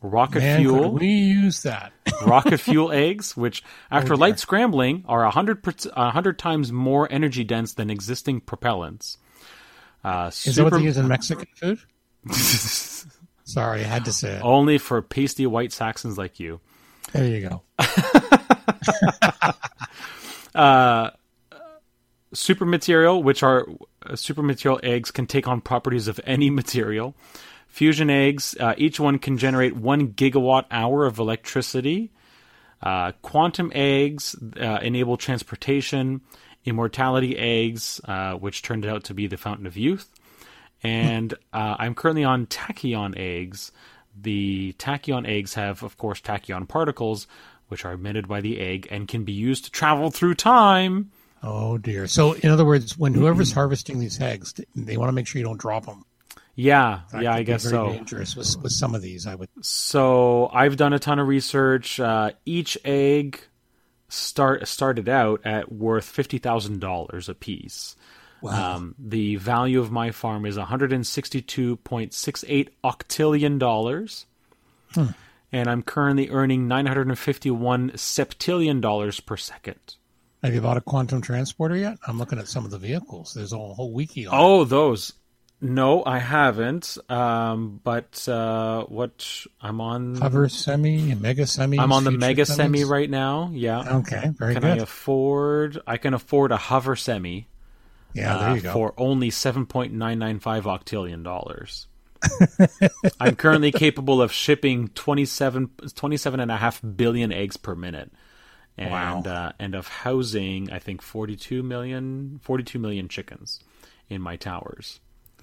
Rocket 0.03 0.41
Man, 0.41 0.61
fuel, 0.61 0.93
we 0.93 1.07
use 1.07 1.63
that? 1.63 1.93
rocket 2.27 2.59
fuel 2.61 2.91
eggs, 2.91 3.37
which 3.37 3.63
after 3.91 4.09
dear. 4.09 4.17
light 4.17 4.39
scrambling 4.41 5.05
are 5.07 5.25
a 5.25 5.31
hundred 5.31 5.63
per- 5.63 5.73
a 5.95 6.11
hundred 6.11 6.39
times 6.39 6.73
more 6.73 7.07
energy 7.11 7.45
dense 7.45 7.75
than 7.75 7.89
existing 7.89 8.41
propellants. 8.41 9.17
Uh, 10.05 10.31
Is 10.45 10.57
that 10.57 10.65
what 10.65 10.73
they 10.73 10.83
use 10.83 10.97
in 10.97 11.07
Mexican 11.07 11.47
food? 11.55 11.79
Sorry, 13.45 13.81
I 13.81 13.87
had 13.87 14.05
to 14.07 14.13
say 14.13 14.33
it. 14.37 14.43
only 14.43 14.79
for 14.79 15.01
pasty 15.03 15.47
white 15.47 15.73
Saxons 15.73 16.19
like 16.19 16.41
you. 16.41 16.59
There 17.13 17.27
you 17.27 17.49
go. 17.49 17.63
super 22.35 22.65
material, 22.65 23.23
which 23.23 23.43
are 23.43 23.67
uh, 24.07 24.17
super 24.17 24.43
material 24.43 24.81
eggs, 24.83 25.11
can 25.11 25.27
take 25.27 25.47
on 25.47 25.61
properties 25.61 26.09
of 26.09 26.19
any 26.25 26.51
material. 26.51 27.15
Fusion 27.73 28.11
eggs, 28.11 28.55
uh, 28.61 28.75
each 28.77 29.01
one 29.01 29.19
can 29.19 29.39
generate 29.39 29.75
one 29.75 30.09
gigawatt 30.09 30.67
hour 30.71 31.07
of 31.07 31.19
electricity. 31.19 32.13
Uh, 32.83 33.13
quantum 33.23 33.73
eggs 33.75 34.37
uh, 34.61 34.79
enable 34.83 35.17
transportation. 35.17 36.21
Immortality 36.67 37.39
eggs, 37.39 37.99
uh, 38.05 38.35
which 38.35 38.61
turned 38.61 38.85
out 38.85 39.05
to 39.05 39.15
be 39.15 39.27
the 39.27 39.39
fountain 39.39 39.67
of 39.67 39.79
youth. 39.79 40.13
And 40.83 41.33
uh, 41.55 41.77
I'm 41.79 41.95
currently 41.95 42.25
on 42.25 42.45
tachyon 42.45 43.17
eggs. 43.17 43.73
The 44.21 44.75
tachyon 44.79 45.27
eggs 45.27 45.55
have, 45.55 45.83
of 45.83 45.97
course, 45.97 46.21
tachyon 46.21 46.69
particles, 46.69 47.27
which 47.69 47.87
are 47.87 47.93
emitted 47.93 48.29
by 48.29 48.43
the 48.43 48.61
egg 48.61 48.87
and 48.91 49.09
can 49.09 49.25
be 49.25 49.33
used 49.33 49.65
to 49.65 49.71
travel 49.71 50.11
through 50.11 50.35
time. 50.35 51.11
Oh 51.43 51.79
dear. 51.79 52.07
So, 52.07 52.35
in 52.35 52.51
other 52.51 52.67
words, 52.67 52.99
when 52.99 53.15
whoever's 53.15 53.53
harvesting 53.53 53.99
these 53.99 54.21
eggs, 54.21 54.61
they 54.77 54.99
want 54.99 55.09
to 55.09 55.13
make 55.13 55.27
sure 55.27 55.39
you 55.39 55.47
don't 55.47 55.59
drop 55.59 55.87
them. 55.87 56.05
Yeah, 56.55 57.01
That 57.13 57.23
yeah, 57.23 57.35
I 57.35 57.43
guess 57.45 57.63
very 57.65 57.73
so. 57.73 57.93
Dangerous 57.93 58.37
with, 58.37 58.57
with 58.63 58.73
some 58.73 58.95
of 58.95 59.01
these, 59.01 59.27
I 59.27 59.35
would. 59.35 59.49
So 59.63 60.51
I've 60.53 60.77
done 60.77 60.93
a 60.93 60.99
ton 60.99 61.19
of 61.19 61.27
research. 61.27 61.99
Uh, 61.99 62.33
each 62.45 62.77
egg 62.85 63.41
start 64.09 64.69
started 64.69 65.09
out 65.09 65.41
at 65.47 65.73
worth 65.73 66.05
fifty 66.05 66.37
thousand 66.39 66.81
dollars 66.81 67.29
a 67.31 67.35
piece. 67.35 67.97
Um, 68.47 68.97
the 68.99 69.37
value 69.37 69.81
of 69.81 69.91
my 69.93 70.11
farm 70.11 70.45
is 70.45 70.59
one 70.59 70.67
hundred 70.67 70.93
and 70.93 71.07
sixty-two 71.07 71.77
point 71.77 72.13
six 72.13 72.45
eight 72.49 72.75
octillion 72.85 73.59
dollars, 73.59 74.27
and 75.53 75.71
I'm 75.71 75.83
currently 75.83 76.29
earning 76.29 76.69
nine 76.69 76.85
hundred 76.87 77.07
and 77.07 77.19
fifty-one 77.19 77.93
septillion 77.93 78.81
dollars 78.81 79.21
per 79.21 79.37
second. 79.37 79.95
Have 80.43 80.53
you 80.53 80.61
bought 80.61 80.77
a 80.77 80.81
quantum 80.81 81.21
transporter 81.23 81.77
yet? 81.77 81.99
I'm 82.07 82.19
looking 82.19 82.39
at 82.41 82.49
some 82.49 82.65
of 82.65 82.73
the 82.73 82.79
vehicles. 82.79 83.33
There's 83.33 83.53
a 83.53 83.59
whole 83.59 83.93
wiki 83.93 84.27
on. 84.27 84.35
it. 84.35 84.37
Oh, 84.39 84.65
those. 84.65 85.13
No, 85.65 86.05
I 86.05 86.19
haven't. 86.19 86.99
Um, 87.09 87.81
but 87.85 88.27
uh, 88.29 88.83
what 88.87 89.47
I'm 89.61 89.81
on. 89.81 90.17
Hover 90.17 90.49
semi, 90.49 91.15
mega 91.15 91.47
semi. 91.47 91.79
I'm 91.79 91.93
on 91.93 92.03
the 92.03 92.11
mega 92.11 92.45
semi 92.45 92.83
right 92.83 93.09
now. 93.09 93.49
Yeah. 93.53 93.99
Okay, 93.99 94.33
very 94.37 94.55
Can 94.55 94.63
good. 94.63 94.79
I 94.81 94.83
afford? 94.83 95.79
I 95.87 95.99
can 95.99 96.15
afford 96.15 96.51
a 96.51 96.57
hover 96.57 96.97
semi. 96.97 97.47
Yeah, 98.13 98.37
there 98.39 98.49
uh, 98.49 98.55
you 98.57 98.61
go. 98.61 98.73
for 98.73 98.95
only 98.99 99.31
7.995 99.31 99.93
octillion 100.65 101.23
dollars. 101.23 101.87
I'm 103.21 103.37
currently 103.37 103.71
capable 103.73 104.21
of 104.21 104.33
shipping 104.33 104.89
27, 104.89 105.71
27 105.95 106.41
and 106.41 106.51
a 106.51 106.57
half 106.57 106.81
billion 106.97 107.33
eggs 107.33 107.57
per 107.57 107.75
minute. 107.75 108.13
And, 108.77 108.91
Wow. 108.91 109.23
uh, 109.23 109.53
and 109.59 109.75
of 109.75 109.87
housing, 109.87 110.73
I 110.73 110.79
think 110.79 111.03
42 111.03 111.63
million, 111.63 112.41
42 112.43 112.79
million 112.79 113.09
chickens 113.09 113.61
in 114.09 114.21
my 114.21 114.37
towers. 114.37 115.01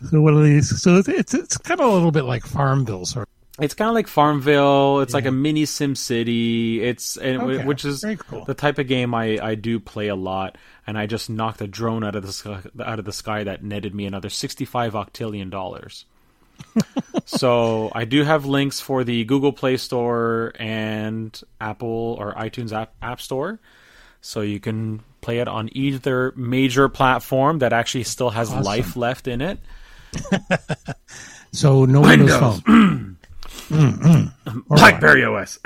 So 0.09 0.21
what 0.21 0.33
are 0.33 0.43
these? 0.43 0.81
So 0.81 0.97
it's 0.97 1.07
it's, 1.09 1.33
it's 1.33 1.57
kind 1.57 1.79
of 1.79 1.87
a 1.87 1.93
little 1.93 2.11
bit 2.11 2.23
like 2.23 2.45
Farmville, 2.45 3.05
sort. 3.05 3.27
of. 3.27 3.63
It's 3.63 3.73
kind 3.73 3.89
of 3.89 3.95
like 3.95 4.07
Farmville. 4.07 5.01
It's 5.01 5.13
like 5.13 5.25
a 5.25 5.31
mini 5.31 5.65
Sim 5.65 5.95
City. 5.95 6.81
It's 6.81 7.17
and 7.17 7.41
Okay, 7.41 7.65
which 7.65 7.83
is 7.83 8.05
cool. 8.29 8.45
the 8.45 8.53
type 8.53 8.77
of 8.79 8.87
game 8.87 9.13
I, 9.13 9.37
I 9.41 9.55
do 9.55 9.79
play 9.79 10.07
a 10.07 10.15
lot. 10.15 10.57
And 10.87 10.97
I 10.97 11.05
just 11.05 11.29
knocked 11.29 11.61
a 11.61 11.67
drone 11.67 12.03
out 12.03 12.15
of 12.15 12.25
the 12.25 12.31
sky, 12.31 12.61
out 12.83 12.99
of 12.99 13.05
the 13.05 13.11
sky 13.11 13.43
that 13.43 13.63
netted 13.63 13.93
me 13.93 14.05
another 14.05 14.29
sixty 14.29 14.65
five 14.65 14.93
octillion 14.93 15.49
dollars. 15.49 16.05
so 17.25 17.91
I 17.93 18.05
do 18.05 18.23
have 18.23 18.45
links 18.45 18.79
for 18.79 19.03
the 19.03 19.23
Google 19.25 19.53
Play 19.53 19.77
Store 19.77 20.53
and 20.57 21.39
Apple 21.59 22.15
or 22.19 22.33
iTunes 22.33 22.71
app, 22.73 22.93
app 23.01 23.21
Store, 23.21 23.59
so 24.21 24.41
you 24.41 24.59
can 24.59 25.01
play 25.21 25.39
it 25.39 25.47
on 25.47 25.69
either 25.73 26.33
major 26.35 26.89
platform 26.89 27.59
that 27.59 27.73
actually 27.73 28.03
still 28.03 28.29
has 28.29 28.53
life 28.53 28.95
left 28.95 29.27
in 29.27 29.41
it. 29.41 29.59
So 31.51 31.85
no 31.85 32.01
Windows 32.01 32.61
Phone. 32.65 33.17
BlackBerry 34.69 35.25
OS. 35.25 35.59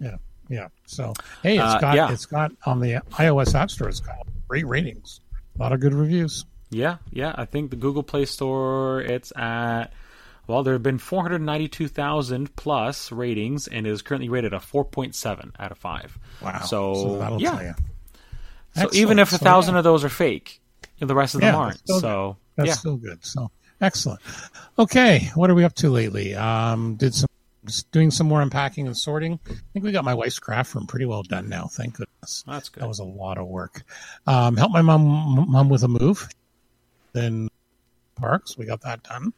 Yeah, 0.00 0.16
yeah. 0.48 0.68
So 0.86 1.12
hey, 1.42 1.54
it's 1.58 1.62
Uh, 1.74 1.78
got 1.78 1.96
yeah. 1.96 2.12
it's 2.12 2.26
got 2.26 2.52
on 2.66 2.80
the 2.80 3.00
iOS 3.12 3.54
App 3.54 3.70
Store. 3.70 3.88
It's 3.88 4.00
got 4.00 4.26
great 4.48 4.66
ratings, 4.66 5.20
a 5.58 5.62
lot 5.62 5.72
of 5.72 5.80
good 5.80 5.94
reviews. 5.94 6.44
Yeah, 6.70 6.96
yeah. 7.10 7.34
I 7.36 7.44
think 7.44 7.70
the 7.70 7.76
Google 7.76 8.02
Play 8.02 8.24
Store, 8.24 9.00
it's 9.02 9.32
at, 9.36 9.92
well, 10.46 10.62
there 10.62 10.72
have 10.72 10.82
been 10.82 10.98
492,000 10.98 12.56
plus 12.56 13.12
ratings 13.12 13.66
and 13.68 13.86
is 13.86 14.00
currently 14.02 14.28
rated 14.30 14.54
a 14.54 14.58
4.7 14.58 15.52
out 15.58 15.70
of 15.70 15.76
5. 15.78 16.18
Wow. 16.42 16.60
So, 16.60 17.18
that'll 17.18 17.40
yeah. 17.42 17.50
tell 17.50 17.62
you. 17.62 17.74
So 18.74 18.88
even 18.94 19.18
if 19.18 19.28
a 19.32 19.36
So, 19.38 19.44
thousand 19.44 19.74
yeah. 19.74 19.78
of 19.80 19.84
those 19.84 20.02
are 20.02 20.08
fake, 20.08 20.62
the 20.98 21.14
rest 21.14 21.34
of 21.34 21.42
them 21.42 21.52
Yeah, 21.52 21.60
aren't. 21.60 21.86
So, 21.86 22.38
That's 22.56 22.68
yeah. 22.68 22.74
still 22.74 22.96
good. 22.96 23.22
So 23.24 23.50
excellent. 23.82 24.20
Okay, 24.78 25.30
what 25.34 25.50
are 25.50 25.54
we 25.54 25.64
up 25.64 25.74
to 25.74 25.90
lately? 25.90 26.34
Um, 26.34 26.94
did 26.96 27.14
some 27.14 27.28
doing 27.92 28.10
some 28.10 28.26
more 28.26 28.42
unpacking 28.42 28.86
and 28.86 28.96
sorting. 28.96 29.38
I 29.48 29.54
think 29.72 29.84
we 29.84 29.92
got 29.92 30.04
my 30.04 30.14
wife's 30.14 30.38
craft 30.38 30.74
room 30.74 30.86
pretty 30.86 31.06
well 31.06 31.22
done 31.22 31.48
now. 31.48 31.68
Thank 31.70 31.94
goodness. 31.94 32.44
That's 32.46 32.68
good. 32.68 32.82
That 32.82 32.88
was 32.88 32.98
a 32.98 33.04
lot 33.04 33.38
of 33.38 33.46
work. 33.46 33.84
Um, 34.26 34.56
helped 34.56 34.72
my 34.72 34.82
mom 34.82 35.46
mom 35.48 35.68
with 35.68 35.82
a 35.82 35.88
move. 35.88 36.28
Then 37.12 37.48
parks, 38.16 38.56
we 38.56 38.64
got 38.64 38.80
that 38.82 39.02
done. 39.02 39.32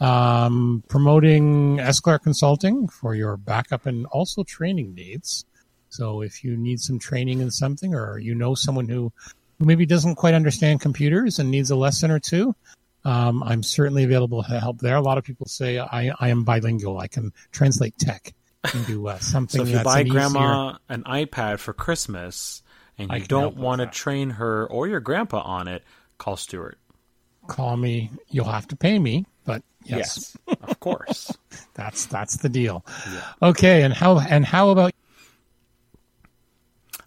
Um, 0.00 0.82
promoting 0.88 1.78
Esclar 1.78 2.22
Consulting 2.22 2.88
for 2.88 3.14
your 3.14 3.36
backup 3.36 3.86
and 3.86 4.06
also 4.06 4.44
training 4.44 4.94
needs. 4.94 5.44
So 5.90 6.22
if 6.22 6.44
you 6.44 6.56
need 6.56 6.80
some 6.80 6.98
training 6.98 7.40
in 7.40 7.50
something, 7.50 7.94
or 7.94 8.18
you 8.18 8.34
know 8.34 8.54
someone 8.54 8.88
who 8.88 9.12
who 9.58 9.64
maybe 9.64 9.86
doesn't 9.86 10.14
quite 10.14 10.34
understand 10.34 10.80
computers 10.80 11.38
and 11.38 11.50
needs 11.50 11.70
a 11.70 11.76
lesson 11.76 12.10
or 12.10 12.20
two, 12.20 12.54
um, 13.04 13.42
I'm 13.42 13.62
certainly 13.62 14.04
available 14.04 14.42
to 14.42 14.60
help 14.60 14.78
there. 14.78 14.96
A 14.96 15.00
lot 15.00 15.18
of 15.18 15.24
people 15.24 15.46
say 15.46 15.78
I, 15.78 16.12
I 16.18 16.28
am 16.28 16.44
bilingual. 16.44 16.98
I 16.98 17.08
can 17.08 17.32
translate 17.52 17.96
tech 17.98 18.32
into 18.74 19.08
uh, 19.08 19.18
something 19.18 19.60
So 19.64 19.66
if 19.66 19.70
you 19.70 19.82
buy 19.82 20.00
an 20.00 20.06
easier- 20.08 20.20
grandma 20.20 20.76
an 20.88 21.04
iPad 21.04 21.58
for 21.58 21.72
Christmas 21.72 22.62
and 22.98 23.10
you 23.12 23.20
don't 23.26 23.56
want 23.56 23.80
to 23.80 23.86
train 23.86 24.30
her 24.30 24.66
or 24.66 24.88
your 24.88 25.00
grandpa 25.00 25.40
on 25.40 25.68
it, 25.68 25.84
call 26.18 26.36
Stuart. 26.36 26.78
call 27.46 27.76
me. 27.76 28.10
You'll 28.28 28.44
have 28.46 28.66
to 28.68 28.76
pay 28.76 28.98
me, 28.98 29.24
but 29.44 29.62
yes, 29.84 30.36
of 30.48 30.80
course. 30.80 31.32
that's 31.74 32.06
that's 32.06 32.38
the 32.38 32.48
deal. 32.48 32.84
Okay, 33.40 33.82
and 33.82 33.94
how 33.94 34.18
and 34.18 34.44
how 34.44 34.70
about 34.70 34.92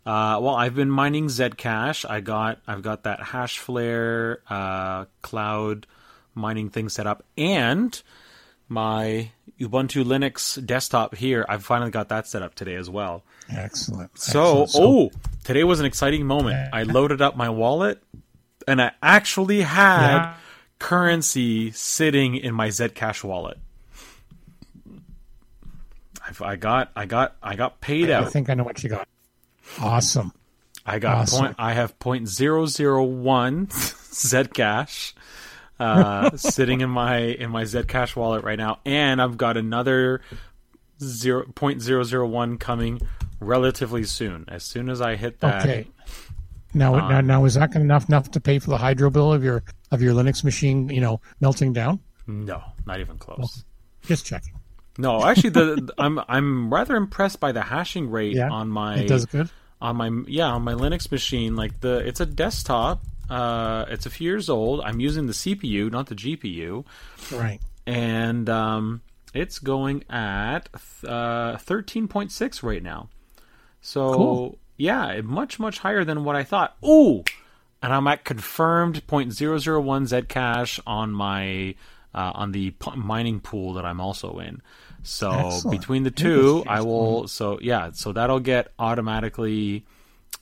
Uh, 0.06 0.40
well, 0.42 0.56
I've 0.56 0.74
been 0.76 0.90
mining 0.90 1.28
Zcash. 1.28 2.10
I 2.10 2.22
got 2.22 2.60
I've 2.68 2.82
got 2.82 3.04
that 3.04 3.20
HashFlare 3.20 4.38
uh, 4.50 5.06
cloud 5.22 5.86
mining 6.34 6.70
thing 6.70 6.90
set 6.90 7.06
up, 7.06 7.24
and 7.38 8.02
my 8.68 9.30
Ubuntu 9.60 10.04
Linux 10.04 10.64
desktop 10.66 11.14
here. 11.16 11.46
I've 11.48 11.64
finally 11.64 11.92
got 11.92 12.10
that 12.10 12.26
set 12.26 12.42
up 12.42 12.56
today 12.56 12.76
as 12.76 12.90
well. 12.90 13.24
excellent? 13.56 14.18
So, 14.18 14.64
excellent. 14.64 15.14
oh, 15.16 15.20
today 15.44 15.64
was 15.64 15.80
an 15.80 15.86
exciting 15.86 16.26
moment. 16.26 16.70
I 16.74 16.82
loaded 16.84 17.22
up 17.22 17.36
my 17.38 17.50
wallet, 17.50 18.02
and 18.68 18.82
I 18.82 18.94
actually 19.04 19.62
had 19.62 20.18
Yeah. 20.18 20.34
currency 20.80 21.70
sitting 21.72 22.38
in 22.38 22.56
my 22.56 22.70
Zcash 22.70 23.24
wallet. 23.24 23.60
I've, 26.28 26.42
I 26.42 26.56
got 26.56 26.92
I 26.96 27.06
got 27.06 27.36
I 27.44 27.56
got 27.56 27.82
paid 27.82 28.10
I 28.10 28.14
out. 28.14 28.28
I 28.28 28.30
think 28.30 28.50
I 28.50 28.54
know 28.56 28.64
what 28.64 28.82
you 28.84 28.90
got. 28.90 29.08
Awesome. 29.80 30.34
I 30.86 31.00
got 31.00 31.18
Awesome. 31.18 31.46
point. 31.46 31.56
I 31.60 31.74
have 31.74 31.98
point 32.00 32.28
zero 32.28 32.66
zero 32.66 33.04
one 33.04 33.68
Zcash 34.22 35.14
uh, 35.80 36.32
sitting 36.38 36.82
in 36.82 36.90
my 36.90 37.18
in 37.18 37.50
my 37.52 37.64
Zcash 37.64 38.16
wallet 38.16 38.44
right 38.44 38.58
now, 38.58 38.80
and 38.86 39.22
I've 39.22 39.38
got 39.38 39.58
another 39.58 40.22
zero 41.02 41.46
point 41.56 41.82
zero 41.82 42.04
zero 42.04 42.28
one 42.28 42.58
coming 42.58 43.02
relatively 43.40 44.04
soon. 44.04 44.46
As 44.48 44.64
soon 44.64 44.90
as 44.90 45.02
I 45.02 45.16
hit 45.16 45.40
that, 45.40 45.62
Okay. 45.64 45.88
Now, 46.74 46.96
Uh, 46.96 47.10
now, 47.10 47.22
now, 47.22 47.46
is 47.46 47.56
that 47.56 47.76
enough 47.76 48.08
enough 48.08 48.32
to 48.32 48.40
pay 48.40 48.58
for 48.60 48.70
the 48.70 48.78
hydro 48.78 49.10
bill 49.10 49.34
of 49.34 49.44
your 49.44 49.64
of 49.92 50.02
your 50.02 50.14
Linux 50.14 50.44
machine? 50.44 50.90
You 50.90 51.02
know, 51.02 51.22
melting 51.42 51.74
down. 51.74 52.00
no, 52.28 52.62
not 52.86 53.00
even 53.02 53.18
close. 53.18 53.64
Just 54.06 54.26
checking. 54.26 54.54
No, 54.98 55.24
actually, 55.26 55.50
the 55.52 55.90
I'm 55.98 56.20
I'm 56.30 56.74
rather 56.74 56.96
impressed 56.96 57.40
by 57.40 57.52
the 57.52 57.62
hashing 57.62 58.10
rate 58.10 58.36
Yeah, 58.36 58.50
on 58.50 58.70
my 58.70 59.00
it 59.00 59.08
does 59.08 59.26
good. 59.26 59.50
On 59.82 59.96
my 59.98 60.10
yeah 60.28 60.48
on 60.48 60.64
my 60.64 60.74
Linux 60.74 61.12
machine. 61.12 61.56
Like 61.56 61.80
the 61.82 61.98
it's 61.98 62.20
a 62.20 62.26
desktop. 62.26 63.04
Uh, 63.30 63.86
it's 63.90 64.06
a 64.06 64.10
few 64.10 64.30
years 64.30 64.50
old. 64.50 64.82
I'm 64.82 65.00
using 65.00 65.26
the 65.28 65.34
CPU, 65.34 65.90
not 65.92 66.08
the 66.08 66.16
GPU. 66.16 66.86
Right. 67.32 67.60
and 67.88 68.50
um, 68.50 69.02
it's 69.34 69.60
going 69.60 70.04
at 70.10 70.68
uh, 71.08 71.56
13.6 71.56 72.62
right 72.64 72.84
now. 72.84 73.08
So 73.82 74.14
Cool. 74.14 74.58
yeah, 74.78 75.22
much 75.22 75.60
much 75.60 75.80
higher 75.80 76.04
than 76.04 76.24
what 76.26 76.36
I 76.36 76.44
thought. 76.44 76.76
Ooh, 76.86 77.24
and 77.82 77.94
I'm 77.94 78.06
at 78.08 78.26
confirmed 78.26 79.06
0.001 79.08 80.26
Zcash 80.26 80.80
on 80.86 81.12
my 81.12 81.76
uh, 82.14 82.32
on 82.36 82.52
the 82.52 82.72
p- 82.72 82.92
mining 82.98 83.40
pool 83.40 83.74
that 83.76 83.86
I'm 83.86 84.02
also 84.02 84.40
in. 84.40 84.62
So 85.04 85.32
Excellent. 85.32 85.80
between 85.80 86.04
the 86.04 86.12
two, 86.12 86.64
I 86.68 86.82
will. 86.82 87.28
So 87.28 87.60
yeah, 87.62 87.92
so 87.94 88.12
that'll 88.14 88.40
get 88.40 88.72
automatically 88.78 89.86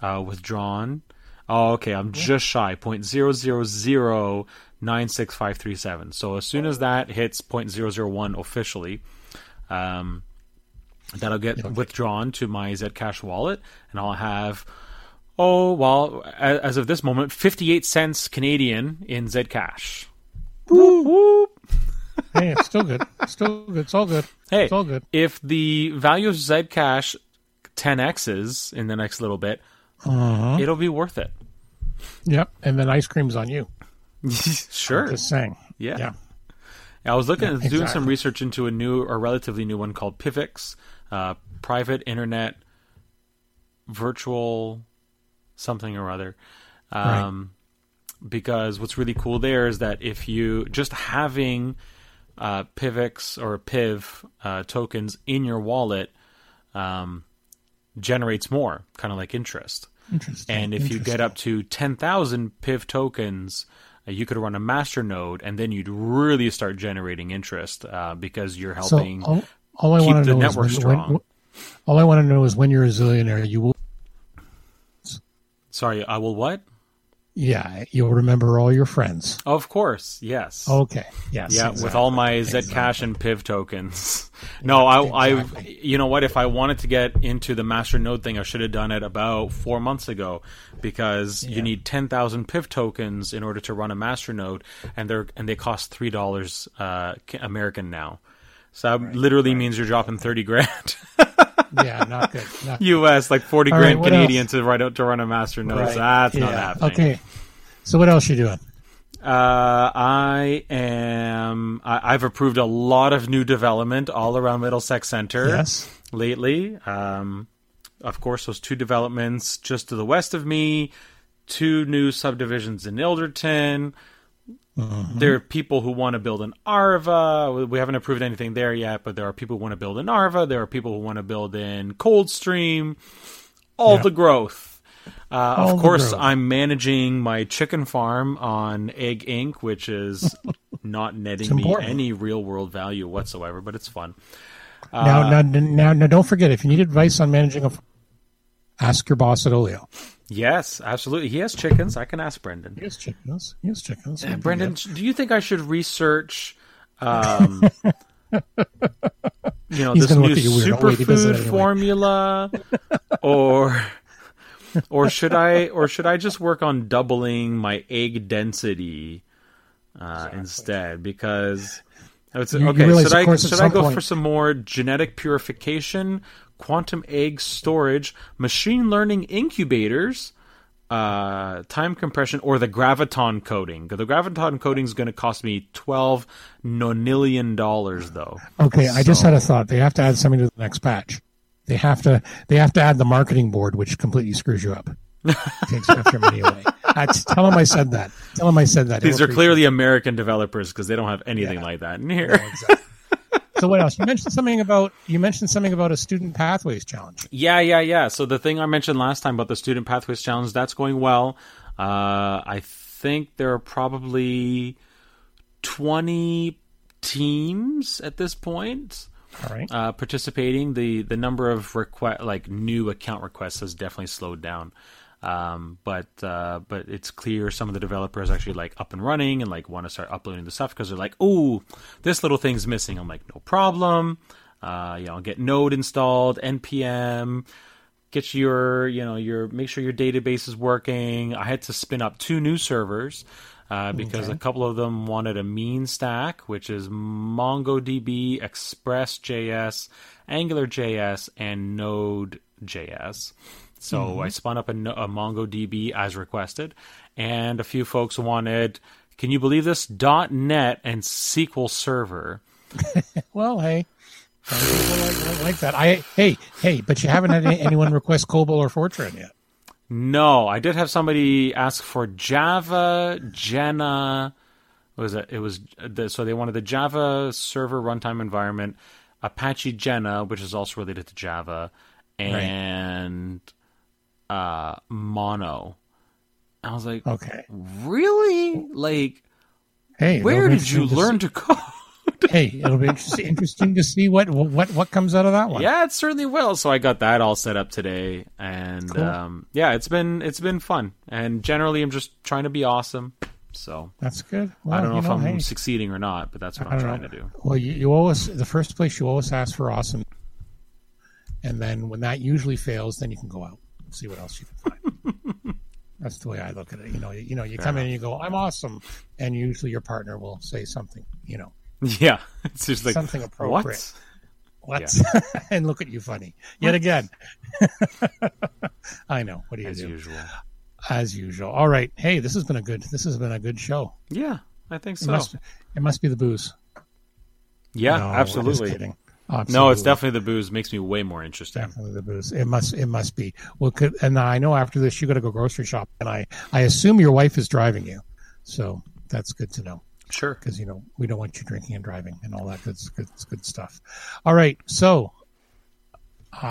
uh, 0.02 0.22
withdrawn. 0.26 1.02
Oh, 1.48 1.74
okay. 1.74 1.94
I'm 1.94 2.12
just 2.12 2.46
shy. 2.46 2.76
Point 2.76 3.06
zero 3.06 3.32
zero 3.32 3.64
zero 3.64 4.48
nine 4.82 5.08
six 5.08 5.34
five 5.34 5.58
three 5.58 5.76
seven. 5.76 6.12
So 6.12 6.36
as 6.38 6.46
soon 6.46 6.66
as 6.66 6.80
that 6.80 7.10
hits 7.10 7.42
point 7.42 7.72
zero 7.72 7.90
zero 7.90 8.10
one 8.10 8.36
officially, 8.36 9.02
um, 9.70 10.24
that'll 11.16 11.40
get 11.40 11.72
withdrawn 11.72 12.32
to 12.34 12.48
my 12.48 12.72
Zcash 12.74 13.24
wallet, 13.24 13.62
and 13.92 14.00
I'll 14.00 14.14
have. 14.14 14.66
Oh 15.42 15.72
well, 15.72 16.22
as 16.38 16.76
of 16.76 16.88
this 16.88 17.02
moment, 17.02 17.32
fifty-eight 17.32 17.86
cents 17.86 18.28
Canadian 18.28 19.06
in 19.08 19.28
Zcash. 19.28 20.06
Hey, 22.34 22.50
it's 22.52 22.66
still 22.66 22.84
good. 22.84 23.02
It's 23.22 23.32
Still 23.34 23.66
good. 23.66 23.78
It's 23.78 23.94
all 23.94 24.06
good. 24.06 24.26
Hey, 24.50 24.64
It's 24.66 24.72
all 24.74 24.84
good. 24.84 25.04
if 25.12 25.40
the 25.42 25.92
value 25.92 26.30
of 26.30 26.36
Zcash 26.36 27.16
10x's 27.76 28.74
in 28.74 28.88
the 28.88 28.96
next 28.96 29.22
little 29.22 29.38
bit, 29.38 29.62
Uh-huh. 30.06 30.58
it'll 30.60 30.76
be 30.76 30.90
worth 30.90 31.18
it. 31.18 31.32
Yep. 32.26 32.52
And 32.64 32.78
then 32.80 32.90
ice 32.90 33.08
cream's 33.08 33.36
on 33.36 33.50
you. 33.50 33.68
Sure. 34.30 35.08
Just 35.08 35.30
saying. 35.30 35.56
Yeah. 35.78 35.98
Yeah. 35.98 36.12
I 37.06 37.16
was 37.16 37.28
looking 37.30 37.58
doing 37.60 37.88
some 37.88 38.06
research 38.06 38.42
into 38.42 38.68
a 38.68 38.72
new 38.72 39.04
or 39.04 39.18
relatively 39.20 39.64
new 39.66 39.78
one 39.78 39.94
called 39.94 40.18
Pivix, 40.20 40.76
uh, 41.12 41.36
private 41.62 42.04
internet 42.06 42.56
virtual 43.88 44.82
something 45.56 45.98
or 45.98 46.10
other. 46.12 46.36
Um, 46.92 47.52
Because 48.28 48.80
what's 48.82 48.98
really 48.98 49.14
cool 49.14 49.40
there 49.40 49.68
is 49.68 49.80
that 49.80 50.02
if 50.02 50.28
you 50.28 50.66
just 50.66 50.92
having 50.92 51.78
uh, 52.40 52.64
Pivx 52.76 53.42
or 53.42 53.60
Piv 53.60 54.26
uh, 54.44 54.64
tokens 54.64 55.18
in 55.28 55.44
your 55.44 55.60
wallet 55.60 56.12
um, 56.74 57.26
generates 58.00 58.50
more, 58.50 58.84
kind 58.98 59.12
of 59.12 59.18
like 59.18 59.36
interest. 59.36 59.88
Interesting. 60.12 60.56
And 60.56 60.74
if 60.74 60.90
you 60.90 61.00
get 61.00 61.22
up 61.22 61.36
to 61.36 61.62
10,000 61.62 62.52
PIV 62.62 62.88
tokens, 62.88 63.66
uh, 64.08 64.12
you 64.12 64.26
could 64.26 64.38
run 64.38 64.56
a 64.56 64.60
master 64.60 65.04
node 65.04 65.44
and 65.44 65.60
then 65.60 65.72
you'd 65.72 65.90
really 65.90 66.50
start 66.50 66.78
generating 66.78 67.30
interest 67.32 67.86
uh, 67.86 68.16
because 68.16 68.58
you're 68.58 68.76
so 68.82 68.98
helping. 68.98 69.24
all, 69.24 69.44
all 69.76 69.94
I 69.94 70.00
keep 70.00 70.08
want 70.08 70.26
the 70.26 70.32
to 70.32 70.40
know 70.40 70.48
network 70.48 70.68
is 70.68 70.74
when, 70.74 70.82
strong. 70.82 71.14
when, 71.14 71.22
all 71.86 72.00
I 72.00 72.04
want 72.06 72.26
to 72.26 72.34
know 72.34 72.44
is 72.46 72.56
when 72.56 72.72
you're 72.72 72.86
a 72.86 72.88
zillionaire, 72.88 73.48
you 73.48 73.62
will 73.62 73.76
Sorry, 75.72 76.04
I 76.04 76.18
will 76.18 76.36
what? 76.36 76.62
Yeah, 77.36 77.86
you'll 77.92 78.14
remember 78.14 78.60
all 78.60 78.72
your 78.72 78.86
friends. 78.86 79.38
Of 79.46 79.70
course, 79.70 80.20
yes. 80.22 80.68
Okay. 80.68 81.06
Yes. 81.32 81.56
yeah, 81.56 81.70
with 81.70 81.96
all 81.96 82.12
my 82.12 82.32
Exactly. 82.34 82.74
Zcash 82.74 83.02
and 83.02 83.18
PIV 83.18 83.44
tokens. 83.44 84.30
no, 84.64 84.88
I, 84.88 85.30
exactly. 85.30 85.78
I, 85.80 85.80
you 85.82 85.98
know 85.98 86.08
what? 86.08 86.24
If 86.24 86.36
I 86.36 86.48
wanted 86.48 86.80
to 86.80 86.88
get 86.88 87.24
into 87.24 87.56
the 87.56 87.64
master 87.64 87.98
node 87.98 88.24
thing, 88.24 88.38
I 88.38 88.44
should 88.44 88.62
have 88.62 88.72
done 88.72 88.92
it 88.92 89.04
about 89.04 89.54
four 89.54 89.80
months 89.80 90.10
ago 90.10 90.42
because 90.82 91.44
you 91.44 91.62
need 91.62 91.86
ten 91.86 92.08
thousand 92.08 92.48
PIV 92.48 92.68
tokens 92.68 93.34
in 93.34 93.44
order 93.44 93.60
to 93.62 93.74
run 93.74 93.92
a 93.92 93.96
master 93.96 94.34
node, 94.34 94.64
and 94.98 95.10
they're 95.10 95.28
and 95.38 95.48
they 95.48 95.56
cost 95.56 95.92
three 95.92 96.10
dollars 96.10 96.68
uh, 96.78 97.16
American 97.40 97.90
now. 97.90 98.20
So 98.72 98.98
that 98.98 99.16
literally 99.16 99.56
means 99.56 99.78
you're 99.78 99.88
dropping 99.88 100.18
thirty 100.18 100.44
grand 100.44 100.96
Yeah, 101.84 102.06
not 102.10 102.32
good. 102.32 102.46
Not 102.66 102.82
U.S. 102.82 103.30
like 103.32 103.42
forty 103.44 103.72
All 103.72 103.78
right, 103.80 103.86
grand 103.88 104.00
what 104.00 104.10
Canadian 104.12 104.48
to 104.48 104.64
write 104.64 104.82
out 104.82 104.96
to 104.96 105.04
run 105.04 105.20
a 105.20 105.28
master 105.28 105.64
node. 105.64 105.80
Right. 105.80 105.96
That's 105.96 106.36
not 106.36 106.54
happening. 106.54 106.92
Okay. 106.92 107.20
So 107.84 107.98
what 108.00 108.10
else 108.10 108.28
you 108.30 108.36
doing? 108.36 108.60
Uh, 109.22 109.92
I 109.96 110.64
am. 110.70 111.82
I, 111.84 112.14
I've 112.14 112.24
approved 112.24 112.58
a 112.58 112.66
lot 112.66 113.12
of 113.14 113.28
new 113.30 113.44
development 113.44 114.10
all 114.10 114.38
around 114.38 114.62
Middlesex 114.62 115.10
Centre 115.10 115.48
Yes. 115.48 115.90
lately. 116.12 116.78
Um, 116.86 117.48
of 118.02 118.22
course, 118.22 118.46
those 118.46 118.60
two 118.62 118.76
developments 118.76 119.58
just 119.58 119.90
to 119.90 119.96
the 119.96 120.06
west 120.06 120.34
of 120.34 120.46
me, 120.46 120.92
two 121.48 121.84
new 121.86 122.12
subdivisions 122.12 122.86
in 122.86 122.96
Ilderton. 122.96 123.94
There 125.16 125.36
are 125.36 125.40
people 125.40 125.82
who 125.82 125.92
want 125.92 126.14
to 126.14 126.20
build 126.20 126.42
an 126.42 126.54
Arva. 126.66 127.66
We 127.70 127.80
haven't 127.80 127.96
approved 127.96 128.22
anything 128.22 128.54
there 128.54 128.74
yet, 128.74 129.04
but 129.04 129.16
there 129.16 129.28
are 129.28 129.34
people 129.34 129.58
who 129.58 129.62
want 129.62 129.72
to 129.74 129.78
build 129.78 129.98
an 129.98 130.10
Arva. 130.10 130.46
There 130.46 130.62
are 130.62 130.68
people 130.68 130.94
who 130.94 131.00
want 131.00 131.18
to 131.18 131.24
build 131.24 131.56
in 131.56 131.94
Coldstream. 131.96 132.96
All 133.78 133.96
Yeah. 133.96 134.02
the 134.04 134.12
growth. 134.12 134.82
Uh, 135.32 135.36
All 135.58 135.76
of 135.76 135.82
course, 135.82 136.10
growth. 136.10 136.22
I'm 136.22 136.48
managing 136.48 137.20
my 137.20 137.44
chicken 137.44 137.86
farm 137.86 138.38
on 138.38 138.92
Egg 138.96 139.26
Inc., 139.28 139.56
which 139.58 139.88
is 139.90 140.36
not 140.84 141.16
netting 141.16 141.56
me 141.56 141.76
any 141.82 142.14
real 142.14 142.44
world 142.44 142.72
value 142.72 143.08
whatsoever, 143.08 143.62
but 143.62 143.76
it's 143.76 143.88
fun. 143.88 144.16
now, 144.94 145.22
Uh, 145.22 145.42
now, 145.42 145.60
now, 145.60 145.94
now, 145.94 146.08
don't 146.08 146.26
forget 146.28 146.52
if 146.52 146.64
you 146.64 146.70
need 146.70 146.80
advice 146.80 147.20
on 147.20 147.32
managing 147.32 147.64
a, 147.66 147.72
ask 148.80 149.08
your 149.10 149.16
boss 149.16 149.46
at 149.46 149.54
Olio. 149.54 149.88
Yes, 150.30 150.80
absolutely. 150.84 151.30
He 151.30 151.40
has 151.40 151.56
chickens. 151.56 151.98
I 151.98 152.06
can 152.06 152.20
ask 152.20 152.42
Brendan. 152.42 152.76
He 152.78 152.84
has 152.84 152.98
chickens. 152.98 153.56
He 153.62 153.68
has 153.70 153.82
chickens. 153.82 154.24
Uh, 154.24 154.36
Brendan, 154.38 154.74
do 154.74 155.04
you 155.04 155.12
think 155.14 155.32
I 155.32 155.40
should 155.40 155.62
research, 155.62 156.56
um, 157.02 157.64
you 158.32 159.84
know, 159.84 159.94
He's 159.94 160.04
this 160.08 160.08
gonna 160.14 160.22
new 160.22 160.28
look 160.30 160.38
at 160.38 160.44
you 160.44 160.56
weird. 160.56 160.84
Wait, 160.84 160.98
he 161.00 161.06
does 161.06 161.26
it 161.26 161.36
superfood 161.36 161.36
anyway. 161.36 161.50
formula, 161.50 162.52
or 163.22 163.82
or 164.90 165.10
should 165.10 165.34
I 165.34 165.68
or 165.70 165.88
should 165.88 166.06
I 166.06 166.18
just 166.18 166.40
work 166.40 166.62
on 166.62 166.88
doubling 166.88 167.58
my 167.58 167.84
egg 167.90 168.28
density 168.28 169.24
uh, 170.00 170.30
instead? 170.34 171.02
Because 171.02 171.82
I 172.34 172.40
would 172.40 172.50
say, 172.50 172.60
You- 172.60 172.66
you 172.66 172.70
okay, 172.72 172.86
realize, 172.86 173.06
should 173.06 173.14
I 173.16 173.36
should 173.36 173.60
I 173.62 173.70
go 173.70 173.82
point- 173.82 173.96
for 173.96 174.02
some 174.02 174.20
more 174.20 174.54
genetic 174.54 175.16
purification, 175.16 176.22
quantum 176.60 177.04
egg 177.08 177.42
storage, 177.42 178.14
machine 178.38 178.90
learning 178.92 179.24
incubators? 179.24 180.34
uh, 180.92 181.62
time 181.70 181.94
compression 181.94 182.40
or 182.40 182.58
the 182.58 182.68
graviton 182.68 183.44
coding. 183.46 183.88
The 183.90 184.06
graviton 184.08 184.60
coding 184.60 184.86
is 184.86 184.96
going 184.96 185.06
to 185.06 185.14
cost 185.14 185.44
me 185.44 185.70
twelve 185.74 186.26
nonillion 186.66 187.56
dollars, 187.56 188.10
though. 188.10 188.38
Okay, 188.60 188.88
I 188.88 189.04
just 189.04 189.22
had 189.22 189.36
a 189.36 189.40
thought. 189.40 189.68
They 189.68 189.78
have 189.78 189.94
to 189.96 190.02
add 190.02 190.18
something 190.18 190.40
to 190.40 190.46
the 190.46 190.52
next 190.58 190.80
patch. 190.80 191.22
They 191.68 191.76
have 191.76 192.02
to. 192.04 192.24
They 192.48 192.56
have 192.56 192.74
to 192.74 192.82
add 192.82 192.98
the 192.98 193.06
marketing 193.06 193.52
board, 193.52 193.76
which 193.76 194.00
completely 194.00 194.34
screws 194.34 194.64
you 194.64 194.74
up. 194.74 194.90
Takes 195.68 195.88
half 195.88 196.12
your 196.12 196.22
money 196.22 196.40
away. 196.40 196.64
That's, 196.96 197.24
tell 197.24 197.44
them 197.44 197.54
I 197.54 197.66
said 197.66 197.92
that. 197.92 198.10
Tell 198.36 198.48
them 198.48 198.58
I 198.58 198.64
said 198.64 198.88
that. 198.88 199.02
These 199.04 199.22
are 199.22 199.28
clearly 199.28 199.66
American 199.66 200.16
developers 200.16 200.70
because 200.74 200.88
they 200.88 200.96
don't 200.96 201.10
have 201.10 201.22
anything 201.28 201.60
Yeah. 201.60 201.66
like 201.66 201.80
that 201.82 202.00
in 202.00 202.10
here. 202.10 202.32
appreciate 202.34 202.70
it. 202.70 202.80
So 203.60 203.68
what 203.68 203.82
else? 203.82 203.98
You 204.00 204.06
mentioned 204.06 204.34
something 204.34 204.60
about 204.60 204.94
you 205.08 205.20
mentioned 205.20 205.50
something 205.50 205.74
about 205.74 205.92
a 205.92 205.98
student 205.98 206.36
pathways 206.36 206.86
challenge. 206.86 207.28
Yeah, 207.32 207.60
yeah, 207.60 207.80
yeah. 207.80 208.08
So 208.08 208.26
the 208.26 208.40
thing 208.40 208.60
I 208.60 208.66
mentioned 208.66 208.98
last 208.98 209.22
time 209.22 209.36
about 209.36 209.48
the 209.48 209.56
Student 209.56 209.86
Pathways 209.86 210.22
Challenge, 210.22 210.54
that's 210.54 210.74
going 210.74 211.00
well. 211.00 211.38
Uh, 211.78 212.42
I 212.46 212.62
think 212.64 213.36
there 213.38 213.54
are 213.54 213.60
probably 213.60 214.78
20 215.62 216.60
teams 217.02 218.02
at 218.02 218.18
this 218.18 218.36
point 218.36 219.08
All 219.44 219.56
right. 219.56 219.72
uh, 219.72 219.92
participating. 219.94 220.74
The 220.74 221.04
the 221.04 221.18
number 221.18 221.50
of 221.50 221.76
request 221.76 222.22
like 222.22 222.50
new 222.50 222.90
account 222.90 223.24
requests 223.24 223.62
has 223.62 223.74
definitely 223.74 224.08
slowed 224.08 224.42
down. 224.42 224.74
Um, 225.22 225.78
but 225.84 226.08
uh, 226.24 226.62
but 226.68 226.88
it's 226.88 227.12
clear 227.12 227.52
some 227.52 227.68
of 227.68 227.74
the 227.74 227.80
developers 227.80 228.32
actually 228.32 228.54
like 228.54 228.74
up 228.78 228.94
and 228.94 229.04
running 229.04 229.42
and 229.42 229.52
like 229.52 229.68
want 229.68 229.86
to 229.86 229.90
start 229.90 230.10
uploading 230.12 230.46
the 230.46 230.52
stuff 230.52 230.74
because 230.74 230.90
they're 230.90 230.98
like, 230.98 231.16
oh, 231.20 231.62
this 232.04 232.24
little 232.24 232.38
thing's 232.38 232.66
missing. 232.66 232.98
I'm 232.98 233.08
like, 233.08 233.22
no 233.34 233.42
problem. 233.44 234.18
Uh, 234.62 234.98
you 235.00 235.08
know, 235.08 235.20
get 235.20 235.40
Node 235.40 235.74
installed, 235.74 236.40
npm, 236.42 237.46
get 238.12 238.34
your 238.34 238.88
you 238.88 239.04
know 239.04 239.16
your 239.18 239.48
make 239.50 239.68
sure 239.68 239.84
your 239.84 239.94
database 239.94 240.48
is 240.48 240.56
working. 240.56 241.36
I 241.36 241.44
had 241.44 241.64
to 241.64 241.74
spin 241.74 242.02
up 242.02 242.18
two 242.18 242.40
new 242.40 242.58
servers. 242.58 243.26
Uh, 243.72 243.92
because 243.92 244.30
a 244.30 244.36
couple 244.36 244.66
of 244.66 244.76
them 244.76 245.06
wanted 245.06 245.38
a 245.38 245.44
mean 245.44 245.86
stack, 245.86 246.42
which 246.50 246.72
is 246.72 246.90
MongoDB, 246.90 248.42
Express.js, 248.42 249.90
AngularJS, 250.28 251.30
and 251.38 251.78
Node.js. 251.78 253.34
So 253.80 254.20
I 254.20 254.28
mm-hmm. 254.28 254.30
spun 254.30 254.58
up 254.58 254.70
a, 254.70 254.74
a 254.74 255.08
MongoDB 255.08 255.92
as 255.92 256.16
requested, 256.16 256.76
and 257.18 257.60
a 257.60 257.64
few 257.64 257.86
folks 257.86 258.20
wanted, 258.20 258.80
can 259.18 259.32
you 259.32 259.40
believe 259.40 259.64
this? 259.64 259.90
.NET 259.90 260.82
and 260.84 261.02
SQL 261.02 261.70
Server. 261.70 262.42
Well, 263.34 263.60
hey, 263.60 263.86
like, 264.52 265.44
like 265.44 265.60
that. 265.60 265.74
I 265.76 266.04
hey 266.16 266.38
hey, 266.62 266.82
but 266.82 267.02
you 267.04 267.10
haven't 267.10 267.32
had 267.32 267.46
anyone 267.46 267.94
request 267.94 268.28
COBOL 268.28 268.50
or 268.50 268.70
Fortran 268.70 269.16
yet. 269.16 269.32
No, 269.90 270.48
I 270.48 270.60
did 270.60 270.76
have 270.76 270.90
somebody 270.90 271.54
ask 271.54 271.84
for 271.84 272.06
Java, 272.06 273.20
Jena. 273.32 274.36
What 274.96 275.04
was 275.04 275.14
it? 275.16 275.30
It 275.32 275.40
was 275.40 275.62
the, 275.84 276.10
so 276.10 276.26
they 276.26 276.34
wanted 276.34 276.52
the 276.52 276.62
Java 276.62 277.32
server 277.34 277.82
runtime 277.82 278.22
environment, 278.22 278.76
Apache 279.24 279.74
Jena, 279.74 280.26
which 280.26 280.42
is 280.42 280.54
also 280.54 280.82
related 280.82 281.08
to 281.08 281.16
Java, 281.16 281.72
and 282.18 283.42
uh, 284.30 284.76
Mono. 284.90 285.76
I 286.64 286.74
was 286.74 286.86
like, 286.86 287.06
Okay. 287.08 287.46
really? 287.50 288.68
Like, 288.74 289.24
Hey, 289.98 290.22
where 290.22 290.48
did 290.50 290.70
you 290.70 290.88
to 290.88 290.96
learn 290.96 291.16
see- 291.20 291.28
to 291.28 291.34
code? 291.34 291.58
Hey, 292.30 292.60
it'll 292.64 292.78
be 292.78 292.88
interesting, 292.88 293.76
to 293.76 293.84
see 293.84 294.10
what 294.10 294.30
what 294.30 294.70
what 294.72 294.92
comes 294.92 295.16
out 295.16 295.26
of 295.26 295.32
that 295.32 295.50
one. 295.50 295.62
yeah, 295.62 295.86
it 295.86 295.94
certainly 295.94 296.26
will. 296.26 296.56
So 296.58 296.70
I 296.70 296.78
got 296.78 297.00
that 297.00 297.22
all 297.22 297.36
set 297.36 297.56
up 297.56 297.70
today, 297.72 298.26
and 298.38 298.90
Cool. 298.94 299.04
um, 299.04 299.46
yeah, 299.54 299.72
it's 299.72 299.88
been 299.88 300.22
it's 300.22 300.40
been 300.42 300.60
fun. 300.60 300.92
And 301.08 301.44
generally, 301.44 301.82
I'm 301.82 301.92
just 301.92 302.22
trying 302.26 302.44
to 302.44 302.50
be 302.50 302.66
awesome. 302.66 303.14
So 303.54 303.92
That's 304.00 304.22
good. 304.22 304.52
Well, 304.66 304.78
I 304.78 304.82
don't 304.82 304.92
know 304.92 305.00
if 305.00 305.10
I'm 305.10 305.22
hey, 305.22 305.40
succeeding 305.40 305.92
or 305.92 305.98
not, 306.00 306.32
but 306.34 306.42
that's 306.42 306.60
what 306.60 306.68
I'm 306.68 306.80
trying 306.82 307.02
know. 307.04 307.08
to 307.08 307.16
do. 307.18 307.32
Well, 307.44 307.58
you, 307.58 307.72
you 307.72 307.94
always 307.94 308.28
the 308.28 308.46
first 308.46 308.76
place 308.76 309.00
you 309.00 309.08
always 309.08 309.32
ask 309.32 309.56
for 309.56 309.72
awesome, 309.72 310.04
and 311.44 311.62
then 311.62 311.88
when 311.90 312.02
that 312.02 312.20
usually 312.20 312.58
fails, 312.58 312.98
then 312.98 313.12
you 313.12 313.18
can 313.18 313.30
go 313.30 313.44
out 313.46 313.58
and 313.90 313.96
see 313.96 314.08
what 314.08 314.20
else 314.20 314.40
you 314.40 314.46
can 314.46 314.72
find. 314.72 315.56
That's 316.00 316.20
the 316.20 316.30
way 316.30 316.40
I 316.40 316.52
look 316.52 316.72
at 316.72 316.80
it. 316.80 316.92
You 316.92 317.00
know, 317.00 317.10
you, 317.12 317.22
you 317.22 317.36
know, 317.36 317.44
you 317.44 317.58
come 317.58 317.76
in 317.78 317.84
and 317.84 317.92
you 317.92 317.98
go, 318.00 318.20
"I'm 318.22 318.36
awesome," 318.36 318.80
and 319.18 319.36
usually 319.36 319.72
your 319.72 319.82
partner 319.82 320.18
will 320.20 320.40
say 320.42 320.64
something. 320.64 321.04
You 321.26 321.40
know, 321.40 321.52
Yeah, 321.82 322.20
it's 322.46 322.68
just 322.68 322.86
like 322.86 322.94
Something 322.94 323.24
appropriate. 323.24 323.94
What? 324.62 324.82
what? 324.82 325.02
and 325.52 325.66
look 325.68 325.82
at 325.82 325.88
you 325.90 326.00
funny 326.00 326.36
yet 326.60 326.76
again. 326.76 327.10
I 329.10 329.24
know. 329.24 329.44
What 329.50 329.58
do 329.58 329.64
you 329.64 329.70
As 329.70 329.78
do? 329.80 329.90
usual. 329.90 330.14
As 330.90 331.18
usual. 331.18 331.50
All 331.50 331.68
right. 331.68 331.92
Hey, 331.98 332.20
this 332.20 332.34
has 332.36 332.44
been 332.44 332.56
a 332.58 332.62
good. 332.62 332.84
This 332.92 333.04
has 333.04 333.18
been 333.18 333.32
a 333.34 333.40
good 333.40 333.60
show. 333.60 333.94
Yeah, 334.10 334.38
I 334.72 334.78
think 334.78 334.98
It 335.02 335.06
so. 335.06 335.12
must. 335.12 335.36
It 335.76 335.82
must 335.82 336.02
be 336.02 336.08
the 336.08 336.16
booze. 336.16 336.54
yeah, 337.74 337.98
No, 337.98 338.24
just 338.24 338.38
absolutely. 339.30 339.54
No, 339.54 339.70
it's 339.70 339.82
definitely 339.82 340.20
the 340.20 340.26
booze. 340.26 340.52
Makes 340.52 340.72
me 340.74 340.80
way 340.80 341.04
more 341.04 341.24
interesting. 341.24 341.62
Definitely 341.62 341.94
the 341.94 342.02
booze. 342.02 342.32
It 342.32 342.46
must. 342.46 342.74
It 342.74 342.88
must 342.88 343.16
be. 343.16 343.34
Well, 343.60 343.72
could, 343.72 343.96
and 344.02 344.18
I 344.18 344.38
know 344.40 344.56
after 344.56 344.80
this 344.80 345.02
you 345.02 345.08
got 345.08 345.14
to 345.16 345.22
go 345.22 345.32
grocery 345.32 345.66
shop, 345.66 345.90
and 346.00 346.10
I 346.10 346.26
I 346.52 346.62
assume 346.62 347.00
your 347.00 347.12
wife 347.12 347.38
is 347.38 347.48
driving 347.48 347.86
you, 347.86 348.02
so 348.44 348.82
that's 349.10 349.34
good 349.34 349.52
to 349.54 349.64
know 349.64 349.82
Sure. 350.12 350.36
because 350.36 350.60
you 350.60 350.66
know 350.66 350.84
we 350.98 351.08
don't 351.08 351.20
want 351.20 351.38
you 351.38 351.44
drinking 351.44 351.76
and 351.76 351.84
driving 351.84 352.20
and 352.24 352.34
all 352.34 352.46
that 352.48 352.64
good 352.64 352.78
good 352.96 353.08
good 353.30 353.46
stuff. 353.46 353.80
All 354.26 354.34
right, 354.34 354.58
so 354.66 355.12
uh, 356.34 356.46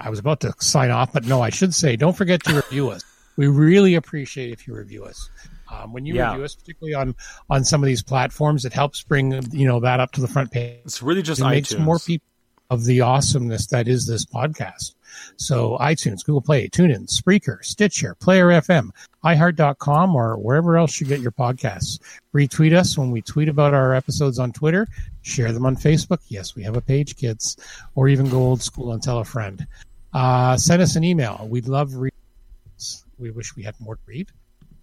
I 0.00 0.06
was 0.10 0.18
about 0.18 0.40
to 0.40 0.54
sign 0.58 0.90
off, 0.90 1.12
but 1.12 1.24
no, 1.26 1.40
I 1.42 1.50
should 1.50 1.74
say 1.74 1.96
don't 1.96 2.16
forget 2.16 2.42
to 2.44 2.54
review 2.54 2.90
us. 2.90 3.02
We 3.36 3.46
really 3.46 3.94
appreciate 3.94 4.50
if 4.52 4.66
you 4.66 4.74
review 4.74 5.04
us. 5.04 5.30
Um, 5.70 5.92
when 5.92 6.06
you 6.06 6.14
Yeah. 6.14 6.30
review 6.30 6.44
us, 6.44 6.54
particularly 6.54 6.94
on 6.94 7.14
on 7.50 7.64
some 7.64 7.82
of 7.82 7.86
these 7.86 8.02
platforms, 8.02 8.64
it 8.64 8.72
helps 8.72 9.02
bring 9.02 9.32
you 9.52 9.66
know 9.66 9.80
that 9.80 10.00
up 10.00 10.12
to 10.12 10.20
the 10.20 10.28
front 10.28 10.50
page 10.50 10.80
It's 10.84 11.02
really 11.02 11.22
just 11.22 11.40
it 11.40 11.44
iTunes. 11.44 11.50
makes 11.50 11.78
more 11.78 11.98
people 11.98 12.24
of 12.70 12.84
the 12.84 13.00
awesomeness 13.00 13.66
that 13.68 13.88
is 13.88 14.06
this 14.06 14.26
podcast. 14.26 14.94
So 15.36 15.78
iTunes, 15.80 16.22
Google 16.24 16.42
Play, 16.42 16.68
TuneIn, 16.68 17.08
Spreaker, 17.08 17.64
Stitcher, 17.64 18.14
Player 18.16 18.48
FM, 18.48 18.90
iHeart.com, 19.24 20.14
or 20.14 20.36
wherever 20.36 20.76
else 20.76 21.00
you 21.00 21.06
get 21.06 21.20
your 21.20 21.32
podcasts. 21.32 21.98
Retweet 22.34 22.74
us 22.76 22.98
when 22.98 23.10
we 23.10 23.22
tweet 23.22 23.48
about 23.48 23.72
our 23.72 23.94
episodes 23.94 24.38
on 24.38 24.52
Twitter. 24.52 24.86
Share 25.22 25.50
them 25.52 25.64
on 25.64 25.76
Facebook. 25.76 26.18
Yes, 26.28 26.54
we 26.54 26.62
have 26.62 26.76
a 26.76 26.82
page, 26.82 27.16
kids. 27.16 27.56
Or 27.94 28.06
even 28.08 28.28
go 28.28 28.38
old 28.38 28.60
school 28.62 28.92
and 28.92 29.02
tell 29.02 29.18
a 29.18 29.24
friend. 29.24 29.66
Uh, 30.12 30.56
send 30.58 30.82
us 30.82 30.94
an 30.94 31.04
email. 31.04 31.46
We'd 31.50 31.68
love 31.68 31.94
reads. 31.94 33.04
We 33.18 33.30
wish 33.30 33.56
we 33.56 33.62
had 33.62 33.74
more 33.80 33.96
to 33.96 34.02
read. 34.06 34.28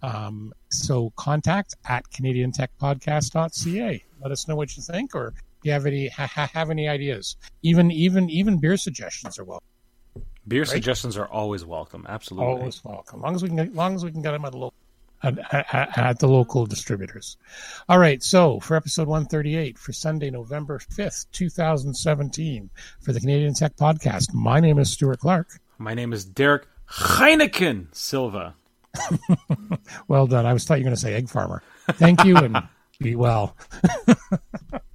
Um, 0.02 0.52
so 0.68 1.12
contact 1.16 1.74
at 1.88 2.04
CanadianTechPodcast.ca. 2.10 4.04
Let 4.20 4.32
us 4.32 4.48
know 4.48 4.56
what 4.56 4.76
you 4.76 4.82
think, 4.82 5.14
or 5.14 5.28
if 5.28 5.34
you 5.62 5.72
have 5.72 5.86
any 5.86 6.08
ha- 6.08 6.50
have 6.52 6.70
any 6.70 6.88
ideas. 6.88 7.36
Even 7.62 7.90
even 7.90 8.30
even 8.30 8.58
beer 8.58 8.76
suggestions 8.76 9.38
are 9.38 9.44
welcome. 9.44 9.66
Beer 10.48 10.60
right? 10.60 10.68
suggestions 10.68 11.16
are 11.16 11.26
always 11.26 11.64
welcome. 11.64 12.06
Absolutely, 12.08 12.46
always 12.46 12.84
welcome. 12.84 13.20
Long 13.20 13.34
as 13.34 13.42
we 13.42 13.48
can, 13.48 13.56
get, 13.56 13.74
long 13.74 13.94
as 13.94 14.04
we 14.04 14.12
can 14.12 14.22
get 14.22 14.32
them 14.32 14.44
at 14.44 14.52
the 14.52 14.58
local 14.58 14.74
at, 15.22 15.38
at, 15.52 15.98
at, 15.98 16.18
the 16.18 16.28
local 16.28 16.66
distributors. 16.66 17.36
All 17.88 17.98
right. 17.98 18.22
So 18.22 18.60
for 18.60 18.76
episode 18.76 19.08
138 19.08 19.78
for 19.78 19.92
Sunday, 19.92 20.30
November 20.30 20.78
5th, 20.78 21.26
2017, 21.32 22.70
for 23.00 23.12
the 23.12 23.20
Canadian 23.20 23.54
Tech 23.54 23.76
Podcast, 23.76 24.34
my 24.34 24.60
name 24.60 24.78
is 24.78 24.90
Stuart 24.90 25.20
Clark. 25.20 25.58
My 25.78 25.94
name 25.94 26.12
is 26.12 26.24
Derek 26.24 26.66
Heineken 26.88 27.94
Silva. 27.94 28.54
well 30.08 30.26
done. 30.26 30.46
I 30.46 30.52
was 30.52 30.64
thought 30.64 30.78
you 30.78 30.84
were 30.84 30.88
going 30.88 30.96
to 30.96 31.00
say 31.00 31.14
egg 31.14 31.28
farmer. 31.28 31.62
Thank 31.92 32.24
you 32.24 32.36
and 32.36 32.56
be 33.00 33.16
well. 33.16 33.56